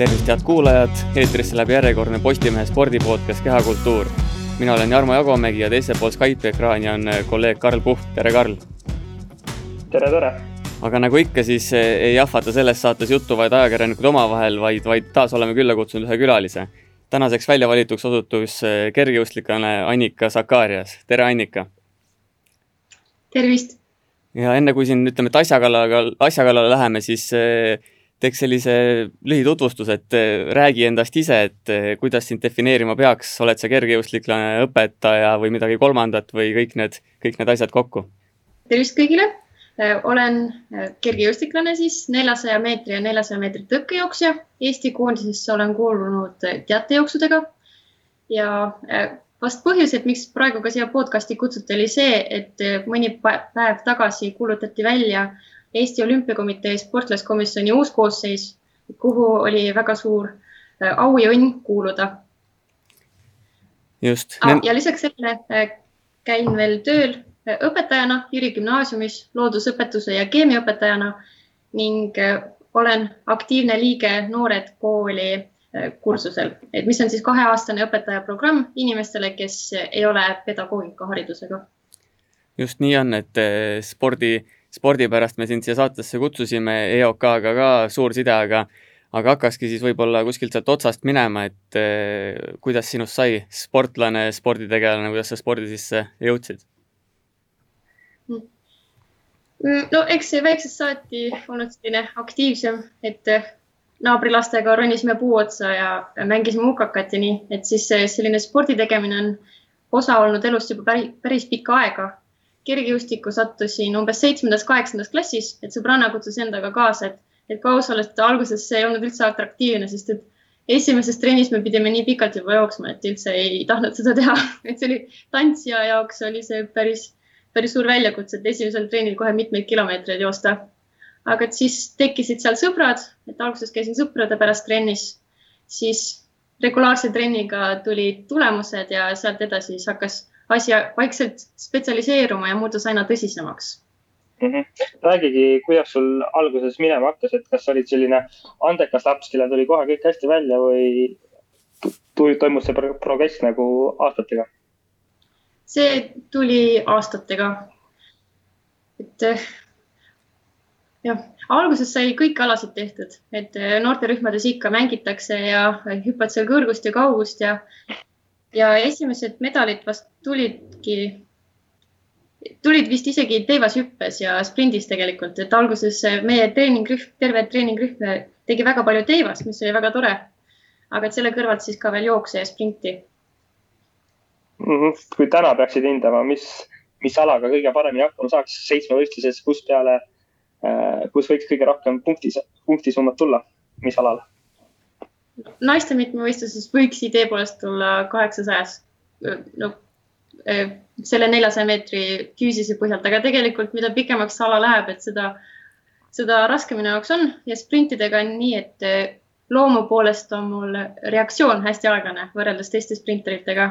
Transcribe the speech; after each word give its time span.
tervist, 0.00 0.28
head 0.32 0.40
kuulajad, 0.48 1.00
eetrisse 1.20 1.56
läheb 1.58 1.74
järjekordne 1.74 2.18
Postimehe 2.24 2.64
spordipodcast 2.64 3.42
Kehakultuur. 3.44 4.08
mina 4.58 4.72
olen 4.74 4.90
Jarmo 4.90 5.14
Jagomägi 5.14 5.60
ja 5.60 5.68
teisel 5.70 5.98
pool 6.00 6.10
Skype'i 6.14 6.48
ekraani 6.48 6.88
on 6.88 7.08
äh, 7.08 7.18
kolleeg 7.28 7.58
Karl 7.60 7.82
Puhk, 7.84 8.00
tere 8.14 8.32
Karl! 8.32 8.54
tere, 9.90 10.08
tere! 10.10 10.30
aga 10.88 11.02
nagu 11.04 11.20
ikka, 11.20 11.44
siis 11.44 11.68
äh, 11.76 11.84
ei 12.06 12.18
ahvata 12.18 12.52
selles 12.52 12.80
saates 12.80 13.12
juttu 13.12 13.36
vaid 13.36 13.52
ajakirjanikud 13.52 14.08
omavahel, 14.08 14.56
vaid, 14.60 14.88
vaid 14.88 15.12
taas 15.12 15.36
oleme 15.36 15.52
külla 15.58 15.76
kutsunud 15.76 16.08
ühe 16.08 16.18
külalise. 16.24 16.66
tänaseks 17.10 17.48
välja 17.48 17.68
valituks 17.68 18.04
osutus 18.04 18.56
äh, 18.64 18.88
kergejõustiklane 18.96 19.84
Annika 19.84 20.30
Sakarias, 20.30 20.96
tere 21.06 21.28
Annika! 21.28 21.66
tervist! 23.36 23.76
ja 24.32 24.56
enne 24.56 24.72
kui 24.72 24.88
siin 24.88 25.04
ütleme, 25.12 25.28
et 25.28 25.42
asja 25.44 25.60
kallale, 25.60 26.06
asja 26.20 26.48
kallale 26.48 26.72
läheme, 26.72 27.04
siis 27.04 27.28
teeks 28.20 28.42
sellise 28.42 28.72
lühitutvustuse, 29.26 29.96
et 29.96 30.16
eh, 30.16 30.46
räägi 30.56 30.86
endast 30.90 31.16
ise, 31.16 31.42
et 31.48 31.72
eh, 31.72 31.90
kuidas 32.00 32.28
sind 32.28 32.42
defineerima 32.44 32.96
peaks, 32.98 33.32
oled 33.44 33.60
sa 33.60 33.70
kergejõustiklane, 33.72 34.64
õpetaja 34.66 35.36
või 35.40 35.54
midagi 35.56 35.78
kolmandat 35.80 36.34
või 36.36 36.52
kõik 36.56 36.76
need, 36.80 37.00
kõik 37.24 37.40
need 37.40 37.54
asjad 37.56 37.72
kokku? 37.74 38.06
tervist 38.70 38.94
kõigile, 38.94 39.24
eh, 39.82 39.96
olen 40.06 40.42
kergejõustiklane 41.02 41.72
siis 41.78 42.04
neljasaja 42.12 42.60
meetri 42.62 42.94
ja 42.94 43.00
neljasaja 43.02 43.40
meetri 43.42 43.64
tõkkejooksja. 43.72 44.34
Eesti 44.62 44.92
koondisesse 44.94 45.50
olen 45.56 45.72
kuulunud 45.74 46.36
teatejooksudega 46.68 47.40
ja 48.30 48.50
vast 49.42 49.64
põhjus, 49.64 49.96
et 49.96 50.06
miks 50.06 50.28
praegu 50.30 50.60
ka 50.62 50.70
siia 50.70 50.86
podcasti 50.92 51.34
kutsuti, 51.40 51.74
oli 51.74 51.88
see, 51.90 52.20
et 52.38 52.62
mõni 52.86 53.10
päev 53.24 53.82
tagasi 53.88 54.30
kuulutati 54.36 54.86
välja 54.86 55.24
Eesti 55.74 56.02
Olümpiakomitee 56.02 56.78
sportlaskomisjoni 56.78 57.72
uus 57.72 57.90
koosseis, 57.90 58.58
kuhu 58.98 59.26
oli 59.34 59.74
väga 59.74 59.94
suur 59.94 60.28
äh, 60.82 60.98
au 60.98 61.18
ja 61.18 61.30
õnn 61.30 61.60
kuuluda. 61.62 62.16
just 64.02 64.38
ah,. 64.40 64.58
ja 64.62 64.74
lisaks 64.74 65.00
sellele 65.00 65.38
äh, 65.52 65.70
käin 66.24 66.56
veel 66.56 66.78
tööl 66.80 67.14
äh, 67.14 67.58
õpetajana 67.68 68.24
Jüri 68.32 68.50
gümnaasiumis 68.56 69.28
loodusõpetuse 69.34 70.14
ja 70.14 70.26
keemiaõpetajana 70.26 71.12
ning 71.72 72.16
olen 72.74 73.10
aktiivne 73.26 73.78
liige 73.78 74.28
Noored 74.28 74.74
Kooli 74.78 75.46
kursusel, 76.02 76.50
et 76.74 76.86
mis 76.86 76.98
on 77.00 77.10
siis 77.10 77.22
kaheaastane 77.22 77.84
õpetajaprogramm 77.84 78.72
inimestele, 78.74 79.30
kes 79.38 79.58
ei 79.92 80.02
ole 80.06 80.24
pedagoogikaharidusega. 80.46 81.60
just 82.58 82.80
nii 82.82 82.96
on, 82.96 83.14
et 83.14 83.38
spordi 83.86 84.32
spordi 84.74 85.08
pärast 85.10 85.38
me 85.38 85.48
sind 85.50 85.66
siia 85.66 85.76
saatesse 85.78 86.20
kutsusime, 86.22 86.76
EOK-ga 87.00 87.54
ka 87.56 87.70
suur 87.92 88.14
side, 88.16 88.32
aga 88.32 88.66
aga 89.10 89.34
hakkaski 89.34 89.68
siis 89.70 89.82
võib-olla 89.82 90.22
kuskilt 90.26 90.54
sealt 90.54 90.68
otsast 90.70 91.06
minema, 91.08 91.48
et 91.50 91.78
eh, 91.78 92.38
kuidas 92.62 92.90
sinust 92.92 93.18
sai 93.18 93.40
sportlane, 93.50 94.28
sporditegelane, 94.34 95.10
kuidas 95.10 95.32
sa 95.32 95.38
spordi 95.40 95.66
sisse 95.70 96.04
jõudsid? 96.22 96.62
Mm, 98.30 99.88
no 99.90 100.04
eks 100.14 100.30
väiksest 100.46 100.78
saati 100.78 101.26
olnud 101.50 101.74
selline 101.74 102.04
aktiivsem, 102.22 102.78
et 103.02 103.34
eh, 103.34 103.50
naabrilastega 104.06 104.78
ronisime 104.78 105.18
puu 105.18 105.34
otsa 105.42 105.74
ja 105.74 105.90
mängisime 106.24 106.70
hukakat 106.70 107.18
ja 107.18 107.20
nii, 107.20 107.40
et 107.50 107.66
siis 107.68 107.90
selline 107.90 108.38
spordi 108.40 108.78
tegemine 108.78 109.18
on 109.24 109.34
osa 109.92 110.20
olnud 110.22 110.44
elust 110.46 110.70
juba 110.70 110.86
päris, 110.92 111.10
päris 111.22 111.50
pikka 111.50 111.82
aega 111.82 112.12
kergejõustikku 112.70 113.32
sattusin 113.34 113.96
umbes 113.98 114.22
seitsmendas, 114.22 114.64
kaheksandas 114.68 115.10
klassis, 115.12 115.54
et 115.64 115.74
sõbranna 115.74 116.10
kutsus 116.14 116.38
endaga 116.40 116.72
kaasa, 116.74 117.10
et, 117.10 117.20
et 117.50 117.62
kui 117.62 117.72
aus 117.72 117.90
olla, 117.92 118.06
et 118.06 118.22
alguses 118.24 118.66
see 118.66 118.80
ei 118.80 118.86
olnud 118.88 119.04
üldse 119.06 119.26
atraktiivne, 119.26 119.88
sest 119.90 120.14
et 120.14 120.26
esimeses 120.70 121.18
trennis 121.18 121.50
me 121.50 121.60
pidime 121.64 121.90
nii 121.90 122.04
pikalt 122.06 122.36
juba 122.38 122.58
jooksma, 122.60 122.94
et 122.94 123.06
üldse 123.10 123.34
ei 123.34 123.64
tahtnud 123.68 123.96
seda 123.98 124.14
teha, 124.18 124.36
et 124.68 124.78
see 124.78 124.90
oli 124.90 124.98
tantsija 125.34 125.82
jaoks 125.88 126.22
oli 126.28 126.44
see 126.46 126.64
päris, 126.76 127.08
päris 127.56 127.74
suur 127.74 127.88
väljakutse, 127.90 128.38
et 128.38 128.50
esimesel 128.54 128.88
trennil 128.92 129.18
kohe 129.18 129.34
mitmeid 129.36 129.66
kilomeetreid 129.70 130.22
joosta. 130.26 130.58
aga 131.30 131.44
et 131.44 131.52
siis 131.52 131.74
tekkisid 132.00 132.40
seal 132.40 132.56
sõbrad, 132.56 133.02
et 133.28 133.42
alguses 133.44 133.74
käisin 133.74 133.96
sõprade 133.98 134.38
pärast 134.40 134.64
trennis, 134.66 135.02
siis 135.68 136.22
regulaarse 136.62 137.10
trenniga 137.12 137.74
tulid 137.84 138.24
tulemused 138.28 138.90
ja 138.90 139.10
sealt 139.16 139.42
edasi 139.44 139.74
siis 139.74 139.86
hakkas 139.90 140.22
asi 140.50 140.72
vaikselt 140.96 141.42
spetsialiseeruma 141.56 142.48
ja 142.50 142.58
muutus 142.58 142.86
aina 142.86 143.06
tõsisemaks 143.08 143.72
mm. 144.40 144.52
-hmm. 144.52 144.64
räägigi, 145.02 145.62
kuidas 145.66 145.92
sul 145.92 146.22
alguses 146.32 146.78
minema 146.78 147.06
hakkas, 147.12 147.34
et 147.34 147.48
kas 147.50 147.68
olid 147.68 147.86
selline 147.86 148.22
andekas 148.60 149.06
laps, 149.06 149.30
kellel 149.30 149.50
tuli 149.50 149.66
kohe 149.66 149.86
kõik 149.86 150.06
hästi 150.10 150.28
välja 150.28 150.58
või 150.58 151.18
toimus 152.38 152.64
see 152.68 152.74
progress 153.00 153.42
nagu 153.42 153.66
aastatega? 153.98 154.46
see 155.66 156.12
tuli 156.30 156.82
aastatega. 156.86 157.50
et 159.00 159.22
eh, 159.22 159.44
jah, 161.04 161.20
alguses 161.48 161.92
sai 161.92 162.14
kõiki 162.18 162.42
alasid 162.42 162.74
tehtud, 162.74 163.16
et 163.32 163.56
eh, 163.56 163.78
noorterühmades 163.84 164.46
ikka 164.50 164.70
mängitakse 164.70 165.38
ja 165.38 165.64
hüppad 166.06 166.34
seal 166.34 166.48
kõrgust 166.50 166.84
ja 166.84 166.92
kaugust 166.92 167.40
ja 167.40 167.58
ja 168.54 168.70
esimesed 168.78 169.38
medalid 169.40 169.84
vast 169.86 170.08
tulidki, 170.24 170.96
tulid 172.64 172.88
vist 172.90 173.06
isegi 173.12 173.44
teivashüppes 173.48 174.20
ja 174.22 174.38
sprindis 174.46 174.88
tegelikult, 174.90 175.38
et 175.38 175.54
alguses 175.54 176.02
meie 176.26 176.48
treeningrühm, 176.56 177.12
terve 177.20 177.44
treeningrühm 177.52 178.00
tegi 178.50 178.66
väga 178.66 178.84
palju 178.86 179.04
teivast, 179.06 179.46
mis 179.46 179.62
oli 179.62 179.76
väga 179.76 179.92
tore. 179.94 180.18
aga 180.90 181.06
et 181.06 181.14
selle 181.14 181.30
kõrvalt 181.30 181.62
siis 181.62 181.76
ka 181.78 181.92
veel 181.94 182.08
jookse 182.08 182.40
ja 182.40 182.46
sprinti 182.46 182.90
mm. 184.58 184.78
-hmm. 184.80 185.04
kui 185.16 185.26
täna 185.30 185.54
peaksid 185.54 185.84
hindama, 185.86 186.24
mis, 186.24 186.46
mis 187.04 187.18
alaga 187.18 187.48
kõige 187.48 187.72
paremini 187.72 188.02
hakkama 188.02 188.28
saaks 188.28 188.56
seitsmevõistluses, 188.68 189.38
kus 189.44 189.62
peale, 189.68 190.00
äh, 190.66 191.06
kus 191.12 191.30
võiks 191.30 191.46
kõige 191.50 191.68
rohkem 191.70 192.02
punkti, 192.02 192.32
punktisummat 192.66 193.16
tulla, 193.16 193.44
mis 193.84 193.98
alal? 193.98 194.20
Naiste 195.60 195.94
mitmevõistluses 195.98 196.68
võiks 196.74 197.02
idee 197.06 197.26
poolest 197.30 197.60
tulla 197.60 198.08
kaheksasajas. 198.12 198.80
no 199.60 199.72
eh, 200.46 200.76
selle 201.04 201.28
neljasaja 201.28 201.66
meetri 201.66 202.02
küüsise 202.38 202.76
põhjalt, 202.80 203.06
aga 203.06 203.20
tegelikult, 203.24 203.74
mida 203.76 203.90
pikemaks 203.96 204.40
ala 204.40 204.60
läheb, 204.60 204.88
et 204.88 205.04
seda, 205.04 205.34
seda 206.10 206.46
raskem 206.48 206.80
minu 206.80 206.94
jaoks 206.94 207.10
on 207.16 207.26
ja 207.46 207.56
sprintidega 207.56 208.22
on 208.24 208.36
nii, 208.38 208.54
et 208.56 208.86
eh, 208.88 209.16
loomu 209.50 209.84
poolest 209.88 210.32
on 210.32 210.48
mul 210.50 210.80
reaktsioon 211.16 211.62
hästi 211.66 211.90
aeglane 211.90 212.30
võrreldes 212.34 212.70
teiste 212.70 212.96
sprinteritega. 212.96 213.70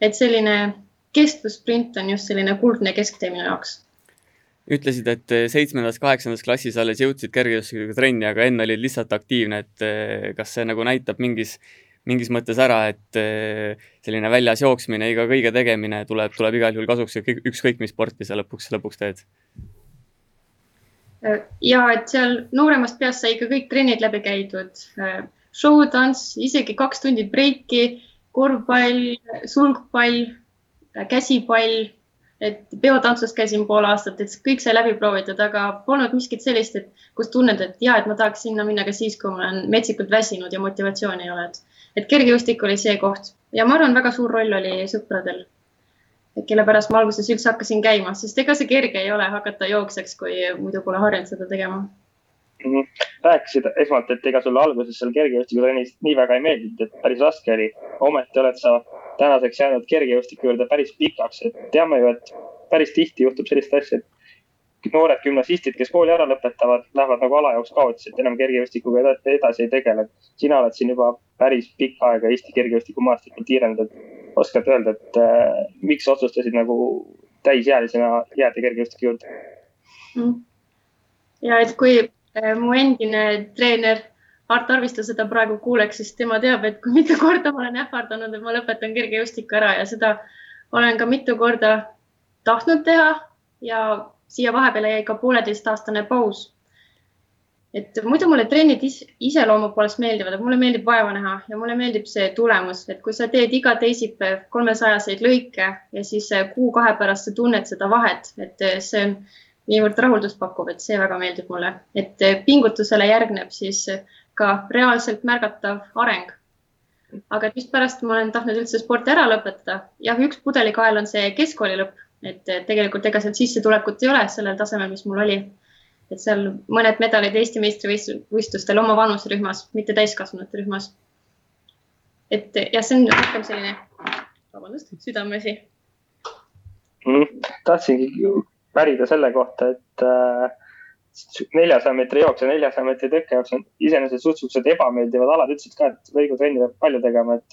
et 0.00 0.14
selline 0.14 0.74
kestvussprint 1.12 1.96
on 1.96 2.10
just 2.10 2.26
selline 2.26 2.58
kuldne 2.60 2.92
kesktee 2.92 3.30
minu 3.30 3.44
jaoks 3.44 3.83
ütlesid, 4.70 5.08
et 5.12 5.34
eh, 5.34 5.46
seitsmendas, 5.52 5.98
kaheksandas 6.00 6.44
klassis 6.44 6.76
alles 6.80 7.00
jõudsid 7.02 7.32
kergejõustikuga 7.34 7.96
trenni, 7.98 8.26
aga 8.28 8.46
enne 8.48 8.64
olid 8.64 8.80
lihtsalt 8.80 9.12
aktiivne, 9.12 9.60
et 9.64 9.84
eh, 9.84 10.30
kas 10.38 10.54
see 10.56 10.64
nagu 10.68 10.86
näitab 10.88 11.20
mingis, 11.22 11.58
mingis 12.08 12.30
mõttes 12.32 12.60
ära, 12.62 12.80
et 12.92 13.20
eh, 13.20 13.82
selline 14.04 14.30
väljas 14.32 14.64
jooksmine, 14.64 15.10
iga 15.12 15.28
kõige 15.30 15.52
tegemine 15.54 16.04
tuleb, 16.08 16.32
tuleb 16.36 16.58
igal 16.60 16.76
juhul 16.76 16.88
kasuks, 16.88 17.20
ükskõik 17.44 17.82
mis 17.82 17.92
sporti 17.92 18.28
sa 18.28 18.38
lõpuks, 18.40 18.72
lõpuks 18.76 19.00
teed? 19.02 19.24
ja 21.64 21.86
et 21.88 22.10
seal 22.12 22.34
nooremast 22.52 22.98
peast 23.00 23.22
sai 23.22 23.30
ikka 23.32 23.46
kõik 23.48 23.70
trennid 23.70 24.02
läbi 24.04 24.18
käidud, 24.20 24.82
show, 25.56 25.78
tants, 25.88 26.34
isegi 26.36 26.74
kaks 26.76 27.00
tundi 27.00 27.24
breiki, 27.32 28.02
korvpall, 28.36 29.14
sulgpall, 29.48 30.26
käsipall 31.08 31.86
et 32.44 32.76
peotantsus 32.80 33.32
käisin 33.32 33.64
pool 33.68 33.86
aastat, 33.88 34.20
et 34.20 34.34
kõik 34.46 34.62
sai 34.62 34.74
läbi 34.74 34.94
proovitud, 35.00 35.40
aga 35.40 35.64
polnud 35.86 36.12
miskit 36.16 36.44
sellist, 36.44 36.76
et 36.80 37.06
kus 37.18 37.30
tunned, 37.32 37.60
et 37.64 37.80
ja, 37.84 37.96
et 37.98 38.08
ma 38.10 38.16
tahaks 38.18 38.44
sinna 38.46 38.66
minna 38.68 38.84
ka 38.84 38.92
siis, 38.92 39.16
kui 39.20 39.32
ma 39.32 39.46
olen 39.46 39.64
metsikult 39.72 40.12
väsinud 40.12 40.52
ja 40.52 40.60
motivatsiooni 40.60 41.26
ei 41.26 41.32
ole, 41.34 41.48
et, 41.48 41.80
et 41.96 42.08
kergejõustik 42.10 42.62
oli 42.68 42.76
see 42.80 42.96
koht. 43.00 43.32
Ja 43.56 43.66
ma 43.68 43.78
arvan, 43.78 43.96
väga 43.96 44.12
suur 44.12 44.32
roll 44.36 44.52
oli 44.60 44.76
sõpradel, 44.90 45.44
kelle 46.48 46.66
pärast 46.68 46.92
ma 46.92 47.00
alguses 47.00 47.30
üldse 47.30 47.52
hakkasin 47.52 47.82
käima, 47.82 48.14
sest 48.18 48.38
ega 48.42 48.56
see 48.58 48.68
kerge 48.70 49.00
ei 49.00 49.12
ole 49.14 49.28
hakata 49.36 49.70
jooksjaks, 49.70 50.16
kui 50.20 50.40
muidu 50.58 50.82
pole 50.84 51.00
harjunud 51.02 51.30
seda 51.30 51.48
tegema 51.50 51.84
mm. 52.64 52.80
-hmm. 52.80 53.10
rääkisid 53.24 53.68
esmalt, 53.84 54.10
et 54.10 54.26
ega 54.26 54.40
sulle 54.40 54.62
alguses 54.62 54.98
seal 54.98 55.12
kergejõustikutrennis 55.12 55.96
nii 56.06 56.16
väga 56.16 56.38
ei 56.38 56.46
meeldinud, 56.48 56.80
et 56.80 57.02
päris 57.02 57.20
raske 57.20 57.52
oli. 57.52 57.70
ometi 58.00 58.40
oled 58.40 58.58
sa 58.62 58.80
tänaseks 59.18 59.60
jäänud 59.60 59.86
kergejõustiku 59.92 60.50
juurde 60.50 60.66
päris 60.70 60.96
pikaks, 60.98 61.42
et 61.46 61.70
teame 61.76 61.98
ju, 61.98 62.08
et 62.16 62.34
päris 62.70 62.92
tihti 62.92 63.24
juhtub 63.28 63.46
sellist 63.46 63.74
asja, 63.74 63.98
et 63.98 64.92
noored 64.92 65.20
gümnasistid, 65.24 65.76
kes 65.78 65.90
kooli 65.90 66.12
ära 66.12 66.26
lõpetavad, 66.28 66.84
lähevad 66.94 67.22
nagu 67.24 67.34
ala 67.34 67.52
jaoks 67.56 67.72
kaotsi, 67.76 68.10
et 68.10 68.18
enam 68.20 68.36
kergejõustikuga 68.36 69.14
edasi 69.24 69.62
ei 69.62 69.70
tegele. 69.72 70.08
sina 70.36 70.58
oled 70.58 70.72
siin 70.76 70.90
juba 70.92 71.14
päris 71.38 71.70
pikka 71.78 72.06
aega 72.06 72.28
Eesti 72.28 72.52
kergejõustikumaastikul 72.52 73.46
tiiranud, 73.48 73.80
et 73.80 74.36
oskad 74.36 74.68
öelda, 74.68 74.90
et 74.90 75.16
äh, 75.16 75.64
miks 75.82 76.08
otsustasid 76.08 76.54
nagu 76.54 76.76
täisealisena 77.44 78.24
jääda 78.36 78.60
kergejõustiku 78.60 79.06
juurde 79.06 79.32
mm.? 80.16 80.34
ja 81.42 81.60
et 81.60 81.74
kui 81.78 81.96
mu 82.60 82.74
endine 82.74 83.24
treener 83.56 84.02
Art 84.48 84.70
Arvisto 84.70 85.02
seda 85.02 85.24
praegu 85.28 85.58
kuuleks, 85.58 85.96
siis 85.96 86.14
tema 86.16 86.38
teab, 86.40 86.64
et 86.68 86.80
kui 86.84 86.92
mitu 86.92 87.16
korda 87.20 87.52
ma 87.52 87.62
olen 87.62 87.78
ähvardanud, 87.84 88.34
et 88.34 88.42
ma 88.44 88.52
lõpetan 88.52 88.92
kergejõustiku 88.96 89.56
ära 89.56 89.70
ja 89.78 89.86
seda 89.88 90.18
olen 90.72 90.98
ka 91.00 91.06
mitu 91.08 91.36
korda 91.40 91.70
tahtnud 92.44 92.82
teha 92.84 93.14
ja 93.64 93.84
siia 94.28 94.52
vahepeale 94.52 94.90
jäi 94.90 95.04
ka 95.04 95.14
pooleteistaastane 95.22 96.02
paus. 96.10 96.50
et 97.74 97.96
muidu 98.06 98.28
mulle 98.30 98.44
trennid 98.46 98.82
iseloomu 99.20 99.72
poolest 99.74 99.98
meeldivad, 99.98 100.36
et 100.36 100.42
mulle 100.46 100.56
meeldib 100.56 100.84
vaeva 100.86 101.10
näha 101.12 101.32
ja 101.50 101.56
mulle 101.58 101.74
meeldib 101.74 102.04
see 102.06 102.28
tulemus, 102.36 102.84
et 102.88 103.00
kui 103.02 103.12
sa 103.12 103.26
teed 103.32 103.50
iga 103.58 103.72
teisipäev 103.80 104.44
kolmesajaseid 104.54 105.24
lõike 105.26 105.66
ja 105.92 106.04
siis 106.04 106.28
kuu-kahe 106.54 106.92
pärast 107.00 107.26
sa 107.26 107.34
tunned 107.34 107.66
seda 107.66 107.88
vahet, 107.90 108.30
et 108.38 108.62
see 108.78 109.02
on 109.08 109.16
niivõrd 109.70 109.98
rahuldust 109.98 110.38
pakub, 110.38 110.68
et 110.68 110.82
see 110.84 110.98
väga 111.00 111.18
meeldib 111.20 111.48
mulle, 111.52 111.72
et 111.96 112.20
pingutusele 112.46 113.06
järgneb 113.08 113.52
siis 113.54 113.84
ka 114.38 114.54
reaalselt 114.74 115.24
märgatav 115.24 116.00
areng. 116.04 116.32
aga 117.30 117.46
et 117.46 117.54
mispärast 117.54 118.00
ma 118.02 118.16
olen 118.16 118.32
tahtnud 118.34 118.56
üldse 118.58 118.80
sporti 118.82 119.12
ära 119.12 119.28
lõpetada, 119.30 119.76
jah, 120.02 120.18
üks 120.18 120.40
pudelikael 120.42 120.98
on 120.98 121.06
see 121.06 121.28
keskkooli 121.38 121.76
lõpp, 121.78 122.00
et 122.26 122.50
tegelikult 122.66 123.06
ega 123.06 123.20
sealt 123.22 123.38
sissetulekut 123.38 124.02
ei 124.02 124.10
ole 124.10 124.24
sellel 124.32 124.56
tasemel, 124.58 124.90
mis 124.90 125.04
mul 125.06 125.22
oli. 125.26 125.38
et 126.12 126.20
seal 126.20 126.42
mõned 126.68 126.98
medalid 127.00 127.36
Eesti 127.38 127.62
meistrivõistlustel 127.62 128.78
oma 128.78 128.96
vanuserühmas, 128.98 129.68
mitte 129.72 129.94
täiskasvanute 129.94 130.58
rühmas. 130.60 130.90
et 132.30 132.50
jah, 132.72 132.82
see 132.82 132.98
on 132.98 133.06
rohkem 133.12 133.46
selline, 133.46 133.76
vabandust, 134.52 134.90
südameasi 135.06 135.54
mm,. 137.06 137.46
tahtsingi 137.64 138.10
pärida 138.74 139.06
selle 139.10 139.30
kohta, 139.32 139.70
et 139.74 140.04
äh, 140.04 140.50
neljasaja 141.54 141.94
meetri 141.94 142.24
jooks 142.24 142.42
ja 142.42 142.48
neljasaja 142.50 142.86
meetri 142.88 143.10
tõkke 143.12 143.38
jaoks 143.38 143.54
on 143.54 143.62
iseenesest 143.80 144.26
suhteliselt 144.26 144.66
ebameeldivad 144.74 145.30
alad. 145.36 145.52
ütlesid 145.54 145.76
ka, 145.78 145.92
et 145.92 146.14
lõigutrenni 146.16 146.62
peab 146.62 146.74
palju 146.82 147.00
tegema, 147.04 147.38
et 147.38 147.50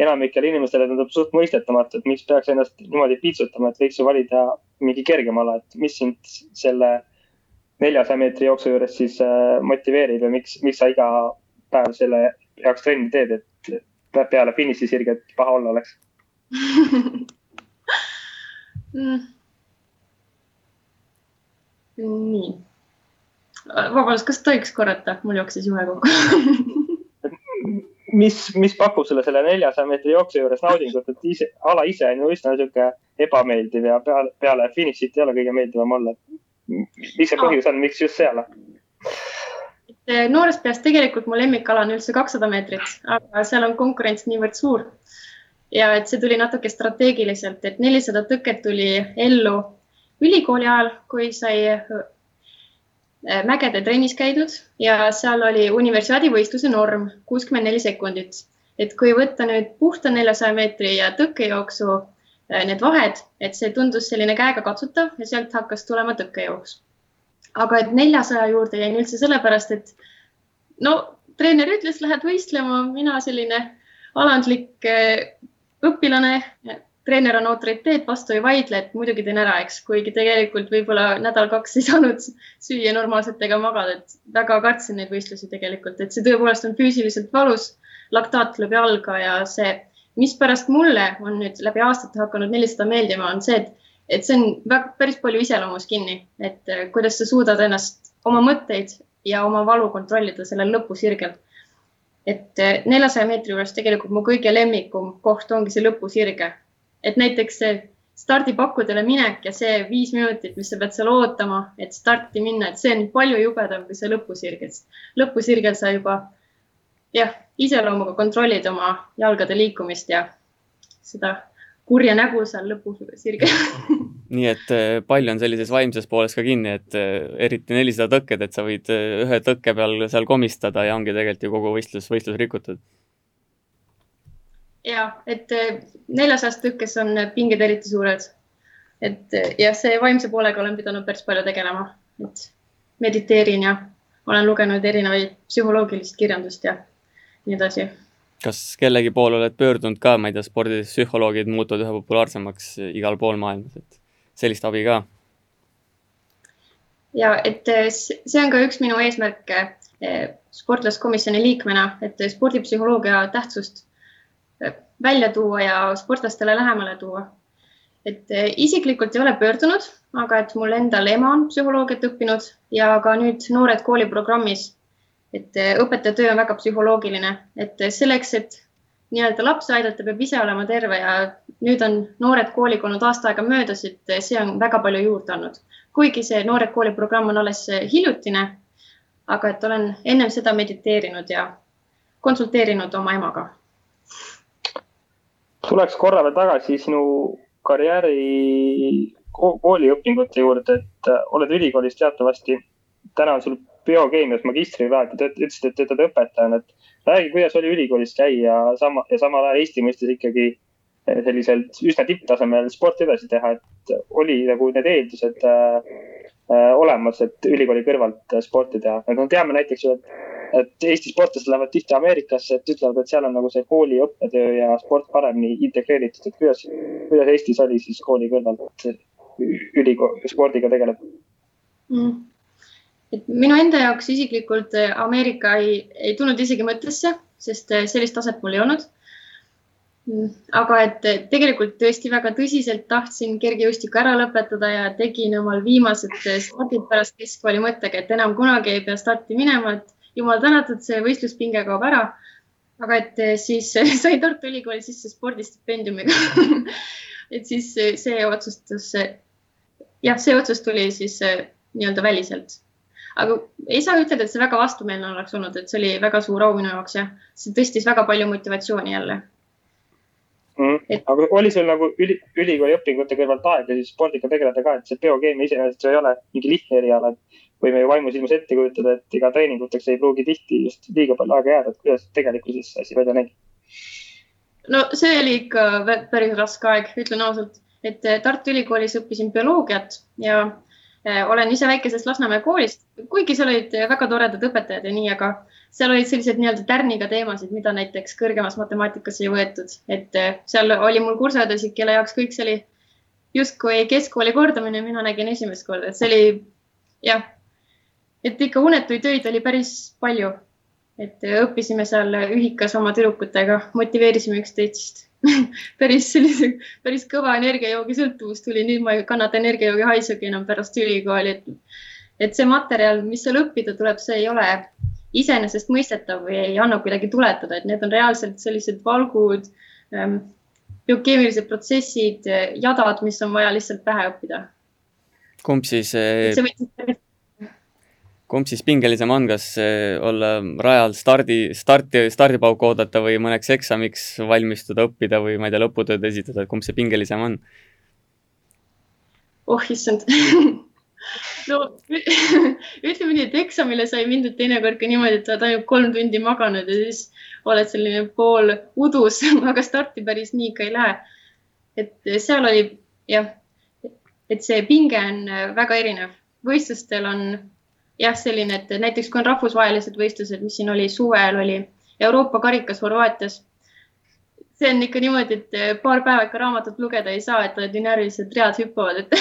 enamikele 0.00 0.50
inimestele 0.50 0.88
tundub 0.90 1.10
suht 1.14 1.32
mõistetamatu, 1.36 2.00
et 2.00 2.08
miks 2.08 2.26
peaks 2.26 2.50
ennast 2.50 2.74
niimoodi 2.82 3.20
piitsutama, 3.22 3.70
et 3.70 3.80
võiks 3.82 3.98
ju 4.00 4.06
valida 4.06 4.44
mingi 4.82 5.04
kergem 5.06 5.38
ala, 5.38 5.58
et 5.60 5.78
mis 5.78 5.96
sind 6.00 6.34
selle 6.58 6.90
neljasaja 7.80 8.20
meetri 8.20 8.48
jooksu 8.48 8.74
juures 8.74 8.96
siis 8.96 9.18
äh, 9.24 9.58
motiveerib 9.64 10.22
ja 10.26 10.30
miks, 10.32 10.58
miks 10.66 10.78
sa 10.82 10.90
iga 10.90 11.06
päev 11.72 11.92
selle 11.96 12.20
jaoks 12.60 12.82
trenni 12.84 13.10
teed, 13.14 13.30
et 13.38 14.30
peale 14.32 14.52
finišisirget 14.56 15.36
paha 15.38 15.58
olla 15.58 15.74
oleks 15.74 15.90
mm.? 18.94 19.20
Nii 22.08 22.50
vabandust, 23.68 24.26
kas 24.26 24.42
tohiks 24.44 24.72
korrata, 24.76 25.18
mul 25.22 25.40
jooksis 25.40 25.66
juhe 25.68 25.84
kokku 25.86 26.08
mis, 28.12 28.54
mis 28.56 28.76
pakub 28.76 29.06
sulle 29.06 29.22
selle 29.24 29.42
neljasaja 29.42 29.86
meetri 29.88 30.12
jooksu 30.12 30.40
juures 30.40 30.62
naudingut, 30.62 31.08
et 31.08 31.26
ise, 31.34 31.50
ala 31.72 31.84
ise 31.88 32.06
on 32.08 32.22
ju 32.24 32.30
üsna 32.34 32.54
niisugune 32.54 32.90
ebameeldiv 33.26 33.86
ja 33.86 33.98
peale, 34.04 34.32
peale 34.40 34.68
finišit 34.74 35.18
ei 35.18 35.24
ole 35.24 35.34
kõige 35.36 35.54
meeldivam 35.56 35.98
olla. 35.98 36.14
mis 36.70 37.28
see 37.28 37.38
põhjus 37.38 37.66
on, 37.66 37.80
miks 37.82 38.00
just 38.00 38.18
see 38.18 38.28
ala? 38.28 38.46
Eh, 40.06 40.26
noorest 40.30 40.62
peast 40.62 40.82
tegelikult 40.86 41.26
mu 41.30 41.38
lemmikala 41.38 41.84
on 41.86 41.94
üldse 41.96 42.14
kakssada 42.16 42.48
meetrit, 42.50 42.96
aga 43.18 43.44
seal 43.46 43.66
on 43.66 43.76
konkurents 43.78 44.26
niivõrd 44.26 44.56
suur. 44.58 44.86
ja 45.70 45.92
et 45.94 46.08
see 46.10 46.20
tuli 46.20 46.38
natuke 46.38 46.68
strateegiliselt, 46.68 47.64
et 47.64 47.78
nelisada 47.78 48.24
tõket 48.26 48.62
tuli 48.62 48.90
ellu 49.16 49.58
ülikooli 50.20 50.66
ajal, 50.66 50.90
kui 51.08 51.32
sai 51.32 51.62
Äh, 53.28 53.44
mägede 53.44 53.82
trennis 53.84 54.14
käidud 54.16 54.52
ja 54.80 55.10
seal 55.12 55.42
oli 55.44 55.66
universiaadivõistluse 55.70 56.70
norm 56.72 57.10
kuuskümmend 57.28 57.68
neli 57.68 57.80
sekundit. 57.80 58.46
et 58.80 58.94
kui 58.96 59.10
võtta 59.12 59.44
nüüd 59.44 59.74
puhta 59.78 60.08
neljasaja 60.10 60.54
meetri 60.56 60.94
ja 60.96 61.10
tõkkejooksu 61.18 61.88
äh, 61.98 62.64
need 62.64 62.80
vahed, 62.80 63.20
et 63.40 63.58
see 63.58 63.68
tundus 63.76 64.08
selline 64.08 64.32
käegakatsutav 64.38 65.20
ja 65.20 65.26
sealt 65.26 65.52
hakkas 65.52 65.84
tulema 65.84 66.14
tõkkejooks. 66.16 66.78
aga 67.54 67.78
et 67.78 67.92
neljasaja 67.92 68.46
juurde 68.54 68.80
jäin 68.80 68.96
üldse 68.96 69.20
sellepärast, 69.20 69.70
et 69.70 69.92
no 70.80 70.96
treener 71.36 71.68
ütles, 71.76 72.00
lähed 72.00 72.24
võistlema, 72.24 72.86
mina 72.92 73.20
selline 73.20 73.60
alandlik 74.14 74.88
äh, 74.88 75.36
õpilane 75.84 76.38
treener 77.10 77.36
on 77.40 77.48
autoriteet, 77.50 78.06
vastu 78.06 78.36
ei 78.36 78.42
vaidle, 78.44 78.78
et 78.78 78.94
muidugi 78.94 79.24
teen 79.26 79.40
ära, 79.42 79.56
eks, 79.64 79.80
kuigi 79.86 80.12
tegelikult 80.14 80.70
võib-olla 80.70 81.16
nädal-kaks 81.22 81.76
ei 81.80 81.86
saanud 81.88 82.22
süüa 82.62 82.94
normaalselt 82.94 83.42
ega 83.42 83.58
magada, 83.58 83.98
et 83.98 84.18
väga 84.36 84.60
kartsin 84.62 85.00
neid 85.00 85.10
võistlusi 85.10 85.50
tegelikult, 85.50 85.98
et 86.00 86.14
see 86.14 86.24
tõepoolest 86.26 86.68
on 86.70 86.78
füüsiliselt 86.78 87.34
valus. 87.34 87.74
laktaat 88.10 88.56
tuleb 88.56 88.72
jalga 88.74 89.18
ja 89.22 89.34
see, 89.46 89.68
mispärast 90.18 90.68
mulle 90.68 91.04
on 91.22 91.36
nüüd 91.38 91.60
läbi 91.62 91.82
aastate 91.86 92.18
hakanud 92.18 92.50
nelisada 92.50 92.86
meeldima, 92.90 93.28
on 93.34 93.42
see, 93.42 93.60
et, 93.60 93.92
et 94.08 94.26
see 94.26 94.38
on 94.38 94.56
väga, 94.70 94.94
päris 94.98 95.20
palju 95.22 95.42
iseloomus 95.44 95.86
kinni, 95.90 96.16
et 96.40 96.72
eh, 96.74 96.88
kuidas 96.94 97.20
sa 97.20 97.28
suudad 97.28 97.62
ennast, 97.66 98.10
oma 98.26 98.42
mõtteid 98.44 98.96
ja 99.26 99.44
oma 99.46 99.62
valu 99.66 99.88
kontrollida 99.94 100.44
sellel 100.48 100.74
lõpusirgel. 100.74 101.36
Et 102.26 102.62
eh, 102.62 102.82
neljasaja 102.90 103.28
meetri 103.30 103.54
juures 103.54 103.72
tegelikult 103.76 104.12
mu 104.14 104.24
kõige 104.26 104.52
lemmikum 104.54 105.14
koht 105.24 105.54
ongi 105.54 105.72
see 105.74 105.86
lõpusirge, 105.86 106.50
et 107.04 107.16
näiteks 107.20 107.58
see 107.62 107.76
stardipakkudele 108.20 109.02
minek 109.06 109.44
ja 109.44 109.52
see 109.56 109.84
viis 109.88 110.12
minutit, 110.12 110.56
mis 110.56 110.68
sa 110.70 110.78
pead 110.80 110.92
seal 110.96 111.08
ootama, 111.08 111.60
et 111.78 111.96
starti 111.96 112.42
minna, 112.44 112.70
et 112.70 112.80
see 112.80 112.92
on 112.92 113.06
palju 113.14 113.38
jubedam 113.40 113.86
kui 113.88 113.96
see 113.96 114.10
lõpusirgel. 114.12 114.74
lõpusirgel 115.20 115.78
sa 115.78 115.94
juba 115.94 116.18
jah, 117.16 117.32
iseloomuga 117.58 118.14
kontrollid 118.18 118.66
oma 118.70 118.92
jalgade 119.18 119.56
liikumist 119.56 120.12
ja 120.12 120.26
seda 120.84 121.36
kurja 121.88 122.14
nägu 122.14 122.44
seal 122.46 122.68
lõpusirgel 122.70 123.56
nii 124.30 124.46
et 124.46 124.72
äh, 124.74 125.00
pall 125.06 125.32
on 125.32 125.40
sellises 125.42 125.72
vaimses 125.72 126.06
pooles 126.10 126.36
ka 126.36 126.44
kinni, 126.46 126.76
et 126.78 126.96
äh, 126.98 127.26
eriti 127.48 127.74
nelisada 127.74 128.20
tõkked, 128.20 128.44
et 128.46 128.54
sa 128.54 128.64
võid 128.66 128.90
äh, 128.92 129.24
ühe 129.24 129.40
tõkke 129.46 129.74
peal 129.76 130.06
seal 130.12 130.28
komistada 130.28 130.86
ja 130.86 130.94
ongi 130.98 131.14
tegelikult 131.14 131.46
ju 131.48 131.54
kogu 131.56 131.74
võistlus, 131.74 132.06
võistlus 132.12 132.38
rikutud 132.40 132.78
ja 134.84 135.06
et 135.26 135.52
eh, 135.52 135.80
neljasajast 136.08 136.62
tükkes 136.64 136.96
on 137.00 137.14
pinged 137.34 137.60
eriti 137.60 137.88
suured. 137.88 138.20
et 139.00 139.34
eh, 139.34 139.54
jah, 139.58 139.76
see 139.76 139.96
vaimse 140.00 140.28
poolega 140.28 140.60
olen 140.60 140.76
pidanud 140.76 141.06
päris 141.06 141.24
palju 141.24 141.44
tegelema, 141.44 141.86
et 142.24 142.50
mediteerin 143.00 143.62
ja 143.64 143.76
olen 144.26 144.46
lugenud 144.46 144.84
erinevaid 144.84 145.36
psühholoogilist 145.48 146.16
kirjandust 146.16 146.64
ja 146.64 146.76
nii 147.46 147.56
edasi. 147.56 147.88
kas 148.44 148.76
kellegi 148.80 149.10
poole 149.10 149.36
oled 149.36 149.56
pöördunud 149.56 150.00
ka, 150.00 150.18
ma 150.18 150.28
ei 150.28 150.36
tea, 150.36 150.44
spordipsühholoogid 150.44 151.48
muutuvad 151.48 151.84
üha 151.84 151.96
populaarsemaks 152.00 152.76
igal 152.92 153.16
pool 153.20 153.40
maailmas, 153.40 153.76
et 153.76 154.00
sellist 154.34 154.64
abi 154.64 154.84
ka? 154.84 155.02
ja 157.14 157.36
et 157.44 157.68
eh, 157.68 157.90
see 157.92 158.40
on 158.44 158.52
ka 158.52 158.64
üks 158.64 158.80
minu 158.80 159.00
eesmärke 159.00 159.68
sportlaskomisjoni 160.56 161.42
liikmena, 161.42 161.98
et 162.00 162.22
spordipsühholoogia 162.32 163.26
tähtsust 163.34 163.84
välja 165.02 165.32
tuua 165.32 165.60
ja 165.62 165.96
sportlastele 165.96 166.56
lähemale 166.56 166.96
tuua. 166.96 167.26
et 168.06 168.30
eh, 168.30 168.54
isiklikult 168.56 169.16
ei 169.16 169.20
ole 169.22 169.32
pöördunud, 169.36 169.82
aga 170.16 170.38
et 170.38 170.54
mul 170.54 170.72
endal 170.72 171.06
ema 171.06 171.32
on 171.32 171.42
psühholoogiat 171.48 172.04
õppinud 172.08 172.46
ja 172.72 172.94
ka 173.04 173.12
nüüd 173.20 173.44
Noored 173.52 173.82
kooli 173.84 174.06
programmis. 174.06 174.76
et 175.32 175.56
eh, 175.56 175.76
õpetaja 175.78 176.14
töö 176.14 176.30
on 176.30 176.40
väga 176.40 176.54
psühholoogiline, 176.54 177.36
et 177.56 177.80
eh, 177.80 177.90
selleks, 177.90 178.34
et 178.34 178.56
nii-öelda 179.10 179.44
lapsi 179.44 179.72
aidata, 179.72 180.04
peab 180.04 180.20
ise 180.20 180.40
olema 180.40 180.64
terve 180.66 180.98
ja 180.98 181.12
nüüd 181.60 181.84
on 181.84 182.00
Noored 182.18 182.52
kooliga 182.54 182.88
olnud 182.88 183.02
aasta 183.02 183.28
aega 183.28 183.42
möödas, 183.42 183.84
et 183.84 184.16
see 184.20 184.40
on 184.40 184.58
väga 184.60 184.78
palju 184.78 185.04
juurde 185.04 185.36
andnud. 185.36 185.60
kuigi 185.92 186.22
see 186.22 186.44
Noored 186.44 186.72
kooli 186.72 186.94
programm 186.96 187.28
on 187.28 187.38
alles 187.38 187.66
hiljutine, 187.92 188.48
aga 189.26 189.48
et 189.48 189.64
olen 189.64 189.96
ennem 190.04 190.30
seda 190.30 190.52
mediteerinud 190.52 191.30
ja 191.30 191.50
konsulteerinud 192.20 192.94
oma 192.94 193.12
emaga 193.14 193.48
tuleks 195.68 195.96
korra 196.00 196.22
veel 196.24 196.36
tagasi 196.36 196.78
sinu 196.80 197.02
karjääri 197.66 199.14
kooliõpingute 199.36 200.40
juurde, 200.42 200.80
et 200.80 201.10
äh, 201.10 201.20
oled 201.36 201.52
ülikoolis 201.56 201.96
teatavasti, 201.98 202.56
täna 203.16 203.36
on 203.38 203.44
sul 203.44 203.58
biokeemias 203.88 204.42
magistrikraad 204.44 205.14
ja 205.14 205.28
ütlesid, 205.30 205.70
et 205.70 205.76
töötad 205.78 206.02
õpetajana, 206.08 206.60
et 206.60 207.08
räägi, 207.08 207.30
kuidas 207.34 207.56
oli 207.60 207.70
ülikoolis 207.74 208.14
käia 208.16 208.58
sama 208.80 209.04
ja 209.10 209.20
samal 209.20 209.46
ajal 209.48 209.62
Eesti 209.62 209.84
mõistes 209.86 210.12
ikkagi 210.16 210.46
äh, 210.52 211.22
selliselt 211.26 211.80
üsna 211.84 212.06
tipptasemel 212.08 212.70
sporti 212.72 213.06
edasi 213.06 213.30
teha, 213.30 213.54
et 213.56 213.94
oli 214.10 214.42
nagu 214.48 214.70
need 214.74 214.88
eeldused 214.90 215.46
äh, 215.46 215.92
äh, 216.50 216.72
olemas, 216.76 217.22
et 217.24 217.48
ülikooli 217.48 217.84
kõrvalt 217.86 218.40
sporti 218.44 218.82
teha. 218.82 219.02
no 219.16 219.28
teame 219.30 219.56
näiteks 219.56 219.86
ju, 219.86 219.96
et 219.96 220.39
et 220.58 220.86
Eesti 220.92 221.12
sportlased 221.12 221.50
lähevad 221.50 221.70
tihti 221.74 221.94
Ameerikasse, 221.94 222.58
et 222.58 222.72
ütlevad, 222.74 223.02
et 223.02 223.12
seal 223.12 223.26
on 223.28 223.36
nagu 223.36 223.50
see 223.52 223.64
kooli 223.68 224.00
õppetöö 224.04 224.54
ja 224.56 224.78
sport 224.82 225.10
paremini 225.12 225.56
integreeritud, 225.68 226.26
et 226.26 226.38
kuidas, 226.38 226.64
kuidas 227.10 227.32
Eestis 227.34 227.60
oli 227.62 227.78
siis 227.82 228.00
kooli 228.04 228.30
kõrvalt 228.32 228.86
ülikool, 229.40 230.18
spordiga 230.30 230.70
tegeleda 230.72 230.98
mm.? 231.88 232.14
et 233.16 233.28
minu 233.28 233.56
enda 233.58 233.80
jaoks 233.86 234.10
isiklikult 234.14 234.76
Ameerika 234.94 235.56
ei, 235.62 235.84
ei 235.98 236.16
tulnud 236.18 236.40
isegi 236.40 236.66
mõttesse, 236.66 237.14
sest 237.40 237.72
sellist 237.90 238.18
taset 238.18 238.42
mul 238.42 238.58
ei 238.58 238.64
olnud 238.64 238.88
aga 240.56 240.78
et 240.84 241.06
tegelikult 241.30 241.76
tõesti 241.80 242.10
väga 242.12 242.32
tõsiselt 242.36 242.86
tahtsin 242.90 243.38
kergejõustiku 243.42 244.00
ära 244.00 244.16
lõpetada 244.18 244.70
ja 244.72 244.84
tegin 244.98 245.36
omal 245.38 245.62
viimased 245.64 246.14
stardid 246.20 246.86
pärast 246.90 247.16
keskkooli 247.20 247.62
mõttega, 247.62 248.02
et 248.02 248.10
enam 248.16 248.34
kunagi 248.38 248.74
ei 248.74 248.84
pea 248.86 248.96
starti 249.00 249.38
minema, 249.38 249.78
et 249.78 249.94
jumal 250.16 250.40
tänatud, 250.42 250.80
see 250.84 251.00
võistluspinge 251.04 251.64
kaob 251.68 251.84
ära. 251.86 252.02
aga 252.80 252.96
et 252.96 253.20
siis 253.38 253.72
sai 254.02 254.20
Tartu 254.20 254.48
Ülikooli 254.48 254.82
sisse 254.82 255.12
spordistipendiumiga. 255.12 256.16
Et 257.30 257.44
siis 257.46 257.68
see 257.78 258.24
otsustus, 258.26 258.88
jah, 260.02 260.16
see 260.18 260.32
otsus 260.34 260.64
tuli 260.66 260.88
siis 260.90 261.20
nii-öelda 261.22 262.02
väliselt. 262.02 262.56
Aga 263.22 263.36
ei 263.68 263.82
saa 263.82 264.00
ütelda, 264.02 264.26
et 264.26 264.32
see 264.32 264.40
väga 264.42 264.58
vastumeelne 264.58 265.12
oleks 265.12 265.34
olnud, 265.38 265.54
et 265.58 265.70
see 265.70 265.78
oli 265.78 265.90
väga 266.02 266.20
suur 266.26 266.42
au 266.46 266.56
minu 266.56 266.72
jaoks 266.72 266.96
ja 266.96 267.04
see 267.38 267.54
tõstis 267.54 267.86
väga 267.86 268.02
palju 268.08 268.26
motivatsiooni 268.30 268.94
jälle. 268.94 269.20
Mm.. 270.60 270.78
Et... 270.88 271.02
aga 271.06 271.26
oli 271.38 271.50
sul 271.54 271.66
nagu 271.70 271.88
üli, 272.02 272.18
ülikooli 272.36 272.76
õpingute 272.76 273.16
kõrvalt 273.18 273.46
aega 273.52 273.76
siis 273.78 273.92
spordiga 273.94 274.28
tegeleda 274.28 274.62
ka, 274.66 274.76
et 274.78 274.90
see 274.90 275.00
biokeemia 275.00 275.48
iseenesest 275.48 275.86
ju 275.86 275.92
ei 275.92 275.98
ole 276.00 276.14
mingi 276.34 276.52
lihtne 276.52 276.80
eriala, 276.82 277.14
et 277.14 277.40
võime 277.64 277.82
ju 277.82 277.90
vaimusilmas 277.90 278.34
ette 278.34 278.56
kujutada, 278.56 278.96
et 278.98 279.18
ega 279.18 279.30
treeninguteks 279.34 279.88
ei 279.90 279.98
pruugi 280.00 280.24
tihti 280.26 280.64
just 280.66 280.90
liiga 280.96 281.16
palju 281.18 281.36
aega 281.36 281.54
jääda, 281.54 281.72
et 281.72 281.82
kuidas 281.82 282.06
tegelikkuses 282.16 282.72
asi 282.80 282.96
välja 282.98 283.16
nägi? 283.16 283.34
no 284.68 284.86
see 284.94 285.12
oli 285.20 285.36
ikka 285.42 285.66
päris 286.12 286.34
raske 286.38 286.68
aeg, 286.68 286.90
ütlen 287.00 287.24
ausalt, 287.26 287.60
et 287.84 288.04
eh, 288.04 288.20
Tartu 288.24 288.52
Ülikoolis 288.52 288.96
õppisin 289.00 289.32
bioloogiat 289.34 290.00
ja 290.22 290.40
eh, 291.04 291.22
olen 291.24 291.52
ise 291.54 291.68
väikesest 291.70 292.08
Lasnamäe 292.08 292.42
koolist, 292.44 292.84
kuigi 293.12 293.36
seal 293.36 293.52
olid 293.52 293.74
väga 293.94 294.10
toredad 294.10 294.44
õpetajad 294.50 294.86
ja 294.86 294.94
nii, 294.94 295.08
aga 295.16 295.32
seal 295.74 295.94
olid 295.94 296.08
sellised 296.10 296.40
nii-öelda 296.40 296.66
tärniga 296.68 297.08
teemasid, 297.10 297.52
mida 297.54 297.72
näiteks 297.76 298.16
kõrgemas 298.18 298.58
matemaatikas 298.60 299.20
ei 299.22 299.32
võetud, 299.32 299.76
et 299.88 300.20
seal 300.50 300.76
oli 300.76 301.02
mul 301.02 301.18
kursaõdesid, 301.20 301.74
kelle 301.76 301.96
jaoks 301.98 302.16
kõik 302.16 302.34
see 302.36 302.46
oli 302.46 302.56
justkui 303.34 303.84
keskkooli 303.90 304.32
kordamine, 304.34 304.82
mina 304.82 305.04
nägin 305.06 305.30
esimest 305.30 305.66
korda, 305.66 305.90
et 305.90 305.98
see 305.98 306.08
oli 306.08 306.22
jah, 307.06 307.22
et 308.24 308.40
ikka 308.40 308.62
unetuid 308.64 309.02
töid 309.04 309.26
oli 309.26 309.42
päris 309.44 309.74
palju. 310.00 310.32
et 311.00 311.22
õppisime 311.24 311.86
seal 311.88 312.12
ühikas 312.36 312.74
oma 312.76 312.90
tüdrukutega, 312.92 313.54
motiveerisime 313.72 314.36
üksteist 314.42 315.06
päris 315.80 316.10
sellise, 316.12 316.50
päris 316.84 317.06
kõva 317.08 317.38
energiajoogi 317.38 317.96
sõltuvus 317.96 318.44
tuli, 318.44 318.66
nüüd 318.68 318.84
ma 318.84 318.98
ei 318.98 319.06
kannata 319.08 319.40
energiajoogi 319.40 319.86
haisugi 319.88 320.28
enam 320.28 320.44
pärast 320.48 320.76
ülikooli, 320.76 321.38
et, 321.38 321.72
et 322.20 322.36
see 322.36 322.44
materjal, 322.48 323.00
mis 323.06 323.24
seal 323.24 323.40
õppida 323.40 323.76
tuleb, 323.78 324.00
see 324.02 324.20
ei 324.20 324.28
ole 324.28 324.46
iseenesestmõistetav 325.16 326.20
või 326.28 326.36
ei 326.42 326.60
anna 326.62 326.82
kuidagi 326.84 327.08
tuletada, 327.12 327.56
et 327.56 327.68
need 327.68 327.82
on 327.86 327.96
reaalselt 327.96 328.38
sellised 328.42 328.84
valgud 328.84 329.48
ähm,, 329.96 330.20
biokeemilised 330.88 331.48
protsessid, 331.48 332.28
jadad, 332.60 333.00
mis 333.06 333.20
on 333.24 333.32
vaja 333.34 333.52
lihtsalt 333.56 333.84
pähe 333.88 334.08
õppida. 334.12 334.44
kumb 335.46 335.64
siis 335.64 335.94
äh,, 335.96 336.99
kumb 338.30 338.46
siis 338.46 338.62
pingelisem 338.66 339.10
on, 339.10 339.26
kas 339.30 339.52
äh, 339.58 339.98
olla 340.06 340.36
rajal 340.62 340.94
stardi, 340.94 341.40
starti, 341.56 342.06
stardipauku 342.14 342.70
oodata 342.70 343.02
või 343.02 343.18
mõneks 343.22 343.50
eksamiks 343.56 344.04
valmistuda, 344.28 344.86
õppida 344.86 345.18
või 345.24 345.36
ma 345.40 345.50
ei 345.50 345.54
tea, 345.54 345.62
lõputööd 345.64 346.06
esitada, 346.06 346.46
kumb 346.50 346.66
see 346.66 346.76
pingelisem 346.76 347.26
on? 347.26 347.38
oh 349.50 349.70
issand 349.74 350.04
no 351.50 351.58
ütleme 352.88 353.14
nii, 353.14 353.26
et 353.26 353.36
eksamile 353.42 353.86
sai 353.90 354.06
mindud 354.10 354.36
teinekord 354.38 354.78
ka 354.80 354.88
niimoodi, 354.90 355.20
et 355.20 355.30
oled 355.32 355.46
ainult 355.48 355.66
kolm 355.70 355.94
tundi 355.96 356.22
maganud 356.22 356.68
ja 356.70 356.78
siis 356.84 357.08
oled 357.48 357.70
selline 357.70 358.04
pool 358.16 358.54
udus, 358.76 359.22
aga 359.50 359.64
starti 359.66 360.04
päris 360.06 360.34
nii 360.36 360.52
ikka 360.52 360.68
ei 360.68 360.74
lähe. 360.76 360.96
et 361.80 361.94
seal 362.22 362.46
oli 362.46 362.66
jah, 363.10 363.32
et 364.30 364.44
see 364.46 364.62
pinge 364.68 364.98
on 365.00 365.24
väga 365.56 365.82
erinev. 365.82 366.14
võistlustel 366.46 367.06
on 367.08 367.24
jah, 368.00 368.16
selline, 368.16 368.62
et 368.62 368.80
näiteks 368.80 369.10
kui 369.12 369.20
on 369.20 369.28
rahvusvahelised 369.28 369.96
võistlused, 370.00 370.42
mis 370.42 370.56
siin 370.56 370.72
oli 370.72 370.88
suvel, 370.88 371.36
oli 371.42 371.60
Euroopa 372.00 372.40
karikas 372.40 372.80
Horvaatias 372.82 373.42
see 374.60 374.70
on 374.74 374.82
ikka 374.84 375.00
niimoodi, 375.00 375.38
et 375.38 375.82
paar 375.82 376.02
päeva 376.04 376.26
ikka 376.26 376.40
raamatut 376.42 376.80
lugeda 376.82 377.12
ei 377.14 377.22
saa, 377.24 377.44
et 377.46 377.56
oled 377.58 377.72
nii 377.72 377.84
närvilised, 377.86 378.34
read 378.36 378.58
hüppavad, 378.60 378.98
et 379.00 379.14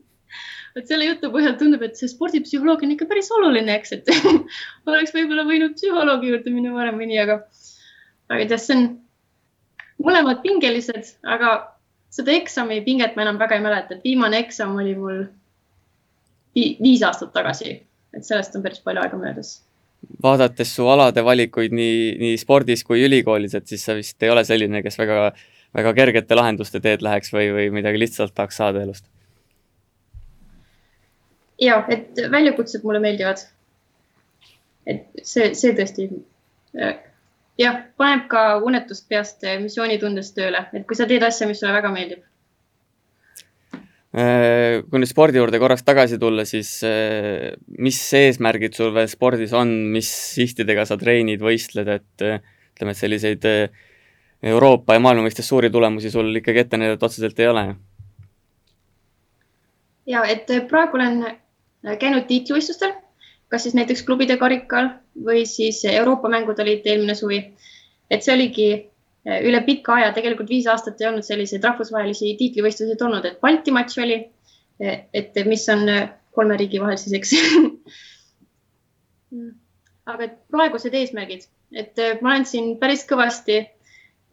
vot 0.74 0.88
selle 0.90 1.06
jutu 1.06 1.30
põhjal 1.34 1.54
tundub, 1.60 1.84
et 1.86 1.94
see 1.98 2.10
spordipsühholoogia 2.10 2.88
on 2.88 2.94
ikka 2.96 3.06
päris 3.10 3.30
oluline, 3.36 3.76
eks, 3.78 3.94
et 3.94 4.10
oleks 4.90 5.14
võib-olla 5.14 5.46
võinud 5.46 5.76
psühholoogi 5.78 6.32
juurde 6.32 6.54
minna 6.56 6.74
varem 6.74 6.98
või 6.98 7.12
nii, 7.12 7.20
aga, 7.22 7.38
aga 8.32 8.42
ei 8.42 8.50
tea, 8.50 8.60
see 8.64 8.78
on 8.80 8.84
mõlemad 10.02 10.42
pingelised, 10.42 11.14
aga 11.36 11.54
seda 12.14 12.34
eksami 12.34 12.80
pinget 12.86 13.14
ma 13.14 13.28
enam 13.28 13.38
väga 13.38 13.58
ei 13.58 13.62
mäleta, 13.62 13.94
et 13.94 14.06
viimane 14.06 14.42
eksam 14.42 14.74
oli 14.82 14.98
mul 14.98 15.24
viis 16.54 17.02
aastat 17.06 17.30
tagasi, 17.34 17.78
et 18.16 18.26
sellest 18.26 18.56
on 18.56 18.64
päris 18.64 18.82
palju 18.84 19.02
aega 19.02 19.20
möödas 19.20 19.56
vaadates 20.22 20.74
su 20.76 20.86
alade 20.88 21.24
valikuid 21.24 21.72
nii, 21.72 21.98
nii 22.20 22.38
spordis 22.40 22.84
kui 22.84 23.02
ülikoolis, 23.06 23.54
et 23.56 23.66
siis 23.68 23.84
sa 23.86 23.96
vist 23.96 24.22
ei 24.22 24.30
ole 24.30 24.44
selline, 24.44 24.82
kes 24.84 24.98
väga, 25.00 25.30
väga 25.74 25.94
kergete 25.96 26.36
lahenduste 26.36 26.80
teed 26.84 27.02
läheks 27.02 27.32
või, 27.32 27.48
või 27.56 27.70
midagi 27.80 28.02
lihtsalt 28.02 28.34
tahaks 28.36 28.60
saada 28.60 28.84
elust 28.84 29.08
ja 31.60 31.84
et 31.88 32.20
väljakutsed 32.30 32.84
mulle 32.84 33.00
meeldivad. 33.00 33.38
et 34.86 35.06
see, 35.22 35.54
see 35.54 35.72
tõesti 35.76 36.08
äh, 36.76 36.98
jah, 37.58 37.80
paneb 37.96 38.26
ka 38.28 38.44
unetust 38.66 39.08
peast 39.08 39.44
äh, 39.44 39.58
missioonitundest 39.62 40.34
tööle, 40.36 40.66
et 40.72 40.86
kui 40.86 40.98
sa 40.98 41.06
teed 41.08 41.24
asja, 41.24 41.48
mis 41.48 41.60
sulle 41.60 41.72
väga 41.72 41.92
meeldib. 41.94 42.24
Kui 44.94 45.02
nüüd 45.02 45.10
spordi 45.10 45.40
juurde 45.40 45.58
korraks 45.58 45.82
tagasi 45.82 46.20
tulla, 46.22 46.44
siis 46.46 46.68
mis 47.82 47.96
eesmärgid 48.14 48.76
sul 48.78 48.92
veel 48.94 49.08
spordis 49.10 49.50
on, 49.58 49.72
mis 49.90 50.06
sihtidega 50.36 50.84
sa 50.86 50.94
treenid, 51.00 51.42
võistled, 51.42 51.90
et 51.90 52.22
ütleme, 52.22 52.94
et 52.94 53.00
selliseid 53.00 53.48
Euroopa 54.54 54.94
ja 54.94 55.02
maailma 55.02 55.24
mõistes 55.26 55.50
suuri 55.50 55.70
tulemusi 55.74 56.12
sul 56.14 56.30
ikkagi 56.38 56.62
ette 56.62 56.78
näidata 56.78 57.08
otseselt 57.08 57.42
ei 57.42 57.50
ole? 57.50 57.64
ja 60.06 60.22
et 60.28 60.50
praegu 60.68 60.98
olen 60.98 61.22
käinud 61.98 62.26
tiitlivõistlustel, 62.28 62.92
kas 63.48 63.64
siis 63.64 63.74
näiteks 63.74 64.02
klubide 64.04 64.36
karikal 64.38 64.90
või 65.26 65.46
siis 65.48 65.80
Euroopa 65.88 66.28
mängud 66.28 66.60
olid 66.60 66.84
eelmine 66.86 67.18
suvi. 67.18 67.40
et 68.10 68.22
see 68.22 68.34
oligi 68.34 68.68
üle 69.24 69.62
pika 69.64 69.94
aja, 69.96 70.12
tegelikult 70.12 70.50
viis 70.52 70.66
aastat 70.68 71.00
ei 71.00 71.08
olnud 71.08 71.24
selliseid 71.24 71.64
rahvusvahelisi 71.64 72.34
tiitlivõistluseid 72.38 73.02
olnud, 73.02 73.24
et 73.24 73.40
Balti 73.40 73.72
matš 73.72 73.98
oli, 74.04 74.20
et 74.80 75.36
mis 75.46 75.68
on 75.72 75.86
kolme 76.34 76.56
riigi 76.58 76.80
vahel 76.82 76.98
siis, 76.98 77.14
eks 77.14 77.32
aga 80.10 80.28
praegused 80.52 80.94
eesmärgid, 80.94 81.46
et 81.74 82.02
ma 82.22 82.34
olen 82.34 82.46
siin 82.48 82.74
päris 82.80 83.04
kõvasti 83.08 83.62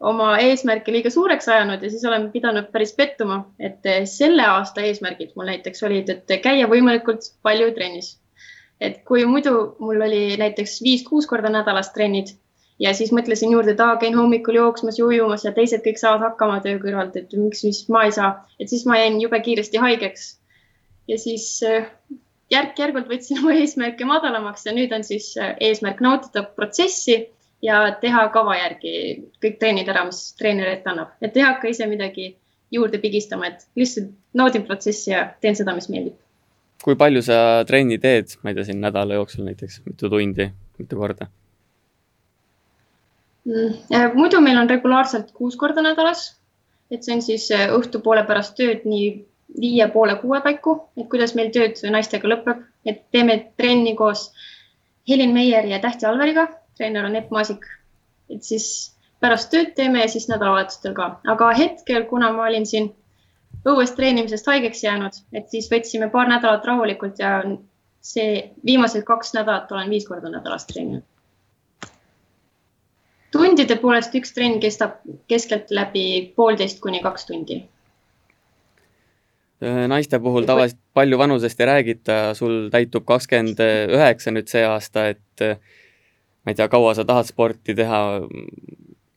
oma 0.02 0.32
eesmärke 0.42 0.92
liiga 0.92 1.10
suureks 1.14 1.48
ajanud 1.48 1.82
ja 1.82 1.90
siis 1.90 2.04
olen 2.08 2.26
pidanud 2.34 2.68
päris 2.74 2.92
pettuma, 2.98 3.42
et 3.62 3.86
selle 4.10 4.44
aasta 4.48 4.82
eesmärgid 4.88 5.36
mul 5.36 5.48
näiteks 5.52 5.82
olid, 5.86 6.10
et 6.10 6.34
käia 6.42 6.68
võimalikult 6.70 7.30
palju 7.42 7.70
trennis. 7.78 8.18
et 8.82 9.04
kui 9.06 9.22
muidu 9.30 9.76
mul 9.78 10.00
oli 10.02 10.36
näiteks 10.36 10.80
viis-kuus 10.82 11.26
korda 11.30 11.48
nädalas 11.54 11.92
trennid 11.94 12.32
ja 12.82 12.92
siis 12.96 13.12
mõtlesin 13.14 13.52
juurde, 13.54 13.76
et 13.76 13.80
aa, 13.80 13.96
käin 14.00 14.16
hommikul 14.18 14.58
jooksmas 14.58 14.98
ja 14.98 15.06
ujumas 15.06 15.44
ja 15.46 15.52
teised 15.54 15.84
kõik 15.84 16.00
saavad 16.00 16.26
hakkama 16.26 16.60
töö 16.64 16.80
kõrvalt, 16.82 17.16
et 17.18 17.34
miks, 17.38 17.62
mis 17.66 17.82
ma 17.92 18.06
ei 18.08 18.14
saa, 18.14 18.34
et 18.58 18.72
siis 18.72 18.84
ma 18.88 18.98
jäin 18.98 19.20
jube 19.22 19.40
kiiresti 19.44 19.82
haigeks. 19.82 20.32
ja 21.08 21.18
siis 21.18 21.46
äh, 21.66 21.86
järk-järgult 22.52 23.08
võtsin 23.10 23.38
oma 23.42 23.54
eesmärke 23.58 24.06
madalamaks 24.08 24.66
ja 24.66 24.74
nüüd 24.76 24.94
on 24.94 25.06
siis 25.06 25.32
äh, 25.38 25.54
eesmärk 25.60 26.02
nautida 26.04 26.42
protsessi 26.42 27.20
ja 27.62 27.84
teha 28.00 28.28
kava 28.34 28.56
järgi 28.58 28.94
kõik 29.42 29.58
treenid 29.60 29.88
ära, 29.88 30.04
mis 30.08 30.32
treener 30.38 30.72
ette 30.74 30.90
annab, 30.90 31.14
et 31.22 31.36
ei 31.36 31.46
hakka 31.46 31.70
ise 31.70 31.86
midagi 31.90 32.32
juurde 32.72 32.98
pigistama, 32.98 33.52
et 33.52 33.66
lihtsalt 33.76 34.10
naudin 34.34 34.64
protsessi 34.66 35.12
ja 35.12 35.26
teen 35.40 35.56
seda, 35.58 35.74
mis 35.76 35.90
meeldib. 35.92 36.16
kui 36.82 36.96
palju 36.98 37.22
sa 37.22 37.36
trenni 37.66 38.00
teed, 38.02 38.34
ma 38.42 38.50
ei 38.50 38.58
tea, 38.58 38.66
siin 38.66 38.80
nädala 38.82 39.20
jooksul 39.20 39.46
näiteks, 39.46 39.82
mitu 39.86 40.10
tundi, 40.10 40.48
mitu 40.80 40.98
korda? 40.98 41.28
Muidu 44.14 44.40
meil 44.40 44.58
on 44.58 44.70
regulaarselt 44.70 45.32
kuus 45.34 45.56
korda 45.56 45.82
nädalas, 45.82 46.36
et 46.90 47.02
see 47.02 47.16
on 47.16 47.22
siis 47.22 47.48
äh, 47.54 47.68
õhtupoole 47.74 48.24
pärast 48.28 48.54
tööd 48.58 48.86
nii 48.86 49.12
viie 49.60 49.88
poole 49.92 50.16
kuue 50.20 50.40
paiku, 50.44 50.76
et 50.96 51.08
kuidas 51.12 51.34
meil 51.34 51.50
tööd 51.52 51.80
naistega 51.90 52.28
lõpeb, 52.28 52.64
et 52.86 53.04
teeme 53.12 53.38
trenni 53.56 53.94
koos 53.98 54.30
Helin 55.08 55.34
Meieri 55.34 55.72
ja 55.74 55.80
Tähti 55.82 56.06
Alveriga. 56.06 56.46
Treener 56.76 57.04
on 57.04 57.16
Epp 57.16 57.30
Maasik. 57.30 57.66
et 58.30 58.42
siis 58.42 58.94
pärast 59.20 59.50
tööd 59.52 59.74
teeme 59.76 60.00
ja 60.00 60.08
siis 60.08 60.24
nädalavahetustel 60.30 60.94
ka, 60.96 61.08
aga 61.28 61.50
hetkel, 61.58 62.06
kuna 62.08 62.30
ma 62.32 62.46
olin 62.48 62.64
siin 62.66 62.88
õues 63.68 63.92
treenimisest 63.94 64.48
haigeks 64.48 64.82
jäänud, 64.84 65.18
et 65.36 65.50
siis 65.52 65.68
võtsime 65.70 66.08
paar 66.10 66.30
nädalat 66.30 66.64
rahulikult 66.64 67.20
ja 67.20 67.42
see 68.02 68.50
viimased 68.66 69.04
kaks 69.06 69.34
nädalat 69.36 69.70
olen 69.72 69.90
viis 69.90 70.08
korda 70.08 70.32
nädalas 70.32 70.66
treeninud. 70.66 71.04
Tundide 73.32 73.76
poolest 73.80 74.14
üks 74.18 74.34
trenn 74.36 74.60
kestab 74.60 75.00
keskeltläbi 75.28 76.06
poolteist 76.36 76.80
kuni 76.84 77.00
kaks 77.04 77.26
tundi 77.30 77.62
Äh, 79.62 79.84
naiste 79.86 80.18
puhul 80.18 80.42
tavaliselt 80.42 80.80
palju 80.96 81.18
vanusest 81.20 81.60
ei 81.62 81.66
räägita, 81.68 82.14
sul 82.34 82.66
täitub 82.72 83.04
kakskümmend 83.06 83.60
üheksa 83.94 84.32
nüüd 84.34 84.48
see 84.50 84.64
aasta, 84.66 85.04
et 85.12 85.44
äh, 85.44 85.60
ma 86.42 86.50
ei 86.50 86.58
tea, 86.58 86.66
kaua 86.72 86.96
sa 86.98 87.04
tahad 87.06 87.28
sporti 87.28 87.76
teha, 87.78 88.00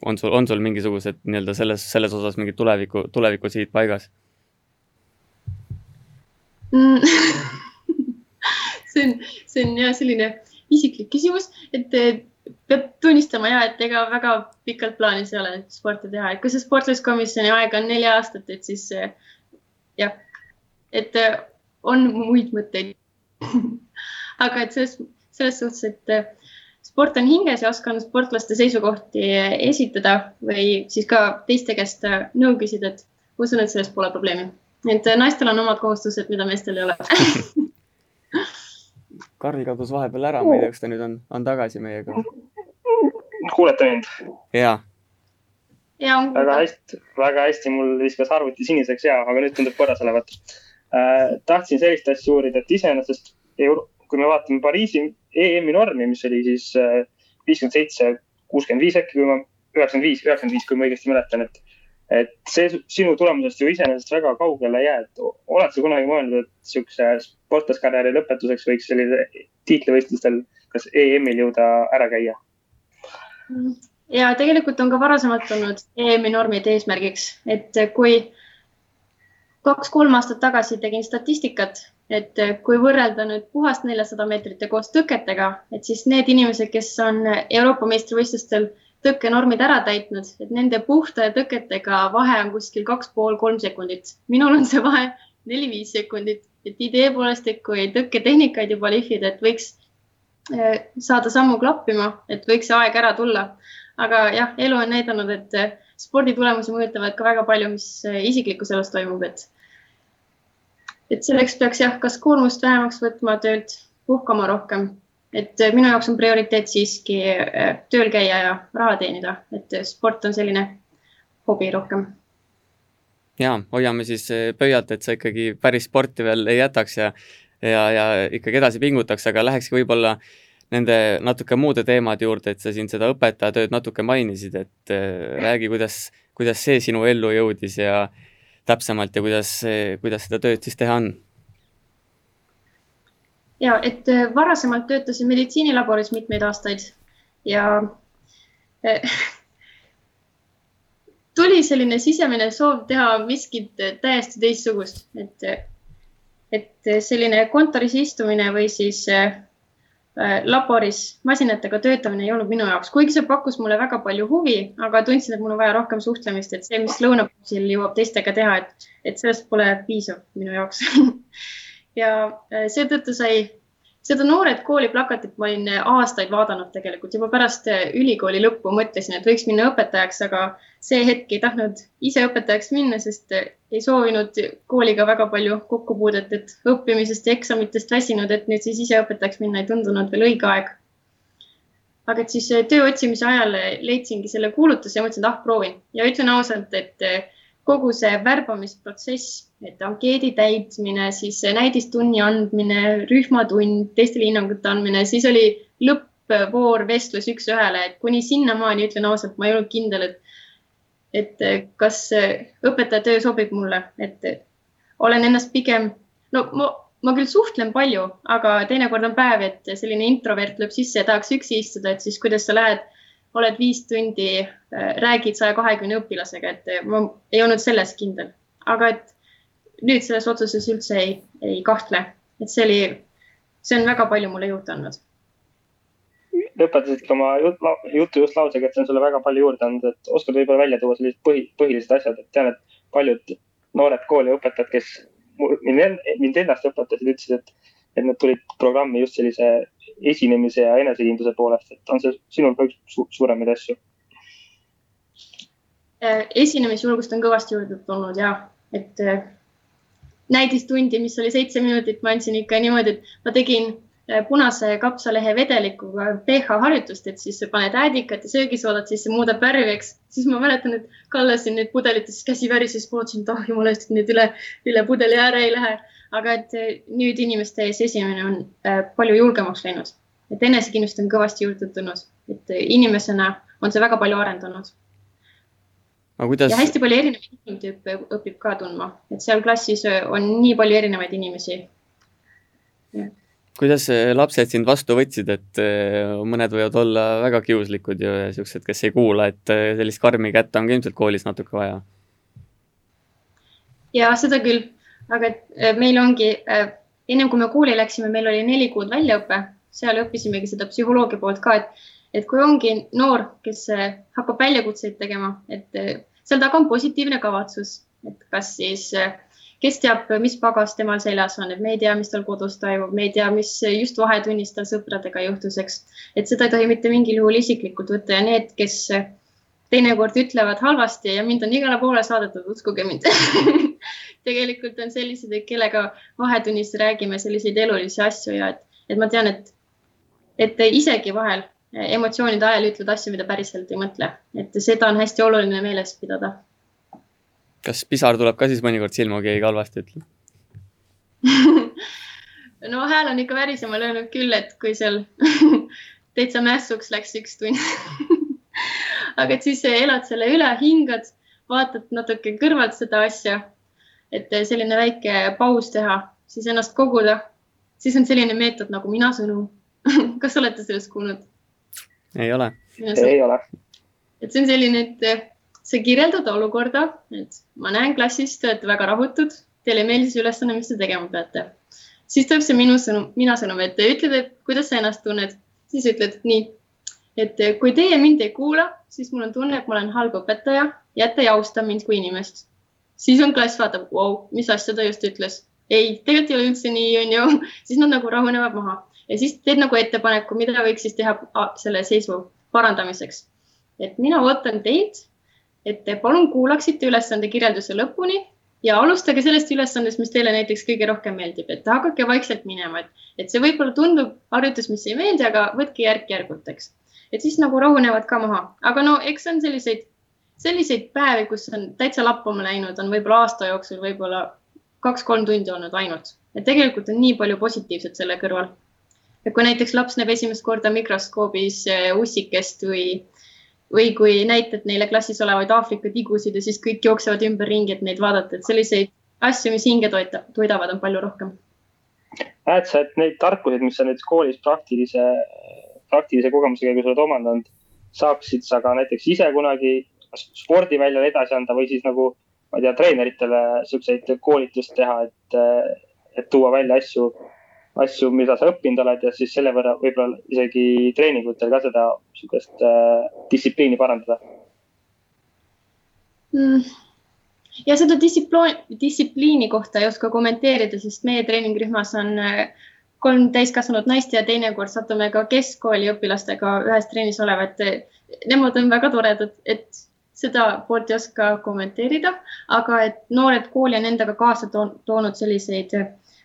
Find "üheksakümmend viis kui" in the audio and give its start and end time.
60.24-60.78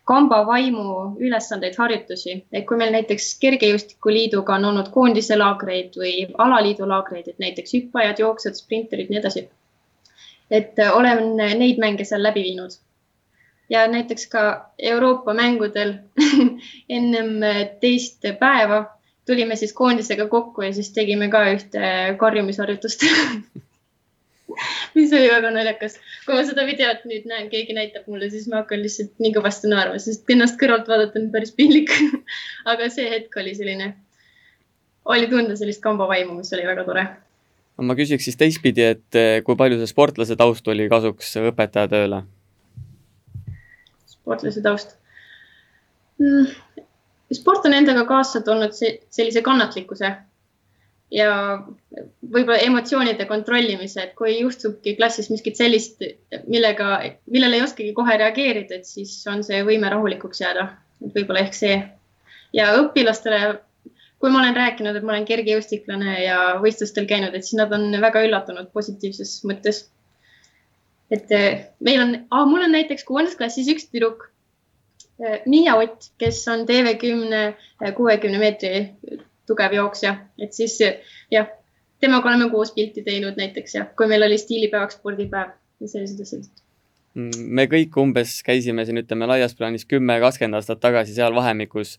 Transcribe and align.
kamba 0.04 0.40
vaimu 0.46 1.16
ülesandeid, 1.20 1.76
harjutusi, 1.78 2.36
et 2.52 2.66
kui 2.66 2.78
meil 2.80 2.92
näiteks 2.94 3.32
Kergejõustikuliiduga 3.42 4.56
on 4.58 4.68
olnud 4.72 4.90
koondise 4.94 5.38
laagreid 5.38 5.96
või 6.00 6.14
alaliidu 6.38 6.88
laagreid, 6.88 7.28
et 7.28 7.42
näiteks 7.42 7.74
hüppajad, 7.76 8.22
jooksjad, 8.24 8.58
sprinterid, 8.58 9.10
nii 9.10 9.20
edasi. 9.22 9.48
et 10.50 10.78
äh, 10.78 10.96
olen 10.96 11.36
neid 11.36 11.78
mänge 11.78 12.04
seal 12.04 12.22
läbi 12.22 12.42
viinud. 12.42 12.78
ja 13.70 13.86
näiteks 13.88 14.26
ka 14.26 14.70
Euroopa 14.78 15.34
mängudel 15.34 15.94
ennem 16.98 17.42
äh, 17.42 17.66
teist 17.80 18.26
päeva 18.40 18.84
tulime 19.26 19.56
siis 19.56 19.72
koondisega 19.72 20.28
kokku 20.28 20.62
ja 20.62 20.72
siis 20.74 20.92
tegime 20.92 21.28
ka 21.28 21.44
ühte 21.54 22.16
karjumisharjutust 22.18 23.04
mis 24.94 25.12
oli 25.16 25.30
väga 25.30 25.50
naljakas. 25.54 25.96
kui 26.26 26.36
ma 26.36 26.44
seda 26.46 26.66
videot 26.68 27.04
nüüd 27.08 27.26
näen, 27.30 27.48
keegi 27.52 27.76
näitab 27.76 28.06
mulle, 28.10 28.30
siis 28.32 28.46
ma 28.50 28.62
hakkan 28.62 28.82
lihtsalt 28.82 29.12
nii 29.22 29.32
kõvasti 29.36 29.70
naerma, 29.72 29.98
sest 30.02 30.28
ennast 30.30 30.58
kõrvalt 30.60 30.88
vaadata 30.90 31.20
on 31.20 31.30
päris 31.34 31.52
piinlik 31.56 31.92
aga 32.72 32.90
see 32.92 33.08
hetk 33.12 33.36
oli 33.42 33.54
selline, 33.58 33.92
oli 35.10 35.28
tunda 35.30 35.56
sellist 35.58 35.82
kambavaimu, 35.84 36.38
mis 36.40 36.52
oli 36.56 36.68
väga 36.68 36.86
tore. 36.88 37.06
ma 37.80 37.96
küsiks 37.96 38.26
siis 38.28 38.38
teistpidi, 38.40 38.86
et 38.94 39.18
eh, 39.18 39.40
kui 39.44 39.56
palju 39.56 39.80
see 39.80 39.90
sportlase 39.90 40.36
taust 40.36 40.66
oli 40.68 40.88
kasuks 40.92 41.36
õpetaja 41.42 41.90
tööle? 41.92 42.24
sportlase 44.06 44.62
taust 44.64 44.96
mm,? 46.20 46.50
sport 47.32 47.66
on 47.68 47.76
endaga 47.76 48.04
kaasa 48.08 48.42
toonud 48.42 48.74
sellise 48.74 49.42
kannatlikkuse 49.46 50.10
ja 51.10 51.30
võib-olla 52.22 52.58
emotsioonide 52.64 53.26
kontrollimise, 53.28 54.04
et 54.04 54.12
kui 54.18 54.36
juhtubki 54.38 54.94
klassis 54.98 55.30
miskit 55.32 55.58
sellist, 55.58 56.02
millega, 56.46 56.90
millele 57.30 57.58
ei 57.58 57.64
oskagi 57.66 57.94
kohe 57.96 58.16
reageerida, 58.20 58.78
et 58.78 58.88
siis 58.88 59.16
on 59.30 59.42
see 59.46 59.62
võime 59.66 59.90
rahulikuks 59.90 60.42
jääda, 60.44 60.68
et 61.02 61.16
võib-olla 61.16 61.44
ehk 61.46 61.58
see. 61.58 61.80
ja 62.54 62.72
õpilastele, 62.78 63.60
kui 64.22 64.30
ma 64.30 64.42
olen 64.42 64.56
rääkinud, 64.56 64.96
et 64.96 65.06
ma 65.06 65.14
olen 65.16 65.26
kergejõustiklane 65.26 66.16
ja 66.24 66.38
võistlustel 66.62 67.06
käinud, 67.10 67.34
et 67.34 67.46
siis 67.46 67.58
nad 67.58 67.72
on 67.74 67.90
väga 68.02 68.22
üllatunud 68.26 68.70
positiivses 68.74 69.40
mõttes. 69.50 69.88
et 71.10 71.32
eh, 71.34 71.66
meil 71.80 72.02
on 72.02 72.18
ah,, 72.30 72.46
mul 72.46 72.62
on 72.62 72.76
näiteks 72.76 73.04
kuuendas 73.04 73.34
klassis 73.38 73.70
üks 73.70 73.90
tüdruk, 73.90 74.28
Miia 75.44 75.74
Ott, 75.76 76.06
kes 76.16 76.38
on 76.48 76.62
TV10 76.64 77.92
kuuekümne 77.96 78.38
meetri 78.40 78.86
tugev 79.50 79.74
jooksja, 79.76 80.14
et 80.38 80.56
siis 80.56 80.78
jah, 81.32 81.50
temaga 82.00 82.30
oleme 82.30 82.50
koos 82.52 82.72
pilti 82.76 83.04
teinud 83.06 83.38
näiteks 83.40 83.76
ja 83.76 83.86
kui 83.96 84.08
meil 84.10 84.24
oli 84.26 84.38
stiilipäevaks 84.40 84.98
spordipäev 85.00 85.54
ja 85.80 85.88
sellised 85.90 86.22
asjad. 86.24 86.48
me 87.38 87.66
kõik 87.70 87.96
umbes 88.00 88.38
käisime 88.46 88.86
siin, 88.86 89.02
ütleme 89.02 89.28
laias 89.30 89.56
plaanis 89.58 89.86
kümme, 89.88 90.20
kakskümmend 90.22 90.60
aastat 90.60 90.80
tagasi 90.82 91.16
seal 91.16 91.34
vahemikus 91.34 91.96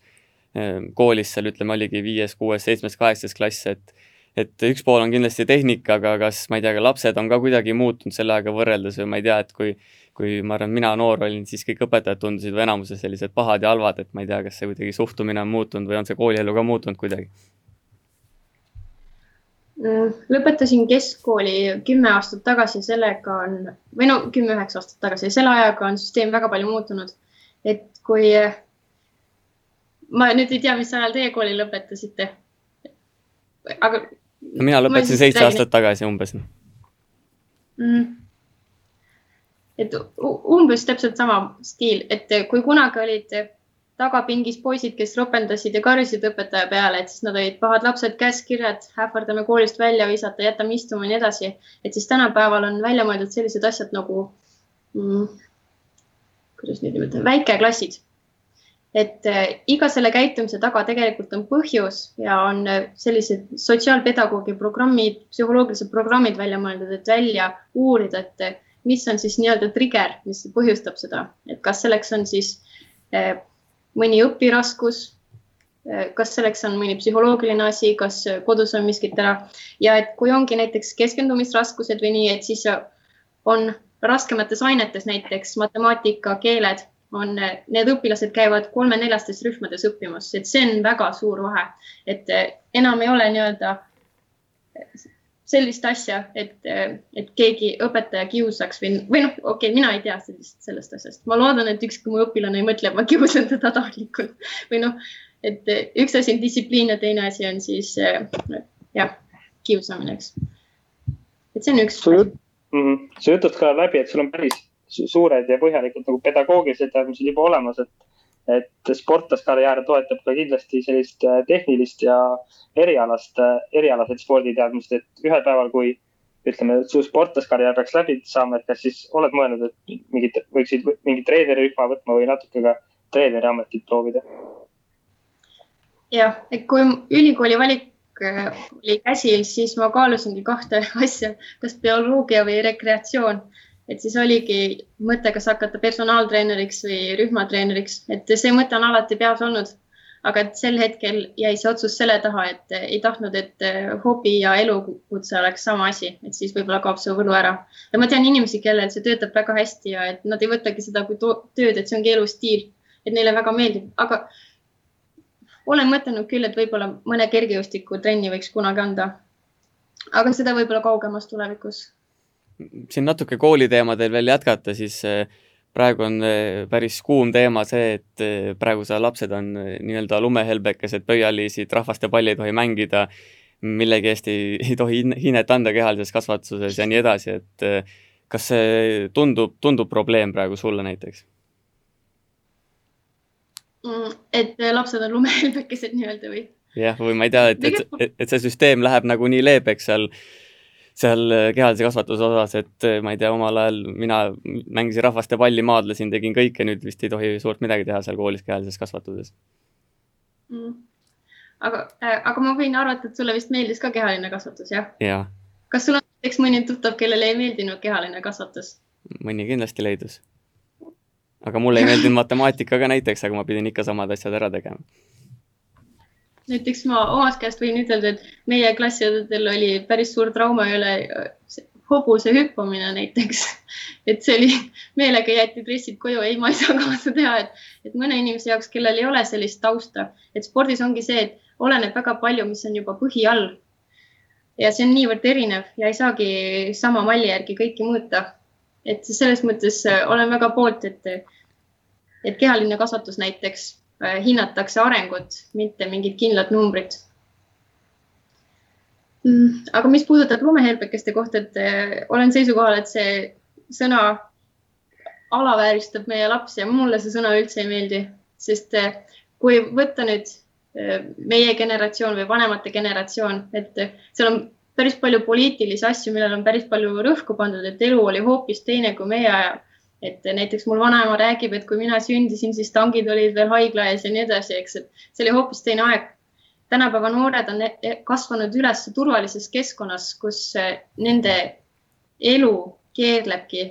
ehm, 0.56 0.90
koolis 0.98 1.34
seal 1.34 1.50
ütleme, 1.52 1.76
oligi 1.76 2.02
viies, 2.04 2.34
kuues, 2.38 2.64
seitsmes, 2.64 2.96
kaheksas 3.00 3.36
klass, 3.36 3.66
et 3.68 3.94
et 4.36 4.66
üks 4.68 4.84
pool 4.84 5.02
on 5.04 5.12
kindlasti 5.12 5.46
tehnika, 5.48 5.98
aga 6.00 6.16
kas, 6.26 6.46
ma 6.50 6.58
ei 6.58 6.64
tea, 6.64 6.80
lapsed 6.80 7.18
on 7.20 7.28
ka 7.28 7.40
kuidagi 7.42 7.74
muutunud 7.76 8.14
selle 8.16 8.38
ajaga 8.38 8.54
võrreldes 8.56 9.00
või 9.02 9.10
ma 9.12 9.20
ei 9.20 9.26
tea, 9.28 9.42
et 9.44 9.52
kui 9.56 9.74
kui 10.12 10.42
ma 10.44 10.58
arvan, 10.58 10.74
mina 10.76 10.90
noor 11.00 11.22
olin, 11.24 11.46
siis 11.48 11.62
kõik 11.64 11.86
õpetajad 11.86 12.18
tundusid 12.20 12.52
või 12.52 12.66
enamuses 12.66 13.00
sellised 13.00 13.32
pahad 13.32 13.62
ja 13.64 13.70
halvad, 13.72 14.02
et 14.02 14.10
ma 14.12 14.20
ei 14.20 14.28
tea, 14.28 14.42
kas 14.44 14.58
see 14.60 14.68
kuidagi 14.68 14.92
suhtumine 14.92 15.40
on 15.40 15.48
muutunud 15.48 15.88
või 15.88 16.02
on 16.02 16.08
see 16.08 16.18
koolielu 16.18 16.52
ka 16.52 16.64
muutunud 16.68 17.00
kuidagi 17.00 17.30
Mm, 19.82 20.12
lõpetasin 20.30 20.84
keskkooli 20.86 21.54
kümme 21.86 22.10
aastat 22.12 22.44
tagasi, 22.46 22.82
sellega 22.86 23.38
on, 23.46 23.54
või 23.98 24.06
no 24.06 24.18
kümme-üheksa 24.34 24.78
aastat 24.78 25.00
tagasi, 25.02 25.30
selle 25.34 25.50
ajaga 25.50 25.88
on 25.88 25.98
süsteem 25.98 26.30
väga 26.30 26.50
palju 26.52 26.68
muutunud. 26.68 27.10
et 27.64 27.82
kui, 28.06 28.30
ma 30.10 30.28
nüüd 30.34 30.54
ei 30.54 30.60
tea, 30.62 30.76
mis 30.78 30.92
ajal 30.94 31.14
teie 31.16 31.30
kooli 31.34 31.56
lõpetasite. 31.58 32.28
aga. 33.80 34.04
No 34.52 34.66
mina 34.66 34.82
lõpetasin 34.82 35.20
seitse 35.20 35.44
aastat 35.44 35.70
tagasi 35.72 36.06
umbes 36.08 36.34
mm.. 36.36 38.04
et 39.78 39.96
umbes 40.58 40.86
täpselt 40.88 41.16
sama 41.16 41.40
stiil, 41.66 42.06
et 42.10 42.28
kui 42.50 42.62
kunagi 42.62 43.02
olid 43.02 43.36
tagapingis 44.02 44.58
poisid, 44.62 44.94
kes 44.98 45.14
ropendasid 45.18 45.76
ja 45.76 45.82
karjusid 45.84 46.24
õpetaja 46.26 46.68
peale, 46.70 47.02
et 47.02 47.12
siis 47.12 47.24
nad 47.26 47.36
olid 47.36 47.58
pahad 47.60 47.84
lapsed, 47.86 48.16
käskkirjad, 48.20 48.88
ähvardame 48.98 49.44
koolist 49.48 49.78
välja 49.78 50.08
visata, 50.10 50.44
jätame 50.46 50.78
istuma 50.78 51.06
ja 51.06 51.12
nii 51.12 51.18
edasi. 51.20 51.52
et 51.84 51.94
siis 51.94 52.08
tänapäeval 52.10 52.64
on 52.70 52.80
välja 52.82 53.04
mõeldud 53.08 53.34
sellised 53.34 53.64
asjad 53.68 53.92
nagu 53.96 54.24
mm,, 54.96 55.28
kuidas 56.60 56.82
nüüd 56.82 56.96
nimetada, 56.98 57.24
väikeklassid. 57.28 58.00
Et 58.94 59.26
äh, 59.26 59.62
iga 59.72 59.88
selle 59.88 60.10
käitumise 60.12 60.58
taga 60.60 60.82
tegelikult 60.84 61.32
on 61.36 61.46
põhjus 61.48 62.02
ja 62.20 62.42
on 62.50 62.66
äh, 62.68 62.90
sellised 63.00 63.54
sotsiaalpedagoogi 63.60 64.54
programmid, 64.60 65.22
psühholoogilised 65.32 65.88
programmid 65.92 66.36
välja 66.40 66.60
mõeldud, 66.60 66.92
et 66.92 67.08
välja 67.08 67.48
uurida, 67.72 68.20
et 68.26 68.44
äh, 68.44 68.58
mis 68.88 69.06
on 69.08 69.20
siis 69.22 69.38
nii-öelda 69.40 69.70
trigger, 69.72 70.18
mis 70.28 70.44
põhjustab 70.52 71.00
seda, 71.00 71.26
et 71.48 71.62
kas 71.64 71.80
selleks 71.84 72.12
on 72.16 72.26
siis 72.26 72.56
mõni 73.12 74.18
õpiraskus, 74.24 74.98
kas 76.16 76.32
selleks 76.34 76.64
on 76.64 76.78
mõni 76.80 76.96
psühholoogiline 76.98 77.62
asi, 77.68 77.92
kas 78.00 78.22
kodus 78.46 78.72
on 78.74 78.86
miskit 78.88 79.14
ära. 79.20 79.36
Ja 79.84 79.98
et 80.00 80.14
kui 80.18 80.32
ongi 80.34 80.56
näiteks 80.58 80.94
keskendumisraskused 80.98 82.02
või 82.02 82.14
nii, 82.16 82.30
et 82.32 82.48
siis 82.48 82.64
on 83.44 83.70
raskemates 84.02 84.64
ainetes, 84.66 85.06
näiteks 85.06 85.54
matemaatika, 85.60 86.38
keeled, 86.42 86.82
on 87.12 87.34
need 87.36 87.88
õpilased 87.92 88.32
käivad 88.34 88.70
kolme-neljastes 88.74 89.42
rühmades 89.46 89.84
õppimas, 89.88 90.30
et 90.38 90.48
see 90.48 90.62
on 90.66 90.82
väga 90.84 91.10
suur 91.16 91.42
vahe, 91.44 91.66
et 92.08 92.30
enam 92.74 93.02
ei 93.04 93.10
ole 93.12 93.28
nii-öelda 93.34 93.74
sellist 95.52 95.84
asja, 95.84 96.22
et, 96.38 96.54
et 96.64 97.28
keegi 97.36 97.74
õpetaja 97.84 98.24
kiusaks 98.32 98.80
või, 98.82 98.94
või 99.10 99.24
noh, 99.26 99.34
okei 99.42 99.68
okay,, 99.68 99.74
mina 99.76 99.90
ei 99.92 100.00
tea 100.04 100.16
sellist, 100.24 100.56
sellest 100.64 100.96
asjast. 100.96 101.20
ma 101.28 101.36
loodan, 101.40 101.68
et 101.68 101.84
ükski 101.84 102.08
mu 102.08 102.22
õpilane 102.24 102.62
ei 102.62 102.66
mõtle, 102.66 102.94
ma 102.96 103.04
kiusan 103.08 103.50
teda 103.50 103.74
tahtlikult 103.76 104.48
või 104.72 104.80
noh, 104.86 105.12
et 105.44 105.68
üks 106.00 106.16
asi 106.16 106.36
on 106.36 106.40
distsipliin 106.42 106.94
ja 106.94 106.98
teine 107.02 107.26
asi 107.28 107.46
on 107.48 107.60
siis 107.60 107.92
jah, 107.98 109.16
kiusamine, 109.68 110.16
eks. 110.16 110.32
et 111.56 111.64
see 111.64 111.76
on 111.76 111.84
üks. 111.84 112.00
-hmm. 112.72 113.00
su 113.20 113.36
jutust 113.36 113.60
kõlab 113.60 113.84
läbi, 113.84 114.00
et 114.00 114.08
sul 114.08 114.24
on 114.24 114.32
päris 114.32 114.56
suured 114.92 115.48
ja 115.48 115.58
põhjalikud 115.60 116.06
nagu 116.06 116.20
pedagoogilised 116.24 116.92
teadmised 116.92 117.26
juba 117.26 117.48
olemas, 117.50 117.78
et 117.82 117.90
et 118.50 118.90
sportlaskarjäär 118.98 119.84
toetab 119.86 120.22
ka 120.24 120.34
kindlasti 120.34 120.82
sellist 120.82 121.24
äh, 121.24 121.44
tehnilist 121.46 122.02
ja 122.02 122.16
erialast, 122.76 123.38
äh, 123.38 123.60
erialaseid 123.78 124.18
sporditeadmist, 124.18 124.96
et 124.96 125.26
ühel 125.26 125.44
päeval, 125.44 125.70
kui 125.70 125.92
ütleme, 126.48 126.80
su 126.90 127.04
sportlaskarjäär 127.06 127.76
peaks 127.76 127.94
läbi 127.94 128.18
saama, 128.26 128.58
et 128.58 128.66
kas 128.66 128.82
siis 128.82 129.04
oled 129.14 129.34
mõelnud, 129.36 129.68
et 129.68 130.02
mingit, 130.14 130.40
võiksid 130.54 130.88
mingi 131.06 131.22
treenerirühma 131.28 131.86
võtma 131.94 132.18
või 132.18 132.26
natuke 132.30 132.64
ka 132.66 132.74
treeneri 133.14 133.50
ametit 133.52 133.86
proovida? 133.86 134.24
jah, 136.12 136.42
et 136.52 136.66
kui 136.68 136.82
ülikooli 137.14 137.56
valik 137.60 137.86
äh, 138.26 138.50
oli 138.82 138.98
käsil, 139.06 139.46
siis 139.48 139.78
ma 139.78 139.92
kaalusingi 139.94 140.42
kahte 140.44 140.82
asja, 141.06 141.36
kas 141.62 141.78
bioloogia 141.78 142.42
või 142.48 142.58
rekreatsioon 142.66 143.44
et 143.92 144.00
siis 144.00 144.16
oligi 144.16 144.58
mõte, 145.04 145.32
kas 145.34 145.48
hakata 145.50 145.80
personaaltreeneriks 145.82 146.82
või 146.86 146.98
rühmatreeneriks, 147.20 148.02
et 148.14 148.34
see 148.40 148.52
mõte 148.56 148.76
on 148.78 148.88
alati 148.90 149.18
peas 149.20 149.44
olnud. 149.44 149.78
aga 150.30 150.42
et 150.44 150.52
sel 150.54 150.76
hetkel 150.78 151.16
jäi 151.42 151.56
see 151.58 151.66
otsus 151.66 151.96
selle 151.98 152.14
taha, 152.22 152.42
et 152.52 152.74
ei 152.76 153.00
tahtnud, 153.02 153.34
et 153.34 153.64
hobi 154.04 154.36
ja 154.38 154.52
elukutse 154.60 155.34
oleks 155.38 155.64
sama 155.66 155.88
asi, 155.90 156.12
et 156.22 156.36
siis 156.38 156.52
võib-olla 156.54 156.78
kaob 156.84 157.00
see 157.02 157.14
võlu 157.18 157.34
ära. 157.34 157.50
ja 157.92 157.98
ma 157.98 158.06
tean 158.12 158.28
inimesi, 158.28 158.60
kellel 158.62 158.92
see 158.94 159.02
töötab 159.02 159.34
väga 159.34 159.56
hästi 159.56 159.96
ja 159.96 160.04
et 160.12 160.22
nad 160.24 160.42
ei 160.42 160.50
võtagi 160.52 160.84
seda 160.86 161.02
kui 161.08 161.18
tööd, 161.18 161.74
et 161.74 161.90
see 161.90 161.98
ongi 161.98 162.14
elustiil, 162.14 162.68
et 163.06 163.16
neile 163.16 163.34
väga 163.34 163.56
meeldib, 163.56 163.90
aga 164.04 164.20
olen 165.66 165.90
mõtelnud 165.90 166.28
küll, 166.30 166.46
et 166.46 166.56
võib-olla 166.60 166.92
mõne 167.14 167.26
kergejõustikutrenni 167.34 168.30
võiks 168.30 168.54
kunagi 168.54 168.84
anda. 168.86 169.08
aga 170.12 170.32
seda 170.38 170.54
võib-olla 170.54 170.86
kaugemas 170.86 171.26
tulevikus 171.26 171.82
siin 172.90 173.06
natuke 173.08 173.38
kooliteemadel 173.40 174.12
veel 174.12 174.30
jätkata, 174.32 174.74
siis 174.76 174.98
eh, 175.08 175.26
praegu 175.74 176.06
on 176.06 176.18
eh, 176.26 176.62
päris 176.70 177.00
kuum 177.06 177.32
teema 177.34 177.64
see, 177.68 177.98
et 177.98 178.24
eh, 178.24 178.52
praegu 178.58 178.86
sa 178.88 179.00
lapsed 179.02 179.32
on 179.36 179.52
nii-öelda 179.56 180.20
lumehelbekesed, 180.22 181.06
pöialiisid, 181.08 181.72
rahvaste 181.72 182.10
palli 182.12 182.34
ei 182.34 182.40
tohi 182.40 182.54
mängida, 182.56 183.06
millegi 183.62 184.12
eest 184.12 184.30
ei, 184.32 184.56
ei 184.68 184.78
tohi 184.78 185.02
hinnet 185.24 185.50
anda 185.50 185.74
kehalises 185.74 186.14
kasvatuses 186.14 186.78
ja 186.78 186.88
nii 186.88 187.02
edasi, 187.02 187.38
et 187.40 187.92
kas 188.32 188.48
see 188.52 189.10
tundub, 189.14 189.58
tundub 189.60 189.90
probleem 189.92 190.32
praegu 190.32 190.56
sulle 190.56 190.84
näiteks? 190.86 191.26
Mm, 193.82 194.12
et 194.32 194.60
lapsed 194.72 195.02
on 195.02 195.18
lumehelbekesed 195.18 195.94
nii-öelda 195.98 196.30
või? 196.30 196.46
jah, 196.78 196.96
või 197.00 197.16
ma 197.18 197.28
ei 197.28 197.32
tea, 197.32 197.48
et, 197.52 197.64
et, 197.64 197.82
et, 197.98 198.14
et 198.20 198.32
see 198.32 198.40
süsteem 198.46 198.82
läheb 198.84 199.06
nagu 199.08 199.28
nii 199.28 199.42
leebeks 199.44 199.88
seal 199.90 200.08
seal 200.98 201.32
äh, 201.32 201.48
kehalise 201.56 201.86
kasvatuse 201.86 202.24
osas, 202.26 202.54
et 202.60 202.86
äh, 202.88 203.00
ma 203.04 203.14
ei 203.14 203.20
tea, 203.20 203.32
omal 203.32 203.58
ajal 203.64 203.82
mina 203.96 204.22
mängisin 204.44 205.06
rahvaste 205.06 205.38
palli, 205.40 205.64
maadlesin, 205.66 206.12
tegin 206.12 206.36
kõike, 206.36 206.66
nüüd 206.68 206.84
vist 206.84 207.02
ei 207.04 207.12
tohi 207.12 207.34
suurt 207.42 207.62
midagi 207.64 207.86
teha 207.88 208.02
seal 208.04 208.18
koolis 208.20 208.44
kehalises 208.46 208.78
kasvatuses 208.80 209.32
mm.. 210.52 210.74
aga 211.68 211.86
äh,, 212.02 212.18
aga 212.18 212.44
ma 212.44 212.56
võin 212.58 212.76
arvata, 212.78 213.08
et 213.08 213.20
sulle 213.20 213.36
vist 213.36 213.52
meeldis 213.54 213.80
ka 213.82 213.92
kehaline 213.94 214.30
kasvatus, 214.32 214.72
jah? 214.74 214.90
jah. 215.02 215.30
kas 215.72 215.88
sul 215.88 215.98
on 216.00 216.04
näiteks 216.04 216.42
mõni 216.44 216.64
tuttav, 216.68 216.98
kellele 217.00 217.32
ei 217.32 217.38
meeldinud 217.40 217.80
kehaline 217.84 218.20
kasvatus? 218.24 218.76
mõni 219.24 219.48
kindlasti 219.48 219.86
leidus. 219.86 220.20
aga 221.46 221.62
mulle 221.62 221.80
ei 221.82 221.88
meeldinud 221.88 222.20
matemaatika 222.20 222.78
ka 222.78 222.92
näiteks, 222.92 223.24
aga 223.24 223.40
ma 223.40 223.48
pidin 223.48 223.72
ikka 223.72 223.88
samad 223.88 224.12
asjad 224.12 224.36
ära 224.40 224.52
tegema 224.52 224.84
näiteks 226.52 226.84
ma 226.90 227.04
omast 227.16 227.40
käest 227.42 227.60
võin 227.62 227.80
ütelda, 227.82 228.14
et 228.14 228.48
meie 228.50 228.72
klassiõdedel 228.78 229.48
oli 229.54 229.70
päris 229.88 230.12
suur 230.14 230.32
trauma 230.34 230.68
üle 230.70 230.92
hobuse 231.90 232.32
hüppamine 232.32 232.92
näiteks. 232.96 233.42
et 234.10 234.22
see 234.24 234.36
oli, 234.38 234.50
meelega 234.98 235.36
jäeti 235.36 235.64
dressid 235.66 235.98
koju, 236.02 236.22
ei, 236.24 236.38
ma 236.40 236.52
ei 236.52 236.58
saa 236.58 236.76
kaasa 236.78 237.12
teha, 237.16 237.34
et, 237.44 237.64
et 237.88 237.98
mõne 237.98 238.18
inimese 238.20 238.52
jaoks, 238.52 238.70
kellel 238.72 239.00
ei 239.00 239.08
ole 239.08 239.24
sellist 239.28 239.60
tausta, 239.64 240.10
et 240.36 240.46
spordis 240.48 240.82
ongi 240.84 241.04
see, 241.04 241.26
et 241.26 241.58
oleneb 241.62 241.94
väga 241.96 242.16
palju, 242.22 242.46
mis 242.48 242.64
on 242.68 242.78
juba 242.80 242.96
põhi 243.00 243.26
all. 243.30 243.52
ja 244.60 244.68
see 244.72 244.84
on 244.84 244.92
niivõrd 244.94 245.24
erinev 245.26 245.68
ja 245.80 245.88
ei 245.88 245.94
saagi 245.96 246.26
sama 246.76 247.00
malli 247.06 247.30
järgi 247.30 247.56
kõiki 247.58 247.86
mõõta. 247.88 248.24
et 248.84 249.06
selles 249.06 249.44
mõttes 249.46 249.80
olen 250.06 250.30
väga 250.30 250.50
poolt, 250.56 250.84
et, 250.84 251.30
et 252.24 252.36
kehaline 252.38 252.76
kasvatus 252.78 253.18
näiteks 253.22 253.70
Äh, 253.72 253.81
hinnatakse 254.02 254.80
arengut, 254.82 255.38
mitte 255.54 255.86
mingit 255.90 256.18
kindlat 256.20 256.50
numbrit. 256.54 256.98
Mm, 259.22 259.62
aga 259.78 259.88
mis 259.88 260.04
puudutab 260.08 260.42
lumehelbekeste 260.42 261.14
kohta, 261.14 261.44
et 261.44 261.58
äh, 261.60 261.96
olen 262.10 262.32
seisukohal, 262.34 262.80
et 262.80 262.90
see 262.90 263.12
sõna 263.72 264.02
alavääristab 265.32 266.08
meie 266.10 266.26
lapsi 266.28 266.60
ja 266.60 266.66
mulle 266.68 266.98
see 267.00 267.14
sõna 267.14 267.30
üldse 267.38 267.62
ei 267.62 267.68
meeldi, 267.70 268.00
sest 268.42 268.74
äh, 268.78 268.98
kui 269.42 269.62
võtta 269.74 270.06
nüüd 270.08 270.30
meie 270.72 271.52
generatsioon 271.52 272.14
või 272.16 272.24
vanemate 272.30 272.70
generatsioon, 272.72 273.42
et 273.52 273.76
seal 274.16 274.28
on 274.30 274.38
päris 274.78 274.94
palju 274.96 275.20
poliitilisi 275.26 275.84
asju, 275.84 276.14
millele 276.14 276.38
on 276.38 276.44
päris 276.46 276.64
palju 276.70 276.94
rõhku 277.04 277.36
pandud, 277.36 277.64
et 277.68 277.82
elu 277.84 277.98
oli 278.00 278.22
hoopis 278.24 278.62
teine 278.64 278.94
kui 278.96 279.10
meie 279.10 279.28
ajal 279.28 279.58
et 280.02 280.24
näiteks 280.24 280.66
mul 280.66 280.80
vanaema 280.82 281.16
räägib, 281.16 281.52
et 281.54 281.66
kui 281.68 281.78
mina 281.78 282.00
sündisin, 282.02 282.54
siis 282.54 282.72
tangid 282.74 283.08
olid 283.10 283.34
veel 283.34 283.52
haigla 283.52 283.86
ees 283.90 284.04
ja 284.04 284.10
nii 284.10 284.24
edasi, 284.24 284.56
eks, 284.58 284.76
et 284.80 285.04
see 285.12 285.26
oli 285.26 285.36
hoopis 285.36 285.62
teine 285.62 285.86
aeg. 285.86 286.08
tänapäeva 286.72 287.10
noored 287.12 287.48
on 287.52 287.62
e-, 287.62 287.76
e-, 287.82 287.98
kasvanud 288.08 288.54
üles 288.56 288.86
turvalises 288.96 289.48
keskkonnas, 289.52 290.14
kus 290.18 290.40
eh, 290.56 290.78
nende 290.96 291.34
elu 292.20 292.54
keerlebki 292.96 293.66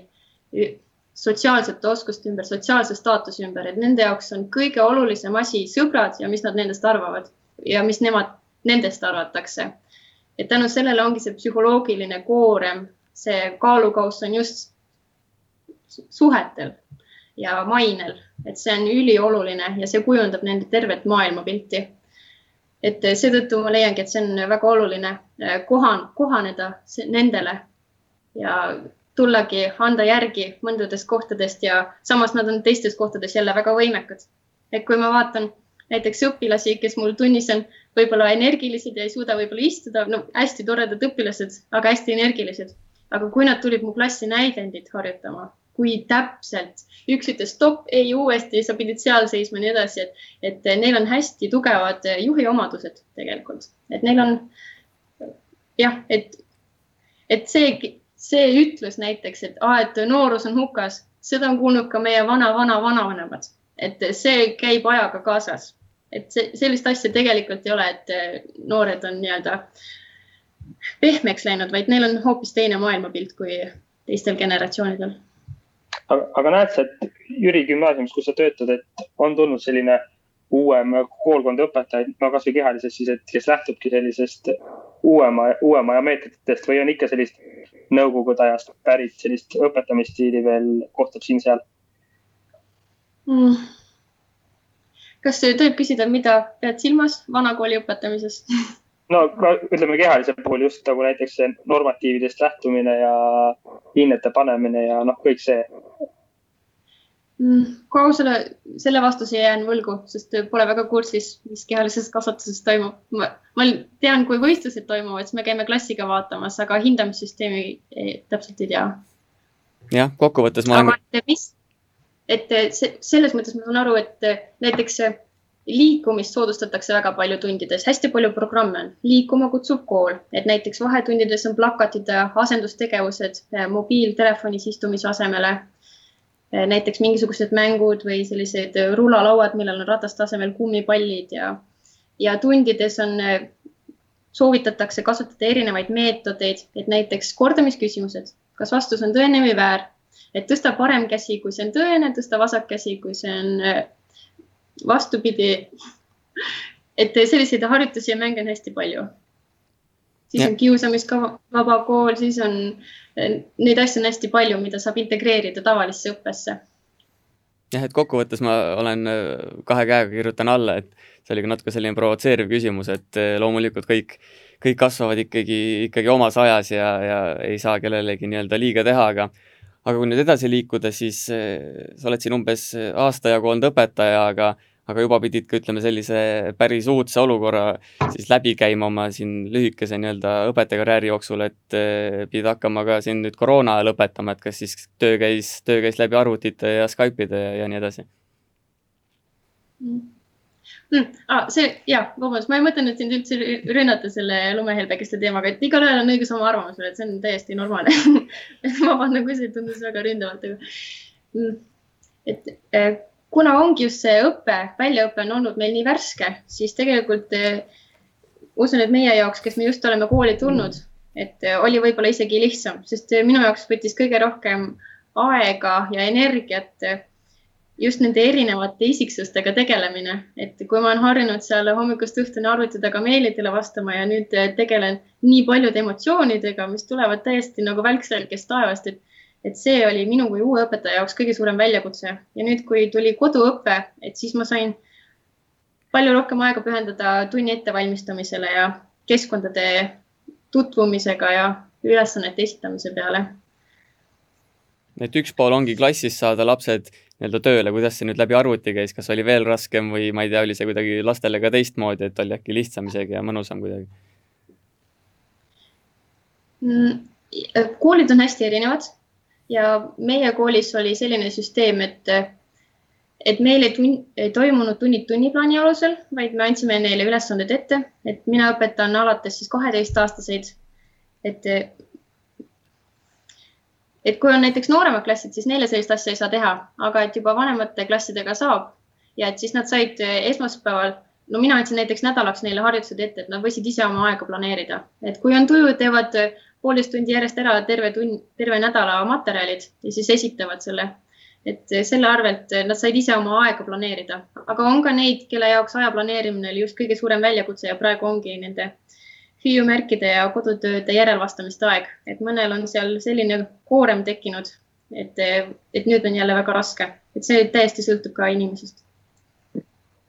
sotsiaalsete 1.13 1.87
oskuste 1.87 2.29
ümber, 2.29 2.45
sotsiaalse 2.45 2.95
staatuse 2.95 3.43
ümber, 3.45 3.67
et 3.67 3.77
nende 3.77 4.05
jaoks 4.05 4.31
on 4.37 4.47
kõige 4.53 4.81
olulisem 4.83 5.35
asi 5.35 5.65
sõbrad 5.69 6.19
ja 6.19 6.29
mis 6.29 6.43
nad 6.45 6.57
nendest 6.57 6.85
arvavad 6.85 7.29
ja 7.65 7.83
mis 7.83 8.01
nemad 8.01 8.37
nendest 8.63 9.03
arvatakse. 9.03 9.71
et 10.37 10.47
tänu 10.49 10.69
sellele 10.69 11.03
ongi 11.03 11.19
see 11.19 11.33
psühholoogiline 11.33 12.23
koorem, 12.25 12.87
see 13.13 13.57
kaalukauss 13.59 14.23
on 14.23 14.33
just 14.33 14.70
suhetel 16.09 16.71
ja 17.37 17.63
mainel, 17.65 18.15
et 18.45 18.57
see 18.57 18.73
on 18.73 18.87
ülioluline 18.87 19.73
ja 19.79 19.87
see 19.87 20.03
kujundab 20.05 20.43
nende 20.43 20.67
tervet 20.71 21.05
maailmapilti. 21.05 21.87
et 22.83 23.03
seetõttu 23.13 23.59
ma 23.61 23.71
leiangi, 23.71 24.01
et 24.01 24.09
see 24.09 24.21
on 24.23 24.49
väga 24.49 24.67
oluline 24.67 25.11
eh, 25.39 25.59
kohan, 25.67 26.07
kohaneda 26.15 26.71
nendele 27.07 27.59
ja 28.35 28.55
tullagi, 29.15 29.65
anda 29.77 30.03
järgi 30.07 30.47
mõndadest 30.65 31.07
kohtadest 31.07 31.63
ja 31.63 31.81
samas 32.03 32.33
nad 32.33 32.49
on 32.49 32.63
teistes 32.63 32.95
kohtades 32.97 33.35
jälle 33.35 33.55
väga 33.55 33.73
võimekad. 33.77 34.25
et 34.71 34.85
kui 34.85 34.97
ma 34.97 35.11
vaatan 35.13 35.51
näiteks 35.91 36.23
õpilasi, 36.29 36.77
kes 36.81 36.95
mul 36.97 37.13
tunnis 37.19 37.49
on 37.53 37.65
võib-olla 37.99 38.31
energilised 38.31 38.97
ja 38.97 39.03
ei 39.03 39.09
suuda 39.13 39.35
võib-olla 39.35 39.65
istuda, 39.67 40.05
no 40.07 40.23
hästi 40.33 40.63
toredad 40.63 41.03
õpilased, 41.03 41.57
aga 41.71 41.91
hästi 41.93 42.15
energilised. 42.17 42.75
aga 43.11 43.27
kui 43.29 43.45
nad 43.45 43.59
tulid 43.61 43.81
mu 43.83 43.93
klassi 43.93 44.27
näidendit 44.27 44.87
harjutama, 44.93 45.49
kui 45.77 45.97
täpselt. 46.07 46.83
üks 47.09 47.29
ütles 47.31 47.55
stopp, 47.55 47.87
ei 47.91 48.13
uuesti, 48.13 48.63
sa 48.63 48.75
pidid 48.77 48.99
seal 49.01 49.27
seisma 49.31 49.57
ja 49.57 49.61
nii 49.63 49.71
edasi, 49.71 50.03
et, 50.05 50.27
et 50.49 50.67
neil 50.79 50.97
on 50.99 51.07
hästi 51.09 51.49
tugevad 51.49 52.05
juhi 52.21 52.47
omadused 52.47 53.01
tegelikult, 53.17 53.65
et 53.89 54.03
neil 54.05 54.19
on 54.21 54.35
jah, 55.81 55.97
et, 56.09 56.35
et 57.29 57.47
see, 57.49 57.95
see 58.15 58.51
ütlus 58.61 58.99
näiteks, 59.01 59.43
et 59.47 59.61
aa, 59.61 59.79
et 59.85 59.97
noorus 60.07 60.45
on 60.49 60.59
hukas, 60.59 61.01
seda 61.21 61.49
on 61.49 61.59
kuulnud 61.61 61.89
ka 61.91 61.99
meie 62.03 62.21
vana-vana-vanavanemad, 62.27 63.49
et 63.77 64.05
see 64.17 64.51
käib 64.59 64.85
ajaga 64.91 65.23
kaasas, 65.25 65.71
et 66.11 66.29
see, 66.33 66.51
sellist 66.59 66.87
asja 66.87 67.11
tegelikult 67.13 67.65
ei 67.65 67.73
ole, 67.73 67.89
et 67.95 68.61
noored 68.67 69.03
on 69.09 69.19
nii-öelda 69.23 69.57
pehmeks 71.01 71.45
läinud, 71.47 71.73
vaid 71.73 71.89
neil 71.91 72.05
on 72.09 72.21
hoopis 72.23 72.53
teine 72.53 72.77
maailmapilt 72.81 73.33
kui 73.37 73.57
teistel 74.05 74.37
generatsioonidel 74.37 75.17
aga, 76.13 76.27
aga 76.39 76.53
näed 76.55 76.73
sa, 76.75 76.85
et 76.85 77.37
Jüri 77.41 77.63
gümnaasiumis, 77.69 78.13
kus 78.15 78.27
sa 78.29 78.35
töötad, 78.37 78.69
et 78.75 79.05
on 79.17 79.35
tulnud 79.37 79.63
selline 79.63 79.99
uuem 80.51 80.95
koolkond 81.23 81.61
õpetajaid, 81.63 82.15
no 82.19 82.29
kasvõi 82.33 82.55
kehalises 82.59 82.95
siis, 82.97 83.09
et 83.13 83.21
kes 83.31 83.47
lähtubki 83.47 83.91
sellisest 83.93 84.51
uuema, 85.07 85.51
uuema 85.63 85.95
aja 85.95 86.05
meetoditest 86.05 86.67
või 86.67 86.81
on 86.81 86.91
ikka 86.91 87.07
sellist 87.11 87.37
nõukogude 87.91 88.43
ajast 88.45 88.73
pärit 88.87 89.15
sellist 89.19 89.55
õpetamisstiili 89.55 90.43
veel 90.45 90.67
kohtab 90.97 91.23
siin-seal 91.25 91.61
mm.? 93.29 93.55
kas 95.23 95.41
tohib 95.43 95.75
küsida, 95.79 96.07
mida 96.09 96.37
pead 96.61 96.83
silmas 96.83 97.21
vanakooli 97.31 97.79
õpetamisest 97.81 98.51
no 99.11 99.25
ütleme 99.71 99.97
kehalise 99.99 100.35
puhul 100.43 100.65
just 100.67 100.87
nagu 100.87 101.03
näiteks 101.05 101.35
see 101.39 101.51
normatiividest 101.69 102.41
lähtumine 102.41 102.95
ja 102.99 103.13
hinnete 103.95 104.31
panemine 104.33 104.85
ja 104.87 105.03
noh, 105.07 105.17
kõik 105.25 105.41
see 105.43 105.59
mm,. 107.41 107.63
kui 107.91 108.01
ausale, 108.01 108.35
selle 108.81 109.01
vastuse 109.03 109.39
jään 109.39 109.65
võlgu, 109.67 109.97
sest 110.11 110.35
pole 110.51 110.67
väga 110.69 110.85
kursis, 110.91 111.33
mis 111.49 111.65
kehalises 111.69 112.09
kasvatuses 112.13 112.61
toimub. 112.67 112.99
ma 113.57 113.67
tean, 114.03 114.27
kui 114.29 114.41
võistlused 114.41 114.87
toimuvad, 114.89 115.27
siis 115.27 115.37
me 115.39 115.45
käime 115.47 115.65
klassiga 115.69 116.07
vaatamas, 116.09 116.59
aga 116.63 116.79
hindamissüsteemi 116.83 117.63
ei, 117.95 118.21
täpselt 118.29 118.61
ei 118.61 118.71
tea. 118.73 118.85
jah, 119.95 120.13
kokkuvõttes 120.21 120.69
ma 120.69 120.79
olen. 120.79 120.93
aga 120.95 121.25
mis, 121.27 121.49
et 122.31 122.47
see, 122.77 122.95
selles 123.03 123.35
mõttes 123.37 123.57
ma 123.57 123.67
saan 123.67 123.83
aru, 123.83 123.97
et 123.99 124.31
näiteks 124.63 125.01
liikumist 125.67 126.33
soodustatakse 126.33 126.93
väga 126.93 127.11
palju 127.17 127.37
tundides, 127.41 127.85
hästi 127.87 128.09
palju 128.13 128.31
programme 128.33 128.79
on. 128.79 128.91
liikuma 129.03 129.49
kutsub 129.49 129.85
kool, 129.85 130.15
et 130.33 130.45
näiteks 130.49 130.81
vahetundides 130.81 131.45
on 131.45 131.55
plakatid 131.55 132.07
ja 132.07 132.29
asendustegevused 132.35 133.43
eh, 133.53 133.67
mobiiltelefonis 133.69 134.67
istumise 134.67 135.09
asemele. 135.09 135.51
Eh, 136.51 136.65
näiteks 136.67 136.99
mingisugused 136.99 137.53
mängud 137.55 138.05
või 138.07 138.23
sellised 138.25 138.77
rullalauad, 138.95 139.55
millel 139.55 139.83
on 139.83 139.87
rataste 139.87 140.23
asemel 140.23 140.55
kummipallid 140.57 141.31
ja, 141.37 141.55
ja 142.19 142.37
tundides 142.41 142.99
on, 142.99 143.17
soovitatakse 144.31 145.03
kasutada 145.03 145.45
erinevaid 145.45 145.89
meetodeid, 145.89 146.65
et 146.75 146.87
näiteks 146.87 147.33
kordamisküsimused, 147.37 148.33
kas 148.57 148.71
vastus 148.71 149.01
on 149.03 149.13
tõene 149.15 149.41
või 149.43 149.55
väär, 149.55 149.89
et 150.33 150.47
tõsta 150.49 150.71
parem 150.77 151.07
käsi, 151.11 151.39
kui 151.43 151.51
see 151.51 151.67
on 151.67 151.73
tõene, 151.75 152.13
tõsta 152.15 152.39
vasak 152.39 152.69
käsi, 152.69 152.97
kui 153.03 153.15
see 153.17 153.31
on 153.31 153.51
vastupidi. 154.87 155.67
et 156.97 157.13
selliseid 157.15 157.63
harjutusi 157.63 158.11
ja 158.11 158.17
mänge 158.17 158.41
on 158.41 158.47
hästi 158.47 158.71
palju. 158.71 159.05
siis 160.29 160.43
ja. 160.43 160.49
on 160.49 160.55
kiusamisvaba 160.55 161.83
kool, 161.87 162.15
siis 162.15 162.39
on, 162.39 162.57
neid 163.57 163.77
asju 163.77 164.01
on 164.01 164.09
hästi 164.09 164.27
palju, 164.31 164.59
mida 164.61 164.79
saab 164.79 164.97
integreerida 164.97 165.61
tavalisse 165.61 166.11
õppesse. 166.13 166.57
jah, 167.73 167.83
et 167.83 167.93
kokkuvõttes 167.93 168.41
ma 168.41 168.57
olen 168.77 169.07
kahe 169.65 169.85
käega 169.85 170.09
kirjutan 170.11 170.51
alla, 170.51 170.77
et 170.77 170.91
see 171.23 171.35
oli 171.35 171.45
ka 171.45 171.53
natuke 171.53 171.71
selline 171.71 171.95
provotseeriv 171.95 172.49
küsimus, 172.51 172.89
et 172.89 173.21
loomulikult 173.39 173.87
kõik, 173.87 174.17
kõik 174.63 174.77
kasvavad 174.77 175.19
ikkagi, 175.25 175.61
ikkagi 175.87 176.11
omas 176.11 176.37
ajas 176.37 176.71
ja, 176.71 176.89
ja 177.05 177.21
ei 177.45 177.59
saa 177.59 177.79
kellelegi 177.79 178.27
nii-öelda 178.27 178.59
liiga 178.59 178.83
teha, 178.87 179.07
aga 179.13 179.29
aga 179.81 179.97
kui 179.97 180.09
nüüd 180.09 180.21
edasi 180.21 180.49
liikuda, 180.51 180.91
siis 180.93 181.23
sa 181.25 182.09
oled 182.09 182.21
siin 182.21 182.35
umbes 182.37 182.71
aasta 182.77 183.33
jagu 183.33 183.49
olnud 183.51 183.71
õpetaja, 183.71 184.27
aga 184.29 184.53
aga 184.89 185.03
juba 185.05 185.19
pidid 185.23 185.47
ka 185.49 185.59
ütleme 185.61 185.83
sellise 185.83 186.21
päris 186.57 186.87
uudse 186.91 187.19
olukorra 187.21 187.65
siis 188.15 188.29
läbi 188.31 188.55
käima 188.59 188.89
oma 188.89 189.09
siin 189.13 189.45
lühikese 189.53 189.99
nii-öelda 190.01 190.33
õpetajakarjääri 190.51 191.11
jooksul, 191.11 191.45
et 191.47 191.77
eh, 191.77 192.23
pidid 192.31 192.49
hakkama 192.53 192.85
ka 192.87 193.01
siin 193.05 193.21
nüüd 193.25 193.37
koroona 193.39 193.77
ajal 193.77 193.93
õpetama, 193.93 194.35
et 194.35 194.41
kas 194.41 194.63
siis 194.63 194.77
töö 195.01 195.19
käis, 195.21 195.59
töö 195.67 195.83
käis 195.85 196.01
läbi 196.01 196.17
arvutite 196.17 196.79
ja 196.79 196.89
Skype'ide 196.91 197.45
ja, 197.45 197.53
ja 197.61 197.69
nii 197.71 197.83
edasi 197.83 198.07
mm.? 199.83 200.01
Mm, 200.91 201.05
ah, 201.31 201.45
see 201.51 201.69
ja, 201.87 202.01
vabandust, 202.19 202.49
ma 202.51 202.57
ei 202.59 202.63
mõtelnud 202.65 202.99
sind 202.99 203.13
üldse 203.15 203.37
rünnata 203.71 204.09
selle 204.11 204.39
lumehelbekeste 204.57 205.19
teemaga, 205.21 205.53
et 205.53 205.63
igalühel 205.63 206.01
on 206.01 206.11
õigus 206.11 206.33
oma 206.35 206.49
arvamusele, 206.49 206.91
et 206.91 206.99
see 206.99 207.07
on 207.07 207.21
täiesti 207.23 207.55
normaalne 207.55 207.93
vabandan, 208.83 209.23
kui 209.27 209.37
see 209.39 209.51
tundus 209.55 209.79
väga 209.83 210.03
ründavalt, 210.03 210.43
aga 210.43 211.39
mm, 211.39 211.55
et 212.33 212.51
eh, 212.75 212.89
kuna 213.31 213.57
ongi 213.63 213.87
just 213.87 214.03
see 214.03 214.21
õpe, 214.27 214.57
väljaõpe 214.79 215.23
on 215.23 215.35
olnud 215.39 215.59
meil 215.59 215.73
nii 215.75 215.85
värske, 215.87 216.31
siis 216.51 216.75
tegelikult 216.77 217.31
eh, 217.37 217.61
usun, 218.55 218.83
et 218.83 218.91
meie 218.93 219.13
jaoks, 219.15 219.43
kes 219.43 219.57
me 219.57 219.69
just 219.69 219.85
oleme 219.87 220.09
kooli 220.11 220.35
tulnud, 220.39 220.75
et 221.15 221.47
eh, 221.47 221.59
oli 221.59 221.79
võib-olla 221.83 222.11
isegi 222.11 222.41
lihtsam, 222.43 222.81
sest 222.87 223.13
eh, 223.15 223.23
minu 223.27 223.43
jaoks 223.45 223.69
võttis 223.71 223.95
kõige 223.97 224.19
rohkem 224.21 224.73
aega 225.21 225.85
ja 225.95 226.03
energiat 226.07 226.87
just 227.81 228.01
nende 228.03 228.21
erinevate 228.21 228.85
isiksustega 228.91 229.55
tegelemine, 229.55 230.17
et 230.37 230.59
kui 230.69 230.79
ma 230.79 230.91
olen 230.91 231.01
harjunud 231.01 231.43
seal 231.43 231.71
hommikust 231.75 232.19
õhtuni 232.21 232.47
arvuti 232.47 232.79
taga 232.83 233.01
meilidele 233.03 233.51
vastama 233.51 233.95
ja 233.95 234.03
nüüd 234.07 234.31
tegelen 234.59 234.99
nii 235.25 235.45
paljude 235.47 235.81
emotsioonidega, 235.81 236.67
mis 236.71 236.85
tulevad 236.87 237.23
täiesti 237.25 237.65
nagu 237.65 237.83
välkselgest 237.83 238.47
taevast, 238.51 238.91
et 238.91 239.01
et 239.45 239.57
see 239.57 239.81
oli 239.87 240.05
minu 240.05 240.27
kui 240.29 240.43
uue 240.45 240.63
õpetaja 240.67 241.01
jaoks 241.01 241.17
kõige 241.17 241.33
suurem 241.37 241.57
väljakutse 241.57 242.07
ja 242.11 242.45
nüüd, 242.45 242.63
kui 242.67 242.87
tuli 242.93 243.15
koduõpe, 243.17 243.77
et 244.05 244.17
siis 244.17 244.35
ma 244.37 244.45
sain 244.45 244.75
palju 245.91 246.13
rohkem 246.15 246.41
aega 246.45 246.63
pühendada 246.65 247.13
tunni 247.31 247.55
ettevalmistamisele 247.55 248.51
ja 248.53 248.67
keskkondade 249.09 249.67
tutvumisega 250.53 251.31
ja 251.33 251.45
ülesannete 251.83 252.43
esitamise 252.45 252.93
peale. 252.95 253.25
et 255.01 255.15
üks 255.17 255.33
pool 255.33 255.55
ongi 255.55 255.75
klassis 255.75 256.19
saada 256.19 256.45
lapsed 256.45 256.91
nii-öelda 256.93 257.39
tööle, 257.41 257.71
kuidas 257.73 257.97
see 257.97 258.05
nüüd 258.09 258.19
läbi 258.21 258.35
arvuti 258.37 258.73
käis, 258.75 258.93
kas 258.93 259.09
oli 259.13 259.25
veel 259.25 259.45
raskem 259.47 259.89
või 259.93 260.11
ma 260.13 260.25
ei 260.25 260.29
tea, 260.29 260.41
oli 260.45 260.55
see 260.57 260.67
kuidagi 260.69 261.01
lastele 261.05 261.41
ka 261.41 261.49
teistmoodi, 261.53 262.09
et 262.09 262.19
oli 262.21 262.37
äkki 262.37 262.53
lihtsam 262.53 262.89
isegi 262.91 263.17
ja 263.17 263.25
mõnusam 263.25 263.61
kuidagi 263.63 263.87
mm,? 266.61 266.99
koolid 267.79 268.11
on 268.11 268.21
hästi 268.21 268.45
erinevad 268.45 268.85
ja 269.51 269.71
meie 269.97 270.31
koolis 270.37 270.71
oli 270.79 270.95
selline 270.95 271.29
süsteem, 271.33 271.81
et, 271.83 272.09
et 273.25 273.39
meil 273.43 273.67
ei, 273.67 273.73
tun, 273.75 273.93
ei 274.17 274.31
toimunud 274.31 274.79
tunnid 274.79 275.05
tunniplaani 275.09 275.59
alusel, 275.59 275.97
vaid 276.15 276.35
me 276.39 276.47
andsime 276.47 276.79
neile 276.79 277.07
ülesanded 277.09 277.51
ette, 277.51 277.81
et 278.07 278.23
mina 278.31 278.51
õpetan 278.55 278.95
alates 278.95 279.41
siis 279.41 279.51
kaheteistaastaseid. 279.51 280.53
et 281.23 281.45
et 284.05 284.17
kui 284.19 284.31
on 284.33 284.41
näiteks 284.41 284.69
nooremad 284.69 285.03
klassid, 285.05 285.33
siis 285.35 285.45
neile 285.45 285.67
sellist 285.69 285.91
asja 285.93 286.11
ei 286.11 286.17
saa 286.17 286.29
teha, 286.29 286.53
aga 286.87 287.03
et 287.05 287.15
juba 287.15 287.35
vanemate 287.37 287.85
klassidega 287.85 288.33
saab 288.33 288.71
ja 289.17 289.27
et 289.27 289.39
siis 289.39 289.53
nad 289.53 289.67
said 289.69 289.99
esmaspäeval, 290.01 290.95
no 291.29 291.41
mina 291.43 291.59
andsin 291.59 291.77
näiteks 291.77 292.01
nädalaks 292.03 292.41
neile 292.43 292.63
harjutused 292.65 292.99
ette, 292.99 293.25
et 293.25 293.29
nad 293.29 293.43
võisid 293.43 293.67
ise 293.67 293.85
oma 293.85 294.07
aega 294.09 294.25
planeerida, 294.25 294.81
et 295.05 295.19
kui 295.21 295.35
on 295.37 295.45
tuju, 295.47 295.75
teevad 295.77 296.17
poolteist 296.61 296.91
tundi 296.93 297.15
järjest 297.15 297.39
ära 297.41 297.55
terve 297.67 297.91
tund, 297.95 298.19
terve 298.37 298.59
nädala 298.61 298.99
materjalid 299.09 299.65
ja 299.83 299.91
siis 299.91 300.09
esitavad 300.09 300.61
selle. 300.61 300.89
et 301.45 301.71
selle 301.89 302.05
arvelt 302.05 302.51
nad 302.69 302.77
said 302.77 302.93
ise 302.95 303.15
oma 303.17 303.39
aega 303.47 303.63
planeerida, 303.65 304.19
aga 304.45 304.65
on 304.69 304.83
ka 304.85 304.91
neid, 304.93 305.23
kelle 305.29 305.47
jaoks 305.49 305.73
aja 305.75 305.87
planeerimine 305.91 306.51
oli 306.51 306.61
just 306.61 306.77
kõige 306.77 306.93
suurem 306.99 307.21
väljakutse 307.21 307.65
ja 307.67 307.73
praegu 307.79 308.05
ongi 308.05 308.35
nende 308.37 308.67
hüüumärkide 309.45 310.11
ja 310.13 310.27
kodutööde 310.35 310.93
järelvastamiste 310.93 311.65
aeg, 311.65 311.89
et 312.05 312.21
mõnel 312.21 312.53
on 312.53 312.67
seal 312.69 312.93
selline 313.01 313.39
koorem 313.65 314.03
tekkinud, 314.05 314.51
et, 314.93 315.17
et 315.73 315.89
nüüd 315.89 316.05
on 316.05 316.19
jälle 316.19 316.35
väga 316.37 316.55
raske, 316.59 316.91
et 317.17 317.25
see 317.25 317.47
täiesti 317.53 317.85
sõltub 317.85 318.13
ka 318.17 318.29
inimesest. 318.35 318.83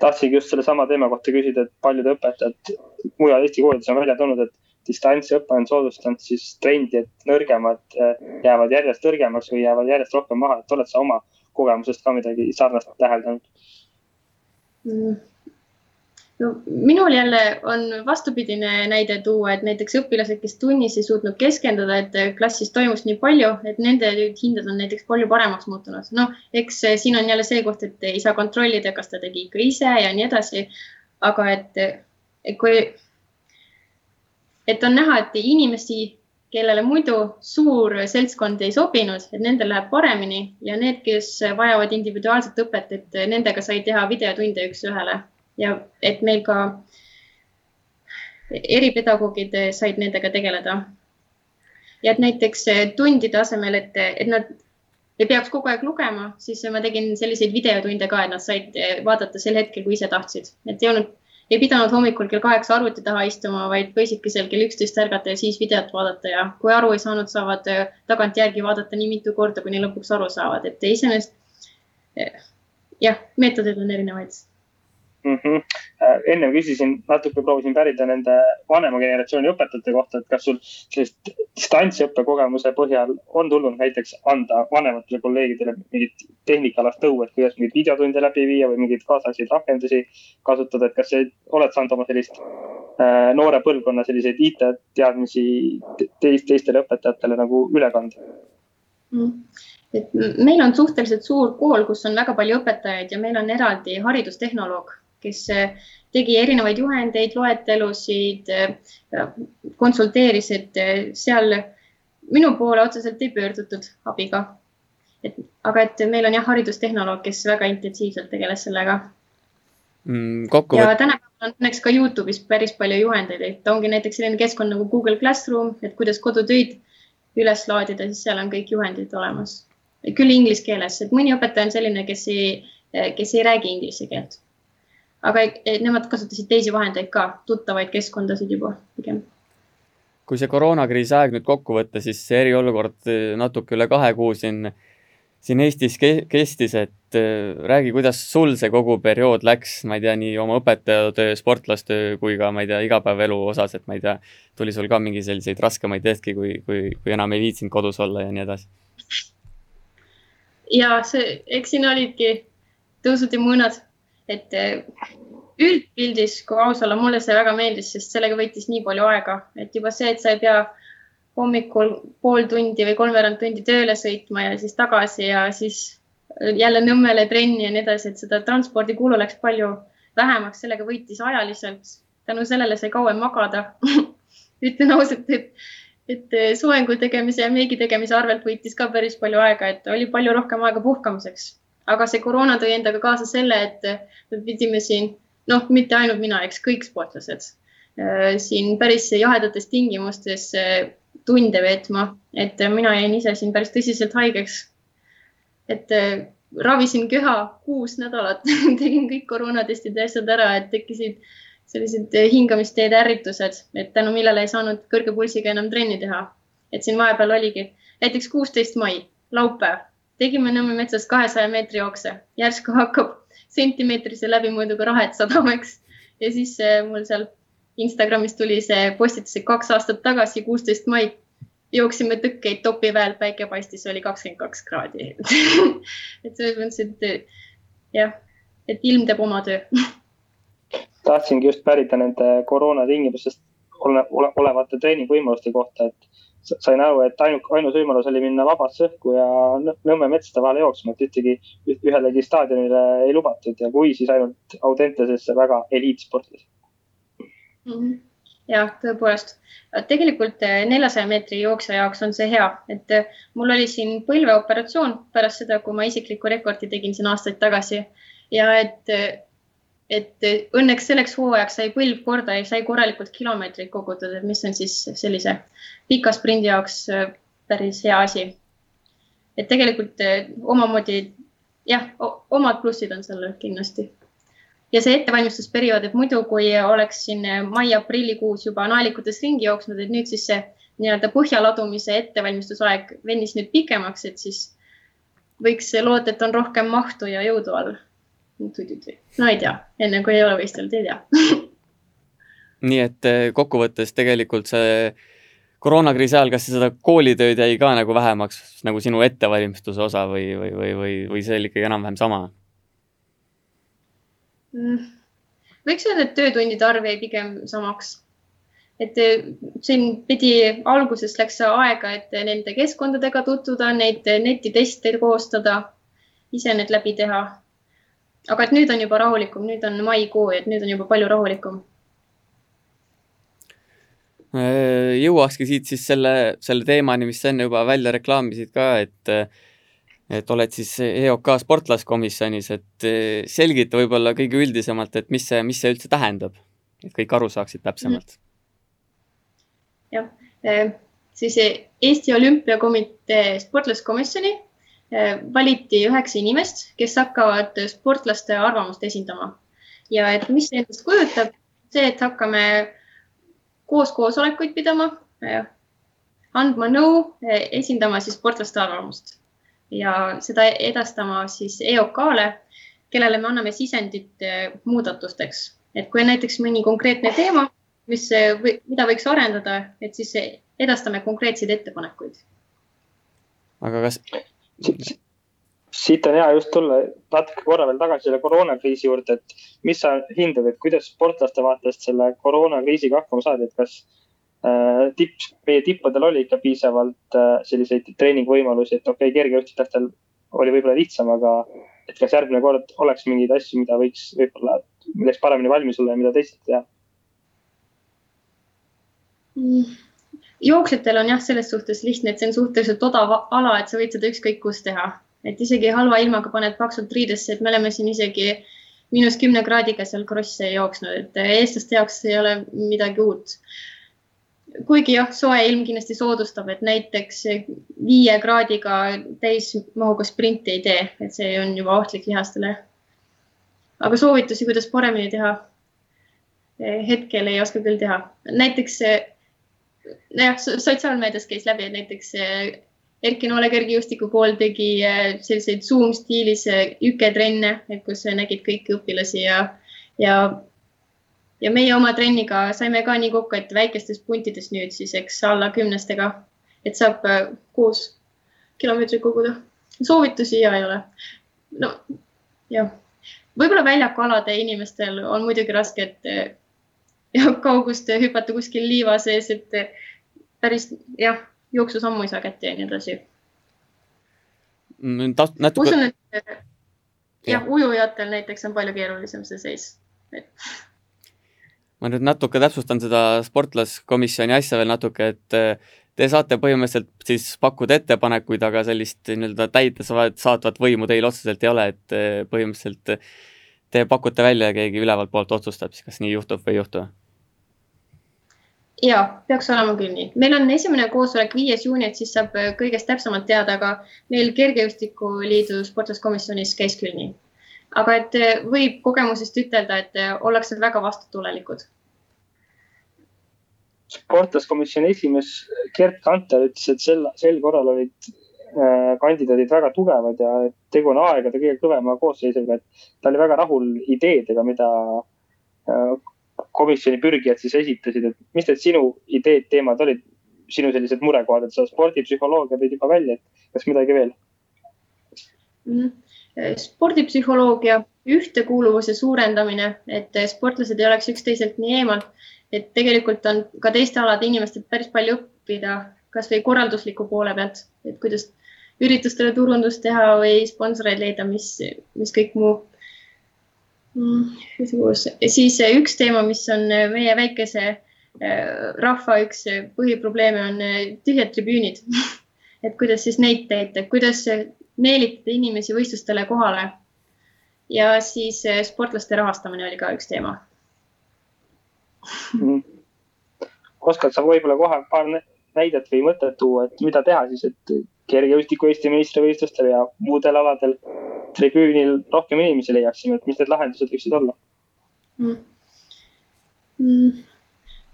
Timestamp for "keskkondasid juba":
137.92-138.74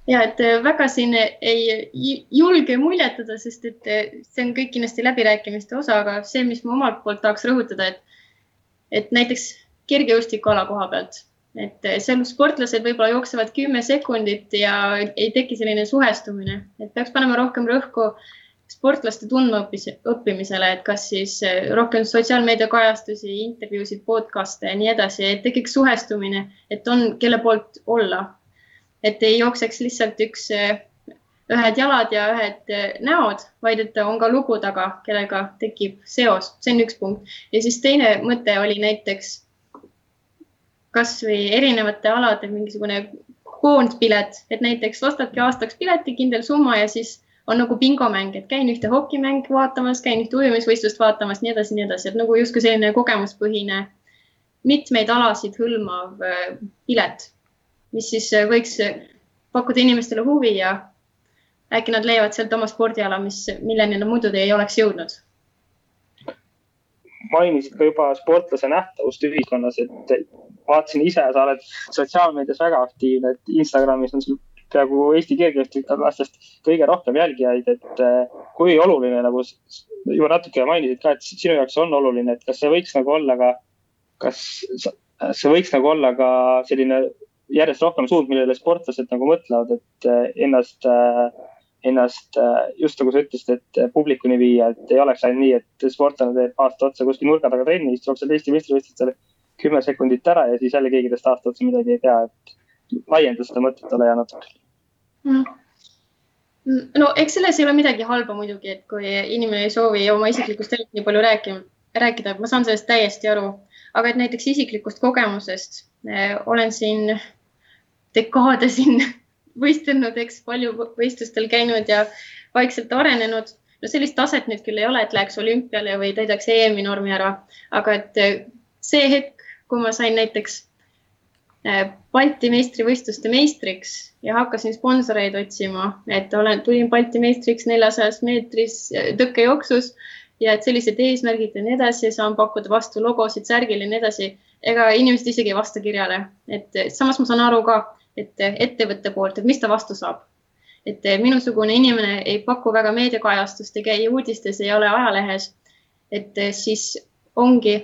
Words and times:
ja 0.09 0.25
et 0.27 0.41
äh, 0.41 0.59
väga 0.65 0.89
siin 0.91 1.15
ei 1.19 2.27
julge 2.35 2.79
muljetada, 2.81 3.39
sest 3.39 3.69
et 3.69 3.91
äh, 3.91 4.19
see 4.27 4.47
on 4.47 4.55
kõik 4.57 4.73
kindlasti 4.75 5.05
läbirääkimiste 5.07 5.77
osa, 5.79 6.01
aga 6.03 6.21
see, 6.27 6.45
mis 6.49 6.65
ma 6.65 6.77
omalt 6.79 7.03
poolt 7.05 7.23
tahaks 7.25 7.47
rõhutada, 7.49 7.93
et, 7.93 8.21
et 8.91 9.13
näiteks 9.15 9.51
kergejõustikuala 9.91 10.67
koha 10.71 10.89
pealt 10.93 11.23
et 11.59 11.89
eh, 11.89 11.99
seal 12.03 12.23
sportlased 12.29 12.85
võib-olla 12.87 13.17
jooksevad 13.17 13.51
kümme 13.57 13.83
sekundit 13.85 14.55
ja 14.55 14.75
ei 15.01 15.31
teki 15.35 15.59
selline 15.59 15.85
suhestumine, 15.89 16.61
et 16.81 16.93
peaks 16.95 17.13
panema 17.15 17.39
rohkem 17.41 17.67
rõhku 17.69 18.13
sportlaste 18.69 19.27
tundmaõppimisele, 19.31 20.73
et 20.77 20.83
kas 20.87 21.09
siis 21.11 21.39
eh, 21.47 21.71
rohkem 21.77 22.07
sotsiaalmeedia 22.09 22.69
kajastusi, 22.73 23.33
intervjuusid, 23.47 24.05
podcast'e 24.07 24.71
ja 24.71 24.77
nii 24.79 24.93
edasi, 24.95 25.25
et 25.27 25.43
tekiks 25.47 25.75
suhestumine, 25.79 26.47
et 26.71 26.87
on, 26.89 27.09
kelle 27.19 27.41
poolt 27.45 27.83
olla. 27.87 28.27
et 29.03 29.23
ei 29.23 29.37
jookseks 29.39 29.81
lihtsalt 29.81 30.21
üks, 30.21 30.49
eh, 30.51 30.81
ühed 31.55 31.79
jalad 31.79 32.11
ja 32.13 32.25
ühed 32.35 32.73
näod, 33.07 33.45
vaid 33.63 33.81
et 33.81 33.99
on 34.03 34.19
ka 34.21 34.29
lugu 34.29 34.59
taga, 34.61 34.89
kellega 35.07 35.45
tekib 35.63 36.03
seos, 36.05 36.51
see 36.61 36.75
on 36.75 36.83
üks 36.85 36.99
punkt. 36.99 37.37
ja 37.53 37.63
siis 37.63 37.81
teine 37.81 38.19
mõte 38.23 38.59
oli 38.61 38.79
näiteks 38.83 39.48
kasvõi 40.97 41.49
erinevate 41.57 42.09
alade 42.09 42.49
mingisugune 42.51 43.01
koondpilet, 43.61 44.45
et 44.51 44.61
näiteks 44.61 45.03
ostadki 45.03 45.41
aastaks 45.43 45.77
pileti, 45.79 46.15
kindel 46.19 46.45
summa 46.47 46.77
ja 46.79 46.89
siis 46.89 47.19
on 47.49 47.59
nagu 47.59 47.77
bingomäng, 47.81 48.37
et 48.37 48.47
käin 48.49 48.69
ühte 48.69 48.91
hokimäng 48.93 49.47
vaatamas, 49.51 50.03
käin 50.05 50.21
ühte 50.25 50.37
ujumisvõistlust 50.37 51.01
vaatamas, 51.01 51.41
nii 51.43 51.55
edasi, 51.55 51.75
nii 51.75 51.87
edasi, 51.89 52.11
et 52.11 52.19
nagu 52.21 52.37
justkui 52.37 52.63
selline 52.65 52.93
kogemuspõhine, 52.97 53.87
mitmeid 54.69 55.11
alasid 55.13 55.57
hõlmav 55.59 56.21
äh, 56.25 56.43
pilet, 56.87 57.31
mis 57.97 58.11
siis 58.13 58.29
äh, 58.37 58.45
võiks 58.51 58.77
pakkuda 59.57 59.81
inimestele 59.81 60.25
huvi 60.27 60.59
ja 60.59 60.75
äkki 61.73 61.95
nad 61.95 62.05
leiavad 62.05 62.37
sealt 62.37 62.53
oma 62.53 62.69
spordiala, 62.69 63.19
mis, 63.23 63.47
milleni 63.63 63.99
nad 63.99 64.09
muidu 64.09 64.31
ei 64.35 64.53
oleks 64.53 64.79
jõudnud. 64.79 65.17
Mainisid 67.33 67.75
ka 67.77 67.89
juba 67.89 68.13
sportlase 68.17 68.69
nähtavust 68.71 69.25
ühiskonnas, 69.27 69.81
et 69.83 70.13
vaatasin 70.69 71.05
ise, 71.07 71.25
sa 71.35 71.45
oled 71.45 71.65
sotsiaalmeedias 71.97 72.61
väga 72.63 72.83
aktiivne, 72.87 73.35
et 73.35 73.57
Instagramis 73.63 74.15
on 74.17 74.25
sul 74.25 74.39
peaaegu 74.73 75.13
Eesti 75.17 75.37
kergejõustiklastest 75.41 76.35
kõige 76.67 76.89
rohkem 76.89 77.17
jälgijaid, 77.17 77.69
et 77.73 78.03
eh, 78.05 78.41
kui 78.57 78.77
oluline 78.81 79.23
nagu 79.25 79.43
juba 79.43 80.33
natuke 80.35 80.67
mainisid 80.69 81.01
ka, 81.05 81.17
et 81.17 81.25
sinu 81.25 81.57
jaoks 81.57 81.79
on 81.81 81.95
oluline, 82.01 82.37
et 82.37 82.45
kas 82.45 82.61
see 82.61 82.73
võiks 82.73 82.93
nagu 82.97 83.15
olla 83.17 83.39
ka, 83.41 83.53
kas 84.25 84.43
see 85.41 85.53
võiks 85.53 85.73
nagu 85.75 85.95
olla 85.95 86.13
ka 86.19 86.31
selline 86.69 87.07
järjest 87.55 87.85
rohkem 87.85 88.09
suund, 88.11 88.29
millele 88.29 88.57
sportlased 88.57 89.09
nagu 89.13 89.31
mõtlevad, 89.31 89.79
et 89.79 90.11
eh, 90.13 90.27
ennast 90.49 90.89
äh, 90.89 91.31
ennast 91.87 92.37
äh, 92.37 92.69
just 92.77 92.99
nagu 93.01 93.13
sa 93.15 93.23
ütlesid, 93.23 93.59
et 93.59 93.81
äh, 93.81 93.91
publikuni 93.95 94.39
viia, 94.41 94.73
et 94.75 94.93
ei 94.93 95.01
oleks 95.03 95.25
ainult 95.25 95.45
nii, 95.45 95.61
et 95.61 95.91
sportlane 95.95 96.35
teeb 96.37 96.63
aasta 96.65 96.91
otsa 96.91 97.07
kuskil 97.07 97.31
nurga 97.31 97.51
taga 97.53 97.67
trenni, 97.69 97.95
siis 97.97 98.09
jookseb 98.11 98.35
Eesti 98.35 98.55
meistrivõistlustel 98.55 99.13
kümme 99.63 99.83
sekundit 99.83 100.27
ära 100.29 100.47
ja 100.53 100.59
siis 100.59 100.75
jälle 100.75 100.91
keegi 100.91 101.11
tast 101.13 101.27
aasta 101.27 101.51
otsa 101.51 101.67
midagi 101.67 101.97
ei 101.97 102.03
tea, 102.03 102.19
et 102.29 103.03
laienda 103.11 103.45
seda 103.45 103.63
mõtet 103.65 103.97
ole 103.97 104.09
hea 104.09 104.19
natuke 104.19 104.53
mm. 105.25 105.45
no 107.03 107.11
eks 107.17 107.39
selles 107.39 107.59
ei 107.59 107.67
ole 107.67 107.77
midagi 107.79 108.07
halba 108.09 108.37
muidugi, 108.39 108.77
et 108.77 108.85
kui 108.91 109.09
inimene 109.09 109.67
ei 109.67 109.75
soovi 109.75 110.07
oma 110.13 110.31
isiklikust 110.33 110.77
elust 110.77 110.95
nii 110.97 111.07
palju 111.07 111.25
rääkima, 111.25 111.63
rääkida, 112.05 112.37
ma 112.39 112.51
saan 112.51 112.67
sellest 112.69 112.89
täiesti 112.89 113.31
aru, 113.33 113.53
aga 113.99 114.13
et 114.13 114.21
näiteks 114.21 114.51
isiklikust 114.55 115.01
kogemusest 115.05 115.85
eh, 116.09 116.37
olen 116.47 116.73
siin 116.73 117.15
dekaade 118.17 118.69
siin 118.73 119.03
võistelnud, 119.63 120.19
eks 120.23 120.43
palju 120.47 120.75
võistlustel 120.99 121.49
käinud 121.51 121.89
ja 121.91 122.05
vaikselt 122.55 122.93
arenenud. 122.93 123.57
no 123.83 123.89
sellist 123.89 124.17
taset 124.19 124.49
nüüd 124.51 124.63
küll 124.67 124.81
ei 124.81 124.87
ole, 124.89 125.03
et 125.03 125.13
läheks 125.15 125.39
olümpiale 125.39 125.99
või 126.01 126.15
täidaks 126.15 126.49
EM-i 126.51 126.83
normi 126.83 127.13
ära, 127.15 127.35
aga 127.71 127.95
et 127.95 128.23
eh, 128.23 128.39
see 128.81 129.11
hetk, 129.11 129.38
kui 129.69 129.81
ma 129.83 129.93
sain 129.93 130.17
näiteks 130.19 130.59
eh, 131.65 131.91
Balti 132.13 132.51
meistrivõistluste 132.51 133.31
meistriks 133.33 133.95
ja 134.25 134.39
hakkasin 134.39 134.75
sponsoreid 134.75 135.37
otsima, 135.39 135.91
et 136.09 136.35
olen, 136.35 136.63
tulin 136.67 136.91
Balti 136.91 137.21
meistriks 137.23 137.69
neljasajas 137.71 138.23
meetris 138.27 138.81
eh, 138.93 139.13
tõkkejooksus 139.21 139.93
ja 140.41 140.55
et 140.55 140.67
sellised 140.67 140.99
eesmärgid 141.03 141.57
ja 141.59 141.65
nii 141.67 141.77
edasi, 141.77 142.13
saan 142.15 142.37
pakkuda 142.39 142.71
vastu 142.71 143.03
logosid 143.03 143.49
särgil 143.49 143.83
ja 143.83 143.91
nii 143.91 144.03
edasi. 144.03 144.37
ega 144.63 144.89
inimesed 144.91 145.29
isegi 145.31 145.53
ei 145.53 145.55
vasta 145.55 145.81
kirjale, 145.81 146.17
et 146.49 146.75
samas 146.91 147.21
ma 147.23 147.27
saan 147.27 147.41
aru 147.45 147.63
ka 147.63 147.77
et 148.19 148.43
ettevõtte 148.49 149.13
poolt, 149.15 149.39
et 149.39 149.47
mis 149.47 149.61
ta 149.63 149.71
vastu 149.71 149.97
saab. 149.99 150.25
et 150.87 151.05
minusugune 151.21 151.75
inimene 151.77 152.23
ei 152.25 152.39
paku 152.47 152.73
väga 152.73 152.95
meediakajastust, 152.97 153.77
ei 153.77 153.83
käi 153.85 154.07
uudistes, 154.09 154.61
ei 154.61 154.73
ole 154.73 154.89
ajalehes. 154.89 155.53
et 156.11 156.39
siis 156.53 156.97
ongi 157.37 157.75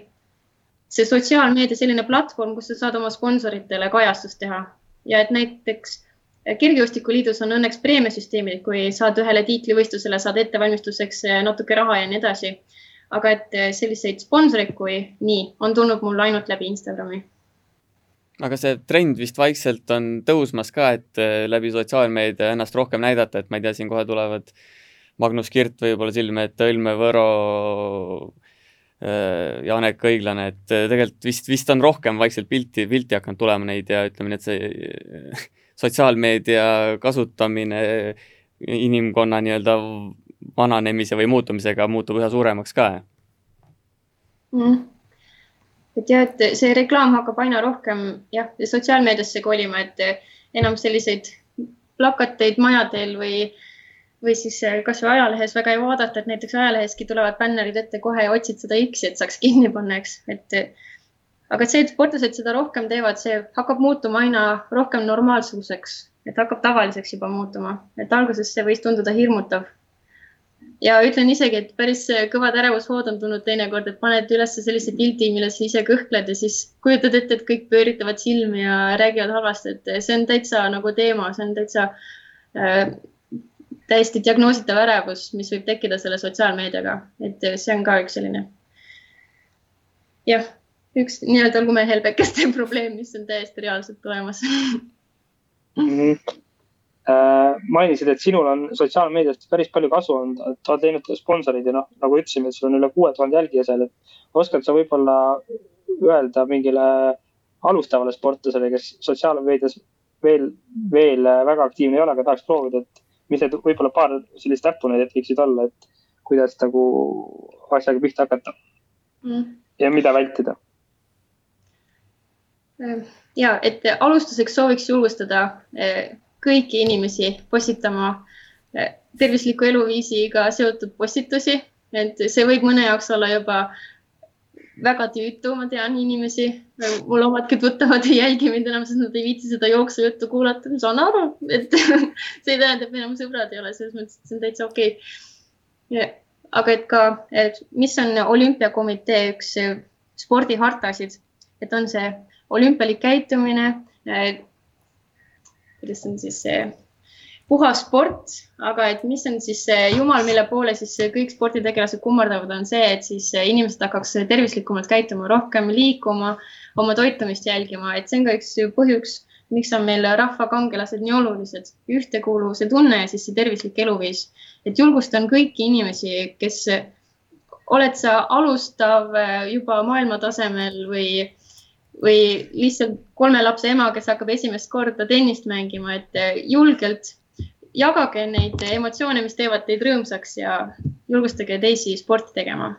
see 0.95 1.07
sotsiaalmeedia 1.09 1.79
selline 1.79 2.05
platvorm, 2.07 2.55
kus 2.55 2.71
sa 2.71 2.79
saad 2.85 2.99
oma 3.01 3.11
sponsoritele 3.11 3.91
kajastust 3.93 4.39
teha 4.43 4.63
ja 5.11 5.21
et 5.25 5.33
näiteks 5.35 6.01
kergejõustikuliidus 6.61 7.41
on 7.45 7.57
õnneks 7.57 7.81
preemiasüsteemid, 7.83 8.61
kui 8.67 8.87
saad 8.93 9.19
ühele 9.21 9.43
tiitlivõistlusele, 9.49 10.19
saad 10.21 10.41
ettevalmistuseks 10.43 11.25
natuke 11.47 11.77
raha 11.79 12.03
ja 12.03 12.09
nii 12.11 12.21
edasi. 12.21 12.57
aga 13.15 13.31
et 13.31 13.53
selliseid 13.77 14.23
sponsoreid 14.25 14.73
kui 14.75 14.95
nii 15.21 15.43
on 15.61 15.75
tulnud 15.77 16.01
mul 16.03 16.21
ainult 16.25 16.49
läbi 16.51 16.67
Instagrami 16.67 17.21
aga 18.43 18.57
see 18.59 18.79
trend 18.91 19.19
vist 19.21 19.37
vaikselt 19.39 19.91
on 19.95 20.09
tõusmas 20.27 20.73
ka, 20.75 20.89
et 20.99 21.21
läbi 21.51 21.71
sotsiaalmeedia 21.71 22.51
ennast 22.55 22.75
rohkem 22.75 23.05
näidata, 23.05 23.39
et 23.39 23.51
ma 23.51 23.61
ei 23.61 23.67
tea, 23.67 23.75
siin 23.77 23.91
kohe 23.93 24.03
tulevad 24.09 24.51
Magnus 25.23 25.51
Kirt 25.55 25.79
võib-olla 25.85 26.15
silme 26.15 26.49
ette, 26.49 26.67
Õlme 26.73 26.97
Võro, 26.99 27.27
Janek 29.67 30.05
Õiglane, 30.09 30.47
et 30.53 30.73
äh, 30.73 30.87
tegelikult 30.91 31.29
vist, 31.29 31.49
vist 31.51 31.71
on 31.75 31.83
rohkem 31.85 32.21
vaikselt 32.21 32.49
pilti, 32.49 32.87
pilti 32.89 33.19
hakanud 33.19 33.41
tulema 33.41 33.69
neid 33.69 33.91
ja 33.93 34.05
ütleme 34.09 34.33
nii, 34.33 34.39
et 34.41 34.47
see 34.47 35.49
sotsiaalmeedia 35.83 36.65
kasutamine 37.03 37.83
inimkonna 38.65 39.41
nii-öelda 39.45 39.77
vananemise 40.57 41.19
või 41.19 41.29
muutumisega 41.33 41.89
muutub 41.91 42.21
üha 42.21 42.31
suuremaks 42.33 42.77
ka 42.77 42.89
mm. 44.55 44.83
Et 45.95 46.11
jah, 46.11 46.25
et 46.27 46.57
see 46.59 46.73
reklaam 46.75 47.13
hakkab 47.15 47.39
aina 47.45 47.61
rohkem 47.63 48.01
jah, 48.35 48.49
sotsiaalmeediasse 48.59 49.45
kolima, 49.45 49.85
et 49.85 50.01
enam 50.59 50.75
selliseid 50.81 51.29
plakateid 51.99 52.59
majadel 52.59 53.15
või, 53.21 53.37
või 54.25 54.35
siis 54.39 54.57
kasvõi 54.87 55.13
ajalehes 55.19 55.55
väga 55.57 55.75
ei 55.75 55.83
vaadata, 55.83 56.23
et 56.23 56.31
näiteks 56.31 56.57
ajaleheski 56.57 57.07
tulevad 57.09 57.37
bännerid 57.39 57.77
ette 57.77 58.01
kohe 58.05 58.25
ja 58.25 58.33
otsid 58.33 58.63
seda 58.63 58.79
X-i, 58.87 59.11
et 59.11 59.21
saaks 59.21 59.39
kinni 59.43 59.71
panna, 59.75 60.01
eks, 60.01 60.17
et 60.33 60.59
aga 61.55 61.69
see, 61.69 61.85
et 61.85 61.93
sportlased 61.93 62.37
seda 62.39 62.55
rohkem 62.57 62.89
teevad, 62.91 63.21
see 63.21 63.39
hakkab 63.59 63.81
muutuma 63.83 64.25
aina 64.25 64.45
rohkem 64.75 65.07
normaalsuseks, 65.09 65.97
et 66.29 66.41
hakkab 66.41 66.63
tavaliseks 66.65 67.17
juba 67.17 67.31
muutuma, 67.31 67.79
et 68.01 68.13
alguses 68.13 68.53
see 68.55 68.67
võis 68.67 68.83
tunduda 68.85 69.15
hirmutav. 69.17 69.69
Ja 70.83 70.97
ütlen 71.05 71.29
isegi, 71.31 71.61
et 71.61 71.73
päris 71.79 72.03
kõvad 72.33 72.57
ärevushood 72.61 73.07
on 73.13 73.19
tulnud 73.21 73.45
teinekord, 73.47 73.87
et 73.89 74.01
paned 74.01 74.31
üles 74.33 74.57
sellise 74.57 74.93
pildi, 74.97 75.31
milles 75.33 75.57
ise 75.65 75.85
kõhkled 75.87 76.29
ja 76.29 76.37
siis 76.37 76.59
kujutad 76.85 77.15
ette, 77.17 77.39
et 77.39 77.47
kõik 77.49 77.69
pööritavad 77.73 78.21
silmi 78.21 78.65
ja 78.65 78.79
räägivad 79.01 79.33
halvasti, 79.37 79.77
et 79.77 80.05
see 80.05 80.17
on 80.19 80.27
täitsa 80.29 80.65
nagu 80.73 80.93
teema, 80.97 81.31
see 81.37 81.47
on 81.47 81.55
täitsa 81.57 81.87
äh, 82.59 82.97
täiesti 83.89 84.23
diagnoositav 84.25 84.81
ärevus, 84.85 85.27
mis 85.39 85.53
võib 85.53 85.65
tekkida 85.67 85.99
selle 86.01 86.19
sotsiaalmeediaga, 86.23 86.99
et 87.29 87.49
see 87.61 87.75
on 87.77 87.85
ka 87.87 87.99
üks 88.05 88.17
selline 88.19 88.47
jah, 90.29 90.47
üks 90.97 91.21
nii-öelda 91.27 91.65
lumehelbekeste 91.67 92.49
probleem, 92.59 92.97
mis 93.01 93.13
on 93.19 93.29
täiesti 93.29 93.67
reaalselt 93.67 94.11
olemas 94.13 94.43
mm. 94.47 94.81
-hmm 95.77 96.41
Äh, 97.05 97.57
mainisid, 97.69 98.09
et 98.09 98.21
sinul 98.23 98.47
on 98.49 98.61
sotsiaalmeediast 98.73 99.43
päris 99.51 99.69
palju 99.73 99.91
kasu 99.93 100.15
olnud, 100.17 100.39
et 100.55 100.69
oled 100.73 100.81
teinud 100.81 101.03
ka 101.05 101.17
sponsorid 101.19 101.67
ja 101.69 101.75
noh, 101.77 101.85
nagu 102.01 102.17
ütlesime, 102.17 102.49
et 102.49 102.57
sul 102.57 102.71
on 102.71 102.79
üle 102.79 102.89
kuue 102.95 103.11
tuhande 103.13 103.37
jälgija 103.37 103.65
seal, 103.67 103.83
et 103.85 104.39
oskad 104.41 104.65
sa 104.65 104.73
võib-olla 104.73 105.17
öelda 105.99 106.47
mingile 106.49 106.87
alustavale 107.69 108.15
sportlasele, 108.17 108.71
kes 108.73 108.87
sotsiaalmeedias 109.05 109.77
veel, 110.25 110.49
veel 110.95 111.29
väga 111.51 111.69
aktiivne 111.69 112.01
ei 112.01 112.07
ole, 112.07 112.15
aga 112.17 112.25
tahaks 112.31 112.49
proovida, 112.49 112.81
et 112.81 113.04
mis 113.33 113.41
need 113.41 113.57
võib-olla 113.57 113.91
paar 113.95 114.19
sellist 114.41 114.67
näpunäidet 114.67 115.15
võiksid 115.17 115.41
olla, 115.41 115.69
et 115.69 115.89
kuidas 116.25 116.57
nagu 116.61 116.83
asjaga 117.75 118.01
pihta 118.01 118.27
hakata 118.27 118.55
mm. 119.25 119.45
ja 119.81 119.91
mida 119.91 120.13
vältida? 120.15 120.57
ja 123.37 123.59
et 123.63 123.85
alustuseks 124.01 124.55
sooviks 124.55 124.89
julgustada 124.89 125.45
eh, 125.77 126.17
kõiki 126.45 126.83
inimesi 126.85 127.37
postitama 127.51 128.11
eh, 128.75 128.97
tervisliku 129.19 129.69
eluviisiga 129.69 130.49
seotud 130.51 130.97
postitusi, 130.99 131.61
et 131.95 132.19
see 132.27 132.47
võib 132.49 132.67
mõne 132.67 132.89
jaoks 132.89 133.11
olla 133.15 133.31
juba 133.31 133.59
väga 134.83 135.07
tüütu, 135.15 135.55
ma 135.55 135.69
tean 135.71 135.97
inimesi, 135.99 136.49
mul 137.07 137.23
omadki 137.29 137.59
tuttavad 137.63 138.07
ei 138.09 138.19
jälgi 138.19 138.51
mind 138.51 138.69
enam, 138.71 138.85
sest 138.89 139.01
nad 139.01 139.15
ei 139.15 139.25
viitsi 139.29 139.53
seda 139.53 139.71
jooksujuttu 139.71 140.29
kuulata, 140.33 140.73
ma 140.73 140.81
saan 140.83 141.01
aru, 141.03 141.25
et 141.49 141.75
see 142.45 142.57
ei 142.57 142.61
tähenda, 142.61 142.87
et 142.87 142.93
me 142.93 143.03
enam 143.03 143.17
sõbrad 143.19 143.55
ei 143.55 143.63
ole, 143.63 143.73
selles 143.77 143.95
mõttes, 143.95 144.19
et 144.19 144.31
see 144.31 144.37
on 144.39 144.45
täitsa 144.45 144.67
okei. 144.67 144.95
Okay.. 145.93 146.13
aga 146.55 146.75
et 146.75 146.87
ka, 146.91 147.03
et 147.45 147.61
mis 147.75 147.95
on 148.03 148.19
olümpiakomitee 148.25 149.25
üks 149.35 149.55
spordihartasid, 150.25 151.19
et 151.63 151.73
on 151.75 151.87
see 151.91 152.07
olümpialik 152.55 153.03
käitumine, 153.03 153.69
kuidas 155.81 156.07
on 156.09 156.19
siis 156.23 156.41
see 156.47 156.65
puhas 157.49 157.83
sport, 157.85 158.33
aga 158.71 158.87
et 158.95 159.03
mis 159.05 159.25
on 159.29 159.37
siis 159.45 159.61
see 159.67 159.91
jumal, 159.95 160.25
mille 160.25 160.47
poole 160.49 160.73
siis 160.79 160.95
kõik 161.13 161.35
sporditegelased 161.35 162.01
kummardavad, 162.05 162.51
on 162.57 162.65
see, 162.69 162.83
et 162.95 163.05
siis 163.05 163.29
inimesed 163.37 163.83
hakkaks 163.85 164.17
tervislikumalt 164.31 164.89
käituma, 164.91 165.29
rohkem 165.31 165.69
liikuma, 165.73 166.35
oma 166.81 166.97
toitumist 166.97 167.47
jälgima, 167.47 167.97
et 167.99 168.09
see 168.09 168.23
on 168.23 168.29
ka 168.29 168.37
üks 168.39 168.55
põhjus, 168.79 169.19
miks 169.53 169.73
on 169.77 169.85
meil 169.85 170.07
rahvakangelased 170.19 171.05
nii 171.05 171.13
olulised, 171.21 171.69
ühtekuuluvuse 171.93 172.69
tunne 172.71 173.03
ja 173.03 173.11
siis 173.11 173.27
see 173.29 173.37
tervislik 173.37 173.79
eluviis. 173.79 174.31
et 174.65 174.79
julgustan 174.81 175.29
kõiki 175.29 175.67
inimesi, 175.69 176.37
kes 176.41 176.63
oled 177.77 177.97
sa 178.01 178.23
alustav 178.33 179.13
juba 179.51 179.83
maailma 179.85 180.17
tasemel 180.23 180.87
või, 180.89 181.09
või 182.01 182.49
lihtsalt 182.57 182.97
kolme 183.15 183.43
lapse 183.45 183.69
ema, 183.69 183.91
kes 183.93 184.09
hakkab 184.09 184.33
esimest 184.33 184.71
korda 184.73 185.05
tennist 185.07 185.45
mängima, 185.51 186.01
et 186.01 186.49
julgelt 186.49 187.13
jagage 187.75 188.25
neid 188.31 188.63
emotsioone, 188.71 189.23
mis 189.25 189.37
teevad 189.39 189.67
teid 189.67 189.83
rõõmsaks 189.85 190.39
ja 190.39 190.57
julgustage 191.11 191.59
teisi 191.63 191.97
sporti 191.99 192.35
tegema. 192.41 192.75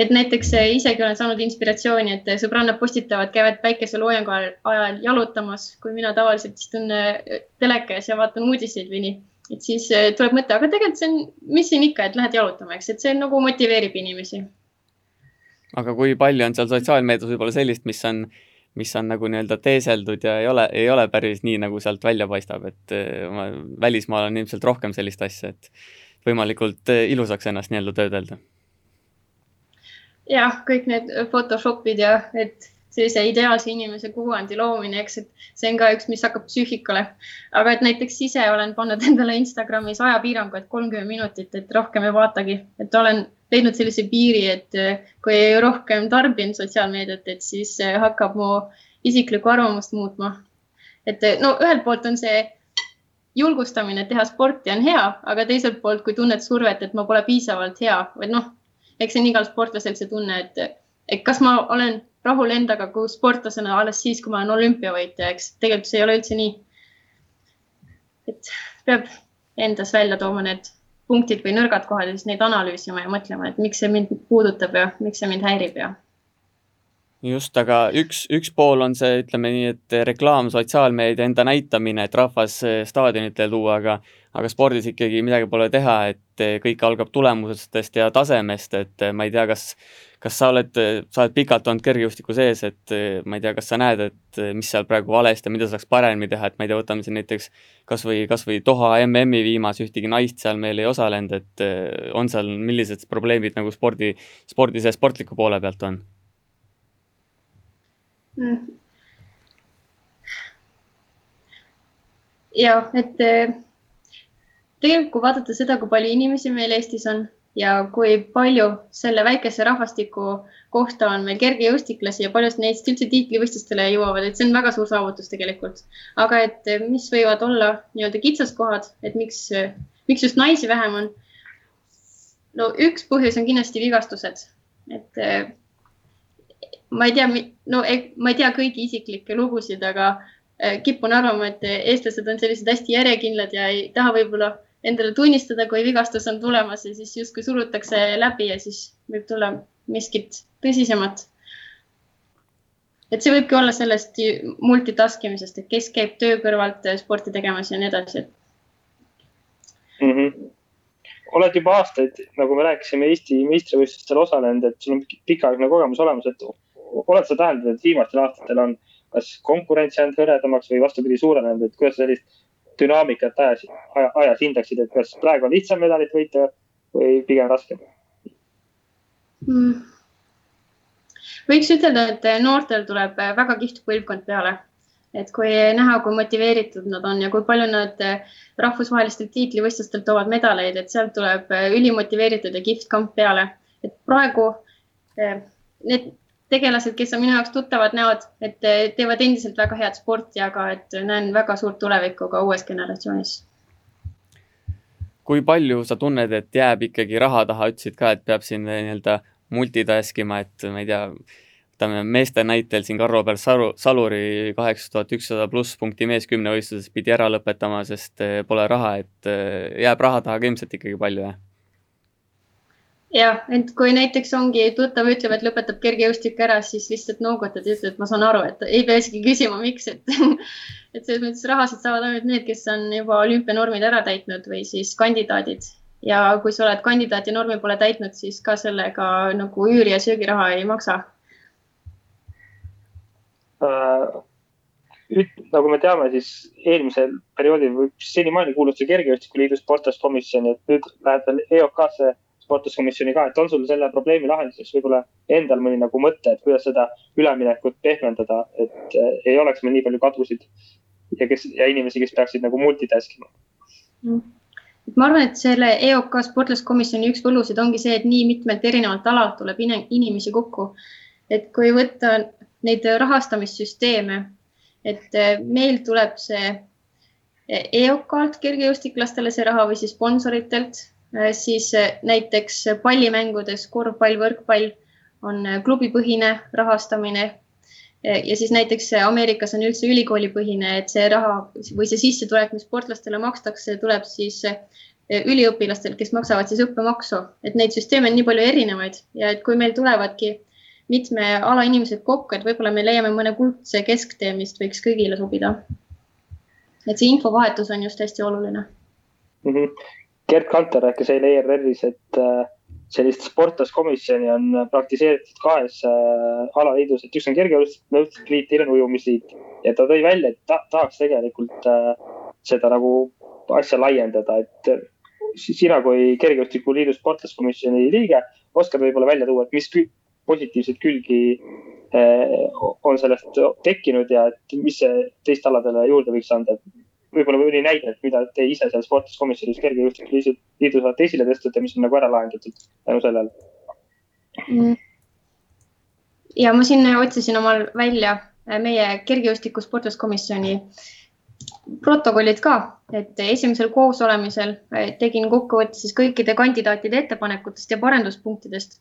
et 0.00 0.08
näiteks 0.08 0.52
eh, 0.56 0.70
isegi 0.78 1.02
olen 1.02 1.16
saanud 1.16 1.40
inspiratsiooni, 1.44 2.14
et 2.14 2.28
sõbrannad 2.40 2.78
postitavad, 2.80 3.32
käivad 3.34 3.58
päikeseloojangu 3.60 4.32
ajal 4.32 5.00
jalutamas, 5.04 5.74
kui 5.82 5.92
mina 5.92 6.14
tavaliselt 6.16 6.56
istun 6.56 6.88
eh, 6.94 7.42
teleka 7.60 7.98
ees 7.98 8.08
ja 8.08 8.16
vaatan 8.16 8.48
uudiseid 8.48 8.88
või 8.92 9.02
nii. 9.04 9.18
et 9.56 9.66
siis 9.66 9.90
eh, 9.92 10.12
tuleb 10.16 10.38
mõte, 10.38 10.56
aga 10.56 10.70
tegelikult 10.72 11.02
see 11.02 11.10
on, 11.10 11.18
mis 11.58 11.68
siin 11.68 11.84
ikka, 11.90 12.08
et 12.08 12.16
lähed 12.16 12.38
jalutama, 12.38 12.78
eks, 12.78 12.94
et 12.94 13.04
see 13.04 13.12
nagu 13.18 13.42
motiveerib 13.44 13.96
inimesi. 13.96 14.44
aga 15.76 15.96
kui 15.96 16.16
palju 16.16 16.48
on 16.48 16.56
seal 16.56 16.72
sotsiaalmeedias 16.72 17.34
võib-olla 17.34 17.58
sellist, 17.58 17.84
mis 17.84 18.04
on 18.08 18.24
äh, 18.24 18.46
mis 18.78 18.92
on 18.96 19.10
nagu 19.10 19.28
nii-öelda 19.30 19.58
teeseldud 19.62 20.24
ja 20.24 20.36
ei 20.40 20.48
ole, 20.48 20.68
ei 20.72 20.90
ole 20.90 21.08
päris 21.10 21.42
nii, 21.46 21.58
nagu 21.64 21.80
sealt 21.82 22.04
välja 22.04 22.28
paistab, 22.30 22.66
et 22.70 22.94
eh, 22.94 23.26
ma 23.30 23.48
välismaal 23.80 24.28
on 24.30 24.38
ilmselt 24.42 24.64
rohkem 24.64 24.94
sellist 24.96 25.22
asja, 25.26 25.50
et 25.54 25.70
võimalikult 26.26 26.92
eh, 26.92 27.08
ilusaks 27.14 27.50
ennast 27.50 27.74
nii-öelda 27.74 27.96
töödelda. 27.96 28.38
jah, 30.30 30.60
kõik 30.68 30.86
need 30.86 31.10
Photoshopid 31.32 31.98
ja 31.98 32.20
et 32.38 32.70
sellise 32.90 33.22
ideaalse 33.28 33.70
inimese 33.70 34.10
kuvandi 34.14 34.56
loomine, 34.58 35.00
eks, 35.02 35.18
et 35.22 35.50
see 35.58 35.70
on 35.70 35.78
ka 35.80 35.90
üks, 35.94 36.08
mis 36.10 36.22
hakkab 36.26 36.46
psüühikale. 36.48 37.06
aga 37.52 37.72
et 37.72 37.84
näiteks 37.86 38.20
ise 38.26 38.46
olen 38.50 38.74
pannud 38.74 39.02
endale 39.06 39.36
Instagramis 39.38 40.00
ajapiirangu, 40.00 40.56
et 40.56 40.68
kolmkümmend 40.68 41.08
minutit, 41.08 41.54
et 41.54 41.70
rohkem 41.74 42.04
ei 42.04 42.14
vaatagi, 42.14 42.58
et 42.80 42.94
olen 42.94 43.26
leidnud 43.50 43.74
sellise 43.74 44.06
piiri, 44.10 44.44
et 44.50 44.78
eh, 44.78 45.02
kui 45.24 45.40
rohkem 45.62 46.08
tarbin 46.10 46.54
sotsiaalmeediat, 46.54 47.26
et 47.26 47.42
siis 47.42 47.76
eh, 47.80 47.98
hakkab 48.00 48.38
mu 48.38 48.52
isiklikku 49.04 49.48
arvamust 49.48 49.92
muutma. 49.92 50.36
et 51.06 51.22
eh, 51.24 51.38
no 51.40 51.56
ühelt 51.62 51.84
poolt 51.84 52.06
on 52.06 52.18
see 52.20 52.44
julgustamine, 53.36 54.04
teha 54.08 54.24
sporti 54.26 54.70
on 54.70 54.82
hea, 54.84 55.02
aga 55.32 55.46
teiselt 55.46 55.80
poolt, 55.82 56.02
kui 56.04 56.14
tunned 56.14 56.42
survet, 56.42 56.82
et 56.82 56.94
ma 56.94 57.06
pole 57.06 57.22
piisavalt 57.26 57.78
hea 57.80 57.98
või 58.18 58.30
noh, 58.34 58.50
eks 59.00 59.14
see 59.14 59.22
on 59.22 59.30
igal 59.30 59.46
sportlasel 59.48 59.96
see 59.96 60.10
tunne, 60.10 60.40
et, 60.44 60.78
et 61.08 61.22
kas 61.24 61.40
ma 61.40 61.56
olen 61.70 62.00
rahul 62.24 62.52
endaga 62.54 62.90
kui 62.94 63.08
sportlasena 63.08 63.78
alles 63.78 64.02
siis, 64.02 64.20
kui 64.22 64.32
ma 64.32 64.42
olen 64.42 64.56
olümpiavõitja, 64.56 65.30
eks 65.34 65.54
tegelikult 65.62 65.90
see 65.90 66.00
ei 66.00 66.04
ole 66.06 66.18
üldse 66.20 66.36
nii. 66.40 66.52
et 68.30 68.52
peab 68.86 69.08
endas 69.56 69.92
välja 69.94 70.18
tooma 70.20 70.42
need 70.46 70.68
punktid 71.10 71.42
või 71.44 71.56
nõrgad 71.56 71.88
kohad 71.88 72.10
ja 72.10 72.14
siis 72.14 72.28
neid 72.28 72.42
analüüsima 72.44 73.02
ja 73.02 73.10
mõtlema, 73.10 73.48
et 73.50 73.58
miks 73.58 73.80
see 73.82 73.90
mind 73.90 74.12
puudutab 74.28 74.76
ja 74.78 74.90
miks 75.00 75.22
see 75.22 75.30
mind 75.30 75.46
häirib 75.46 75.80
ja. 75.80 75.94
Just, 77.26 77.56
aga 77.60 77.90
üks, 77.96 78.24
üks 78.32 78.52
pool 78.56 78.84
on 78.84 78.94
see, 78.98 79.20
ütleme 79.24 79.52
nii, 79.54 79.74
et 79.74 79.98
reklaam, 80.08 80.50
sotsiaalmeedia 80.52 81.26
enda 81.28 81.44
näitamine, 81.48 82.06
et 82.06 82.16
rahvas 82.16 82.60
staadionitele 82.88 83.52
tuua, 83.52 83.78
aga 83.80 84.00
aga 84.30 84.46
spordis 84.46 84.86
ikkagi 84.86 85.24
midagi 85.26 85.48
pole 85.50 85.66
teha, 85.74 85.96
et 86.12 86.44
kõik 86.62 86.84
algab 86.86 87.08
tulemustest 87.10 87.96
ja 87.98 88.12
tasemest, 88.14 88.76
et 88.78 89.10
ma 89.12 89.26
ei 89.26 89.32
tea, 89.34 89.42
kas 89.50 89.72
kas 90.20 90.36
sa 90.36 90.50
oled, 90.52 90.76
sa 91.08 91.24
oled 91.24 91.34
pikalt 91.34 91.68
olnud 91.70 91.82
kergejõustiku 91.84 92.34
sees, 92.36 92.60
et 92.68 92.94
ma 93.24 93.38
ei 93.38 93.44
tea, 93.44 93.54
kas 93.56 93.70
sa 93.72 93.78
näed, 93.80 94.02
et 94.10 94.40
mis 94.56 94.68
seal 94.68 94.84
praegu 94.88 95.14
valesti 95.14 95.48
ja 95.48 95.54
mida 95.54 95.68
saaks 95.70 95.88
paremini 95.88 96.28
teha, 96.30 96.50
et 96.50 96.58
ma 96.60 96.66
ei 96.66 96.70
tea, 96.70 96.78
võtame 96.82 97.06
siin 97.06 97.16
näiteks 97.16 97.48
kas 97.88 98.04
või, 98.04 98.20
kas 98.30 98.44
või 98.48 98.60
Doha 98.64 98.92
MM-i 99.06 99.42
viimase 99.48 99.86
ühtegi 99.86 100.12
naist 100.12 100.44
seal 100.44 100.60
meil 100.60 100.78
ei 100.78 100.88
osalenud, 100.90 101.40
et 101.40 101.66
on 102.14 102.28
seal, 102.28 102.52
millised 102.70 103.08
probleemid 103.10 103.56
nagu 103.56 103.72
spordi, 103.74 104.12
spordi 104.50 104.84
see 104.84 104.92
sportliku 104.94 105.38
poole 105.38 105.60
pealt 105.64 105.88
on? 105.88 106.02
Ja, 112.54 112.76
et 112.94 113.16
tegelikult 114.80 115.12
kui 115.12 115.22
vaadata 115.22 115.54
seda, 115.56 115.76
kui 115.80 115.88
palju 115.92 116.08
inimesi 116.14 116.52
meil 116.54 116.72
Eestis 116.76 117.06
on 117.10 117.26
ja 117.58 117.72
kui 117.92 118.16
palju 118.34 118.66
selle 118.94 119.24
väikese 119.26 119.64
rahvastiku 119.66 120.26
kohta 120.74 121.08
on 121.10 121.24
meil 121.26 121.38
kergejõustiklasi 121.40 122.24
ja 122.24 122.30
paljud 122.34 122.60
neist 122.62 122.88
üldse 122.88 123.08
tiitlivõistlustele 123.10 123.88
jõuavad, 123.90 124.26
et 124.26 124.38
see 124.38 124.46
on 124.46 124.54
väga 124.54 124.72
suur 124.76 124.86
saavutus 124.90 125.30
tegelikult. 125.32 125.82
aga 126.16 126.44
et 126.46 126.70
eh, 126.70 126.84
mis 126.86 127.08
võivad 127.12 127.42
olla 127.42 127.72
nii-öelda 127.94 128.22
kitsaskohad, 128.22 128.86
et 129.02 129.18
miks, 129.18 129.48
miks 130.08 130.22
just 130.26 130.38
naisi 130.38 130.70
vähem 130.70 130.94
on? 131.02 131.10
no 132.54 132.70
üks 132.78 133.06
põhjus 133.10 133.38
on 133.38 133.48
kindlasti 133.50 133.82
vigastused, 133.82 134.46
et 134.94 135.18
eh, 135.18 135.50
ma 136.90 137.06
ei 137.06 137.14
tea, 137.16 137.28
no 137.70 137.82
ma 138.16 138.32
ei 138.32 138.38
tea 138.38 138.50
kõigi 138.56 138.86
isiklikke 138.88 139.36
lugusid, 139.38 139.82
aga 139.86 140.10
eh, 140.58 140.80
kipun 140.82 141.12
arvama, 141.12 141.52
et 141.52 141.64
eestlased 141.64 142.28
on 142.28 142.40
sellised 142.42 142.68
hästi 142.68 142.96
järjekindlad 142.96 143.54
ja 143.54 143.68
ei 143.70 143.88
taha 143.94 144.14
võib-olla 144.18 144.54
endale 144.84 145.14
tunnistada, 145.14 145.66
kui 145.68 145.84
vigastus 145.84 146.26
on 146.30 146.40
tulemas 146.40 146.86
ja 146.86 146.94
siis 146.94 147.16
justkui 147.16 147.44
surutakse 147.44 147.98
läbi 148.20 148.48
ja 148.48 148.58
siis 148.60 148.94
võib 149.12 149.26
tulla 149.28 149.52
miskit 149.90 150.42
tõsisemat. 150.64 151.26
et 153.10 153.22
see 153.22 153.32
võibki 153.34 153.56
olla 153.58 153.72
sellest 153.74 154.20
multitask 154.62 155.24
imisest, 155.26 155.58
et 155.58 155.68
kes 155.68 155.90
käib 155.94 156.16
töö 156.18 156.38
kõrvalt 156.44 156.86
sporti 157.00 157.32
tegemas 157.34 157.72
ja 157.72 157.78
nii 157.78 157.88
edasi 157.88 158.22
mm. 160.00 160.12
-hmm. 160.12 160.50
oled 161.32 161.54
juba 161.54 161.76
aastaid, 161.80 162.22
nagu 162.38 162.54
me 162.54 162.62
rääkisime, 162.68 163.06
Eesti 163.06 163.44
meistrivõistlustel 163.48 164.22
osalenud, 164.24 164.64
et 164.64 164.80
sul 164.80 164.96
on 164.98 165.02
pikaaegne 165.26 165.68
kogemus 165.68 166.00
olemas, 166.00 166.26
et 166.26 166.42
oled 166.90 167.26
sa 167.26 167.36
täheldanud, 167.36 167.74
et 167.74 167.84
viimastel 167.84 168.22
aastatel 168.24 168.58
on 168.58 168.76
kas 169.14 169.30
konkurents 169.46 169.98
jäänud 169.98 170.18
hõredamaks 170.18 170.70
või 170.70 170.82
vastupidi 170.84 171.18
suurenenud, 171.18 171.62
et 171.66 171.76
kuidas 171.78 171.96
sa 171.96 172.04
sellist 172.04 172.42
dünaamikat 172.80 173.38
ajas, 173.44 173.64
ajas 174.14 174.40
hindaksid, 174.40 174.82
et 174.84 174.92
kas 174.94 175.14
praegu 175.20 175.48
on 175.48 175.54
lihtsam 175.54 175.80
medalit 175.82 176.12
võita 176.14 176.48
või 176.96 177.20
pigem 177.26 177.50
raskem 177.50 177.80
hmm.? 179.46 179.80
võiks 181.50 181.70
ütelda, 181.74 182.08
et 182.14 182.26
noortel 182.44 182.86
tuleb 182.88 183.18
väga 183.18 183.56
kihvt 183.60 183.82
põlvkond 183.86 184.26
peale. 184.26 184.56
et 185.14 185.30
kui 185.34 185.50
näha, 185.74 185.98
kui 186.04 186.14
motiveeritud 186.14 186.86
nad 186.86 187.04
on 187.04 187.22
ja 187.22 187.30
kui 187.30 187.42
palju 187.46 187.66
nad 187.70 187.98
rahvusvahelistelt 188.62 189.32
tiitlivõistlustelt 189.34 190.04
toovad 190.06 190.30
medaleid, 190.30 190.76
et 190.76 190.90
sealt 190.90 191.16
tuleb 191.16 191.50
ülimotiveeritud 191.50 192.54
ja 192.54 192.62
kihvt 192.62 192.86
kamp 192.88 193.14
peale. 193.18 193.48
et 193.84 193.96
praegu 194.06 194.52
eh, 195.18 195.40
need 195.84 196.12
tegelased, 196.50 196.96
kes 196.98 197.14
on 197.14 197.22
minu 197.24 197.34
jaoks 197.36 197.52
tuttavad 197.54 197.94
näod, 197.96 198.26
et 198.42 198.58
teevad 198.96 199.22
endiselt 199.22 199.58
väga 199.58 199.78
head 199.78 199.98
sporti, 199.98 200.42
aga 200.44 200.70
et 200.76 200.98
näen 201.06 201.30
väga 201.34 201.56
suurt 201.56 201.78
tulevikku 201.78 202.28
ka 202.28 202.42
uues 202.46 202.66
generatsioonis. 202.68 203.44
kui 205.30 205.42
palju 205.46 205.84
sa 205.86 205.94
tunned, 205.96 206.32
et 206.32 206.48
jääb 206.54 206.88
ikkagi 206.88 207.18
raha 207.22 207.44
taha, 207.46 207.68
ütlesid 207.70 207.94
ka, 207.94 208.10
et 208.16 208.24
peab 208.26 208.42
siin 208.42 208.64
nii-öelda 208.66 209.20
multitask 209.54 210.18
ima, 210.18 210.40
et 210.42 210.64
ma 210.66 210.82
ei 210.82 210.88
tea, 210.88 211.04
võtame 211.80 212.02
meeste 212.04 212.44
näitel 212.44 212.84
siin 212.84 212.98
Karlo 212.98 213.22
Salu, 213.36 213.72
Saluri 213.76 214.52
kaheksa 214.56 214.90
tuhat 214.92 215.12
ükssada 215.16 215.48
pluss 215.48 215.78
punkti 215.80 216.06
mees 216.06 216.26
kümnevõistluses 216.26 216.90
pidi 216.92 217.12
ära 217.14 217.28
lõpetama, 217.32 217.84
sest 217.88 218.20
eh, 218.20 218.42
pole 218.46 218.66
raha, 218.68 218.98
et 218.98 219.30
eh, 219.30 219.80
jääb 219.86 220.00
raha 220.00 220.20
taha 220.20 220.38
ka 220.40 220.46
ilmselt 220.46 220.74
ikkagi 220.76 220.98
palju, 221.00 221.24
jah? 221.24 221.38
Jah, 223.14 223.40
et 223.50 223.72
kui 223.78 223.94
näiteks 223.96 224.32
ongi 224.38 224.68
tuttav 224.76 225.08
ütleb, 225.10 225.34
et 225.34 225.44
lõpetab 225.46 225.80
kergejõustiku 225.82 226.46
ära, 226.46 226.60
siis 226.66 226.86
lihtsalt 226.92 227.22
noogutad 227.24 227.66
ja 227.66 227.74
ütled, 227.74 227.98
ma 227.98 228.06
saan 228.10 228.24
aru, 228.26 228.44
et 228.46 228.62
ei 228.68 228.84
pea 228.86 229.00
isegi 229.02 229.24
küsima, 229.24 229.58
miks, 229.62 229.88
et 229.90 230.14
et 230.94 231.04
selles 231.04 231.22
mõttes 231.24 231.44
rahasid 231.50 231.82
saavad 231.82 232.06
ainult 232.06 232.30
need, 232.30 232.46
kes 232.46 232.64
on 232.70 232.88
juba 232.94 233.20
olümpianormid 233.24 233.84
ära 233.86 234.02
täitnud 234.06 234.46
või 234.50 234.64
siis 234.68 234.94
kandidaadid 234.98 235.66
ja 236.06 236.22
kui 236.42 236.52
sa 236.54 236.64
oled 236.66 236.82
kandidaat 236.84 237.28
ja 237.28 237.34
normi 237.36 237.58
pole 237.60 237.76
täitnud, 237.80 238.14
siis 238.16 238.40
ka 238.44 238.56
sellega 238.60 239.06
nagu 239.36 239.68
üüri 239.68 239.92
ja 239.92 240.00
söögiraha 240.02 240.50
ei 240.56 240.64
maksa 240.64 241.02
äh,. 243.64 244.08
nagu 245.52 245.68
me 245.68 245.78
teame, 245.82 246.08
siis 246.14 246.50
eelmisel 246.64 247.18
perioodil 247.36 247.76
või 247.76 247.92
senimaani 247.98 248.54
kuulus 248.56 248.78
see 248.78 248.88
Kergejõustikuliidu 248.88 249.58
sportlaskomisjoni, 249.58 250.56
et 250.56 250.72
nüüd 250.72 250.90
läheb 251.06 251.26
veel 251.26 251.44
EOK-sse 251.58 252.14
sportlaskomisjoni 252.50 253.14
ka, 253.14 253.28
et 253.30 253.38
on 253.38 253.48
sul 253.52 253.62
selle 253.70 253.88
probleemi 253.94 254.28
lahenduseks 254.30 254.74
võib-olla 254.74 255.04
endal 255.38 255.62
mõni 255.62 255.78
nagu 255.78 256.02
mõte, 256.02 256.34
et 256.34 256.42
kuidas 256.42 256.66
seda 256.66 256.88
üleminekut 257.20 257.78
pehmendada, 257.86 258.42
et 258.58 258.98
äh, 258.98 259.14
ei 259.30 259.38
oleks 259.38 259.62
meil 259.62 259.78
nii 259.78 259.86
palju 259.86 260.02
kadusid 260.02 260.44
ja 261.20 261.30
kes 261.30 261.46
ja 261.54 261.70
inimesi, 261.70 262.02
kes 262.02 262.14
peaksid 262.18 262.44
nagu 262.46 262.58
multitask 262.58 263.16
ima 263.16 263.30
mm 264.02 264.28
ma 264.96 265.06
arvan, 265.06 265.28
et 265.28 265.38
selle 265.38 265.68
EOK 265.90 266.16
sportlaskomisjoni 266.30 267.10
üks 267.12 267.22
võlusid 267.24 267.58
ongi 267.62 267.78
see, 267.78 267.94
et 267.98 268.06
nii 268.08 268.24
mitmelt 268.26 268.64
erinevalt 268.66 269.06
alalt 269.06 269.36
tuleb 269.38 269.60
inimesi 269.62 270.32
kokku. 270.34 270.74
et 271.30 271.52
kui 271.54 271.70
võtta 271.70 272.08
neid 272.66 272.86
rahastamissüsteeme, 272.98 274.16
et 274.84 275.14
eh, 275.14 275.38
meil 275.38 275.78
tuleb 275.86 276.16
see 276.18 276.48
EOK-lt 277.50 278.40
kergejõustiklastele 278.42 279.30
see 279.30 279.46
raha 279.46 279.68
või 279.70 279.78
siis 279.78 279.94
sponsoritelt, 279.94 280.80
siis 281.32 281.72
näiteks 282.06 282.64
pallimängudes 282.82 283.66
korvpall, 283.66 284.18
võrkpall 284.20 284.70
on 285.26 285.46
klubipõhine 285.64 286.36
rahastamine 286.56 287.24
ja 288.04 288.36
siis 288.36 288.52
näiteks 288.54 288.92
Ameerikas 289.04 289.54
on 289.54 289.64
üldse 289.66 289.88
ülikoolipõhine, 289.90 290.76
et 290.78 290.92
see 290.92 291.08
raha 291.12 291.50
või 291.76 291.88
see 291.90 292.00
sissetulek, 292.00 292.54
mis 292.54 292.64
sportlastele 292.64 293.18
makstakse, 293.20 293.76
tuleb 293.82 294.06
siis 294.08 294.40
üliõpilastel, 295.10 295.96
kes 295.98 296.14
maksavad 296.14 296.48
siis 296.48 296.62
õppemaksu, 296.64 297.20
et 297.44 297.58
neid 297.58 297.74
süsteeme 297.74 298.08
on 298.08 298.16
nii 298.16 298.26
palju 298.28 298.46
erinevaid 298.52 299.00
ja 299.18 299.34
et 299.34 299.42
kui 299.44 299.58
meil 299.58 299.74
tulevadki 299.76 300.36
mitme 300.90 301.36
ala 301.46 301.64
inimesed 301.66 302.02
kokku, 302.06 302.34
et 302.36 302.46
võib-olla 302.46 302.72
me 302.74 302.84
leiame 302.86 303.10
mõne 303.14 303.34
kuldse 303.38 303.82
kesktee, 303.86 304.32
mis 304.38 304.54
võiks 304.58 304.82
kõigile 304.86 305.18
sobida. 305.18 305.54
et 306.88 306.98
see 306.98 307.10
infovahetus 307.12 307.70
on 307.70 307.82
just 307.82 308.00
hästi 308.00 308.22
oluline 308.22 308.60
mm. 309.44 309.52
-hmm. 309.54 309.90
Gerd 310.30 310.46
Kanter 310.50 310.84
rääkis 310.84 311.10
eile 311.10 311.32
ERR-is, 311.40 311.82
et 311.86 312.18
äh, 312.20 312.44
sellist 312.94 313.24
sportlaskomisjoni 313.26 314.30
on 314.30 314.46
praktiseeritud 314.70 315.40
kahes 315.42 315.80
äh, 315.86 316.44
alaliidus, 316.60 317.04
et 317.06 317.16
üks 317.18 317.26
on 317.30 317.36
kergejõustikuliit, 317.38 318.46
teine 318.50 318.68
on 318.68 318.76
ujumisliit. 318.76 319.34
Ja 319.66 319.74
ta 319.74 319.88
tõi 319.90 320.04
välja, 320.06 320.30
et 320.30 320.38
ta 320.50 320.60
tahaks 320.72 321.00
tegelikult 321.02 321.66
äh, 321.70 321.92
seda 322.46 322.70
nagu 322.72 322.92
asja 323.58 323.80
laiendada, 323.82 324.38
et 324.44 324.70
sina 325.40 325.80
kui 325.82 326.14
kergejõustikuliidu 326.22 326.94
sportlaskomisjoni 326.94 327.88
liige 327.90 328.22
oskad 328.54 328.82
võib-olla 328.82 329.10
välja 329.10 329.26
tuua, 329.26 329.46
et 329.46 329.56
mis 329.58 329.68
positiivseid 330.30 330.78
külgi 330.82 331.20
on 332.86 332.98
sellest 332.98 333.38
tekkinud 333.66 334.10
ja 334.14 334.28
et 334.30 334.54
mis 334.62 334.76
see 334.78 335.08
teist 335.26 335.46
aladele 335.50 335.88
juurde 335.90 336.14
võiks 336.14 336.30
anda, 336.34 336.54
võib-olla 337.14 337.40
mõni 337.40 337.62
näide, 337.64 337.96
mida 338.04 338.22
te 338.34 338.46
ise 338.46 338.68
seal 338.70 338.84
sportlaskomisjonis 338.86 339.58
kergejõustiku 339.62 340.36
liidus 340.62 340.84
olete 340.84 341.08
esile 341.08 341.26
ja 341.26 341.62
mis 341.62 341.76
on 341.76 341.86
nagu 341.86 341.98
ära 341.98 342.10
lahendatud 342.10 342.54
tänu 342.86 343.02
sellele 343.02 343.30
mm.? 344.46 344.76
ja 346.36 346.54
ma 346.54 346.64
siin 346.64 346.86
otsisin 346.96 347.38
omal 347.40 347.66
välja 347.76 348.16
äh, 348.16 348.60
meie 348.62 348.88
kergejõustiku 349.06 349.62
sportlaskomisjoni 349.64 350.56
protokollid 351.84 352.40
ka, 352.42 352.56
et 352.92 353.18
esimesel 353.24 353.72
koosolemisel 353.74 354.56
äh, 354.74 354.92
tegin 355.00 355.30
kokkuvõtte 355.32 355.80
siis 355.80 355.96
kõikide 355.96 356.36
kandidaatide 356.38 357.04
ettepanekutest 357.04 357.70
ja 357.70 357.78
parenduspunktidest. 357.78 358.78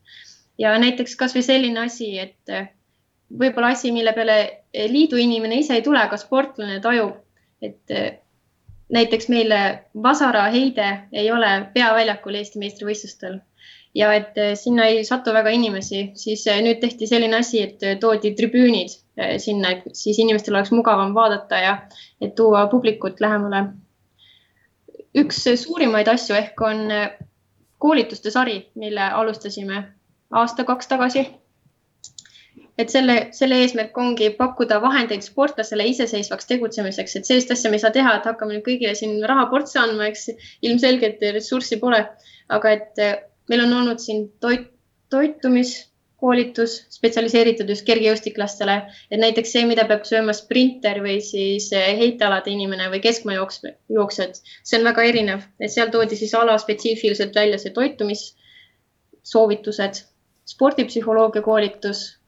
ja 0.58 0.76
näiteks 0.78 1.16
kasvõi 1.16 1.42
selline 1.46 1.88
asi, 1.88 2.12
et 2.20 2.54
äh, 2.54 2.70
võib-olla 3.30 3.74
asi, 3.74 3.92
mille 3.96 4.14
peale 4.14 4.38
liidu 4.90 5.18
inimene 5.18 5.64
ise 5.64 5.74
ei 5.78 5.82
tule, 5.82 6.02
aga 6.02 6.18
sportlane 6.18 6.80
tajub 6.82 7.18
et 7.62 7.91
eh, 7.91 8.20
näiteks 8.89 9.30
meil 9.30 9.53
Vasara 10.03 10.47
heide 10.53 10.89
ei 11.14 11.32
ole 11.32 11.51
peaväljakul 11.74 12.39
Eesti 12.39 12.60
meistrivõistlustel 12.60 13.39
ja 13.95 14.14
et 14.14 14.38
eh, 14.38 14.55
sinna 14.55 14.88
ei 14.89 15.03
satu 15.05 15.34
väga 15.34 15.53
inimesi, 15.55 16.10
siis 16.16 16.45
eh, 16.47 16.62
nüüd 16.66 16.80
tehti 16.82 17.07
selline 17.07 17.41
asi, 17.41 17.64
et 17.68 17.99
toodi 18.01 18.34
tribüünid 18.38 18.97
sinna, 19.43 19.74
et 19.76 19.95
siis 19.99 20.20
inimestel 20.24 20.55
oleks 20.55 20.72
mugavam 20.72 21.12
vaadata 21.16 21.57
ja 21.60 21.74
et 22.22 22.36
tuua 22.36 22.68
publikut 22.72 23.20
lähemale. 23.20 23.66
üks 25.18 25.41
suurimaid 25.64 26.07
asju 26.07 26.36
ehk 26.38 26.62
on 26.62 26.86
koolituste 27.78 28.32
sari, 28.32 28.70
mille 28.76 29.01
alustasime 29.01 29.84
aasta-kaks 30.32 30.88
tagasi 30.88 31.26
et 32.80 32.88
selle, 32.94 33.16
selle 33.36 33.58
eesmärk 33.64 33.98
ongi 34.00 34.30
pakkuda 34.38 34.78
vahendeid 34.84 35.24
sportlasele 35.26 35.84
iseseisvaks 35.92 36.48
tegutsemiseks, 36.52 37.16
et 37.20 37.26
sellist 37.28 37.52
asja 37.56 37.72
me 37.72 37.76
ei 37.80 37.84
saa 37.84 37.96
teha, 37.96 38.12
et 38.16 38.28
hakkame 38.30 38.52
nüüd 38.56 38.66
kõigile 38.68 38.94
siin 38.96 39.14
raha 39.28 39.46
portsi 39.52 39.78
andma, 39.82 40.04
eks. 40.08 40.24
Ilmselgelt 40.66 41.20
ressurssi 41.36 41.76
pole. 41.82 42.02
aga 42.50 42.68
et 42.74 42.98
eh, 42.98 43.16
meil 43.52 43.62
on 43.62 43.74
olnud 43.82 44.00
siin 44.02 44.24
toit, 44.42 44.64
toitumiskoolitus 45.14 46.72
spetsialiseeritud 46.96 47.70
just 47.70 47.86
kergejõustiklastele, 47.86 48.76
et 49.12 49.20
näiteks 49.22 49.52
see, 49.54 49.64
mida 49.70 49.84
peab 49.90 50.04
sööma 50.10 50.34
sprinter 50.34 50.98
või 51.04 51.18
siis 51.22 51.72
eh, 51.78 51.98
heitealade 52.00 52.50
inimene 52.50 52.90
või 52.94 53.02
keskmaa 53.04 53.36
jooks, 53.38 53.58
jooksjad, 54.00 54.34
see 54.64 54.78
on 54.80 54.86
väga 54.90 55.02
erinev, 55.12 55.40
et 55.60 55.72
seal 55.76 55.90
toodi 55.94 56.16
siis 56.18 56.34
alaspetsiifiliselt 56.40 57.34
välja 57.38 57.58
see 57.62 57.72
toitumissoovitused, 57.76 59.96
spordipsühholoogia 60.50 61.42
koolitus 61.46 62.19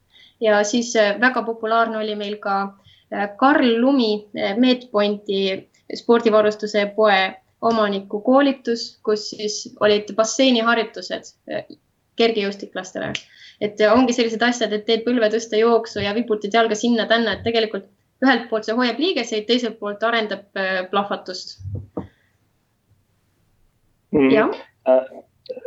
ja 0.42 0.64
siis 0.64 0.96
äh, 0.96 1.20
väga 1.22 1.44
populaarne 1.44 1.98
oli 1.98 2.16
meil 2.16 2.38
ka 2.42 2.62
äh, 3.14 3.30
Karl 3.38 3.82
Lumi 3.82 4.28
äh, 4.38 4.58
Medpointi 4.58 5.70
spordivarustuse 5.96 6.86
poe 6.96 7.34
omaniku 7.62 8.22
koolitus, 8.26 9.00
kus 9.06 9.30
siis 9.30 9.76
olid 9.80 10.10
basseiniharjutused 10.18 11.36
kergejõustiklastele. 12.18 13.12
et 13.62 13.82
ongi 13.94 14.14
sellised 14.14 14.42
asjad, 14.42 14.72
et 14.74 14.86
teed 14.86 15.04
põlve 15.06 15.30
tõsta 15.30 15.60
jooksu 15.60 16.02
ja 16.02 16.16
viputad 16.18 16.54
jalga 16.54 16.76
sinna-tänna, 16.76 17.36
et 17.36 17.44
tegelikult 17.46 17.86
ühelt 18.26 18.48
poolt 18.50 18.66
see 18.66 18.74
hoiab 18.74 18.98
liigeseid, 19.00 19.46
teiselt 19.46 19.78
poolt 19.80 20.02
arendab 20.04 20.48
plahvatust. 20.90 21.60
Mm.. 24.12 24.32
jah 24.34 24.50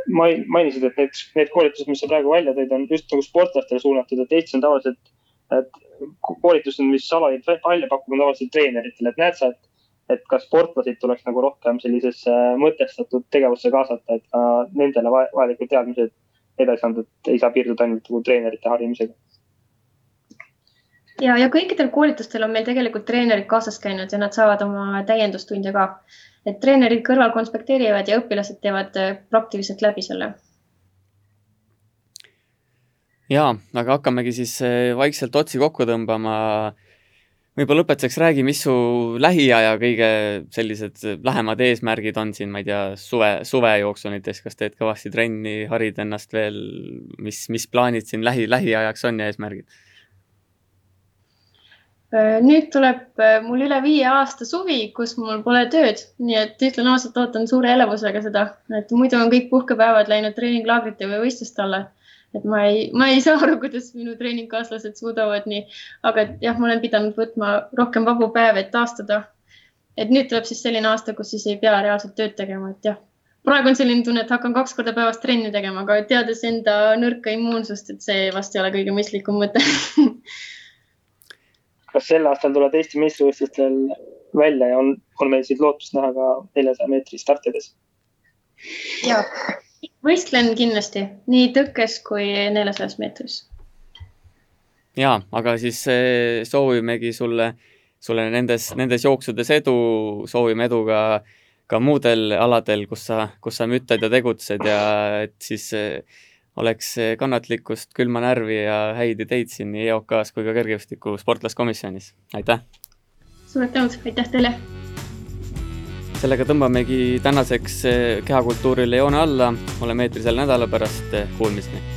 mainisid, 0.09 0.85
et 0.85 0.97
need, 1.01 1.21
need 1.37 1.53
koolitused, 1.53 1.91
mis 1.91 2.01
sa 2.03 2.09
praegu 2.11 2.33
välja 2.33 2.55
tõid, 2.57 2.73
on 2.75 2.87
just 2.91 3.11
nagu 3.13 3.25
sportlastele 3.27 3.83
suunatud, 3.83 4.25
et 4.25 4.35
Eestis 4.39 4.59
on 4.59 4.65
tavaliselt, 4.65 5.13
et 5.59 5.79
koolitused, 6.25 6.85
mis 6.89 7.07
alaliit 7.13 7.47
välja 7.47 7.89
pakub, 7.91 8.13
on 8.13 8.25
tavaliselt 8.25 8.53
treeneritele, 8.55 9.13
et 9.13 9.23
näed 9.23 9.39
sa, 9.39 9.51
et, 9.53 9.71
et 10.15 10.25
ka 10.31 10.41
sportlaseid 10.43 11.01
tuleks 11.03 11.27
nagu 11.29 11.45
rohkem 11.45 11.81
sellisesse 11.83 12.35
mõtestatud 12.61 13.27
tegevusse 13.35 13.73
kaasata, 13.75 14.19
et 14.19 14.27
ka 14.33 14.45
nendele 14.77 15.13
vajalikud 15.15 15.73
teadmised 15.73 16.15
edasi 16.61 16.87
anda, 16.87 17.03
et 17.03 17.35
ei 17.35 17.41
saa 17.43 17.53
piirduda 17.55 17.87
ainult 17.87 18.09
nagu 18.09 18.23
treenerite 18.27 18.71
harimisega 18.71 19.15
ja, 21.23 21.39
ja 21.39 21.49
kõikidel 21.53 21.91
koolitustel 21.95 22.43
on 22.47 22.53
meil 22.53 22.65
tegelikult 22.65 23.07
treenerid 23.07 23.47
kaasas 23.47 23.79
käinud 23.79 24.13
ja 24.13 24.19
nad 24.19 24.33
saavad 24.33 24.63
oma 24.67 25.03
täiendustunde 25.07 25.73
ka 25.73 25.89
et 26.49 26.61
treenerid 26.61 27.05
kõrval 27.05 27.33
konspekteerivad 27.35 28.09
ja 28.09 28.21
õpilased 28.21 28.61
teevad 28.63 28.97
äh, 29.01 29.17
praktiliselt 29.33 29.85
läbi 29.85 30.05
selle. 30.05 30.35
ja, 33.33 33.53
aga 33.75 33.99
hakkamegi 33.99 34.35
siis 34.41 34.59
äh, 34.63 34.93
vaikselt 34.97 35.37
otsi 35.37 35.59
kokku 35.59 35.87
tõmbama. 35.89 36.75
võib-olla 37.57 37.85
lõpetuseks 37.85 38.19
räägi, 38.19 38.43
mis 38.43 38.61
su 38.67 38.75
lähiaja 39.19 39.77
kõige 39.81 40.11
sellised 40.53 41.25
lähemad 41.25 41.61
eesmärgid 41.61 42.17
on 42.19 42.35
siin, 42.35 42.51
ma 42.51 42.61
ei 42.61 42.69
tea, 42.69 42.83
suve, 43.01 43.31
suvejooksul 43.47 44.17
näiteks, 44.17 44.43
kas 44.45 44.59
teed 44.59 44.77
kõvasti 44.81 45.13
trenni, 45.15 45.65
harid 45.71 45.99
ennast 46.03 46.35
veel, 46.35 46.59
mis, 47.23 47.47
mis 47.55 47.69
plaanid 47.71 48.11
siin 48.11 48.27
lähi, 48.27 48.51
lähiajaks 48.51 49.09
on 49.09 49.23
ja 49.23 49.31
eesmärgid? 49.33 49.71
Äh, 52.15 52.37
nüüd 52.45 52.69
tuleb 52.71 53.19
äh, 53.19 53.41
mul 53.43 53.65
üle 53.67 53.81
viie 53.83 54.05
aasta 54.07 54.47
suvi, 54.47 54.77
kus 54.95 55.17
mul 55.19 55.41
pole 55.43 55.65
tööd, 55.73 55.99
nii 56.23 56.37
et 56.39 56.61
ütlen 56.63 56.87
ausalt, 56.93 57.17
ootan 57.19 57.49
suure 57.51 57.73
elevusega 57.75 58.23
seda, 58.23 58.45
et 58.79 58.93
muidu 58.95 59.19
on 59.19 59.33
kõik 59.33 59.49
puhkepäevad 59.51 60.13
läinud 60.13 60.37
treeninglaagrite 60.37 61.09
või 61.11 61.25
võistluste 61.25 61.65
alla. 61.65 61.81
et 62.39 62.47
ma 62.53 62.61
ei, 62.69 62.85
ma 63.01 63.09
ei 63.11 63.19
saa 63.25 63.41
aru, 63.43 63.57
kuidas 63.65 63.91
minu 63.99 64.15
treeningkaaslased 64.21 64.95
suudavad 65.01 65.51
nii, 65.51 65.65
aga 66.11 66.29
jah, 66.45 66.59
ma 66.61 66.71
olen 66.71 66.85
pidanud 66.87 67.19
võtma 67.19 67.51
rohkem 67.83 68.07
vabu 68.07 68.31
päevi, 68.39 68.63
et 68.63 68.71
taastuda. 68.71 69.21
et 69.99 70.15
nüüd 70.15 70.31
tuleb 70.31 70.47
siis 70.47 70.63
selline 70.63 70.93
aasta, 70.93 71.19
kus 71.19 71.35
siis 71.35 71.51
ei 71.51 71.59
pea 71.59 71.75
reaalselt 71.83 72.15
tööd 72.15 72.39
tegema, 72.39 72.71
et 72.77 72.91
jah, 72.93 73.03
praegu 73.43 73.75
on 73.75 73.83
selline 73.83 74.07
tunne, 74.07 74.23
et 74.23 74.31
hakkan 74.31 74.55
kaks 74.55 74.79
korda 74.79 74.95
päevas 74.95 75.19
trenni 75.23 75.51
tegema, 75.51 75.83
aga 75.83 76.03
teades 76.15 76.47
enda 76.47 76.95
nõrka 77.01 77.35
immuunsust, 77.35 77.91
et 77.91 78.11
see 78.11 78.27
vast 78.35 78.55
ei 78.55 78.63
ole 78.63 78.77
kõige 78.79 78.95
mõistlikum 78.95 79.43
mõte 79.43 79.67
kas 81.95 82.11
sel 82.11 82.27
aastal 82.27 82.53
tulevad 82.55 82.75
Eesti 82.79 83.01
meistrivõistlustel 83.03 83.79
välja 84.37 84.73
ja 84.73 84.79
on, 84.79 84.97
on 85.23 85.31
meil 85.31 85.45
siis 85.47 85.61
lootust 85.63 85.95
näha 85.95 86.11
ka 86.17 86.31
neljasaja 86.59 86.91
meetri 86.91 87.21
startides? 87.21 87.71
ja, 89.07 89.21
võistlen 90.07 90.53
kindlasti 90.59 91.05
nii 91.31 91.51
tõkkes 91.57 91.99
kui 92.07 92.27
neljasajas 92.55 92.99
meetris. 93.03 93.39
ja, 94.99 95.17
aga 95.33 95.57
siis 95.61 95.85
eh, 95.93 96.43
soovimegi 96.49 97.13
sulle, 97.17 97.53
sulle 98.03 98.29
nendes, 98.35 98.73
nendes 98.79 99.07
jooksudes 99.07 99.51
edu, 99.59 99.77
soovime 100.31 100.69
edu 100.71 100.85
ka, 100.89 101.01
ka 101.71 101.81
muudel 101.81 102.35
aladel, 102.39 102.87
kus 102.91 103.09
sa, 103.11 103.29
kus 103.41 103.61
sa 103.61 103.69
müttad 103.71 104.03
ja 104.03 104.11
tegutsed 104.13 104.67
ja 104.67 104.81
et 105.25 105.37
siis 105.43 105.71
eh, 105.79 106.23
oleks 106.57 106.95
kannatlikkust, 107.19 107.91
külma 107.97 108.23
närvi 108.25 108.61
ja 108.63 108.79
häid 108.99 109.25
ideid 109.25 109.51
siin 109.53 109.73
nii 109.75 109.89
EOK-s 109.89 110.35
kui 110.35 110.47
ka 110.47 110.55
kergejõustiku 110.57 111.17
sportlaskomisjonis. 111.21 112.13
aitäh! 112.35 112.63
suured 113.51 113.75
tänud, 113.75 113.99
aitäh 114.05 114.31
teile! 114.31 114.55
sellega 116.21 116.47
tõmbamegi 116.49 117.19
tänaseks 117.23 117.83
kehakultuurile 118.25 119.03
joone 119.03 119.21
alla, 119.21 119.53
oleme 119.85 120.09
eetris 120.09 120.31
jälle 120.31 120.47
nädala 120.47 120.71
pärast, 120.71 121.21
kuulmiseni! 121.39 121.94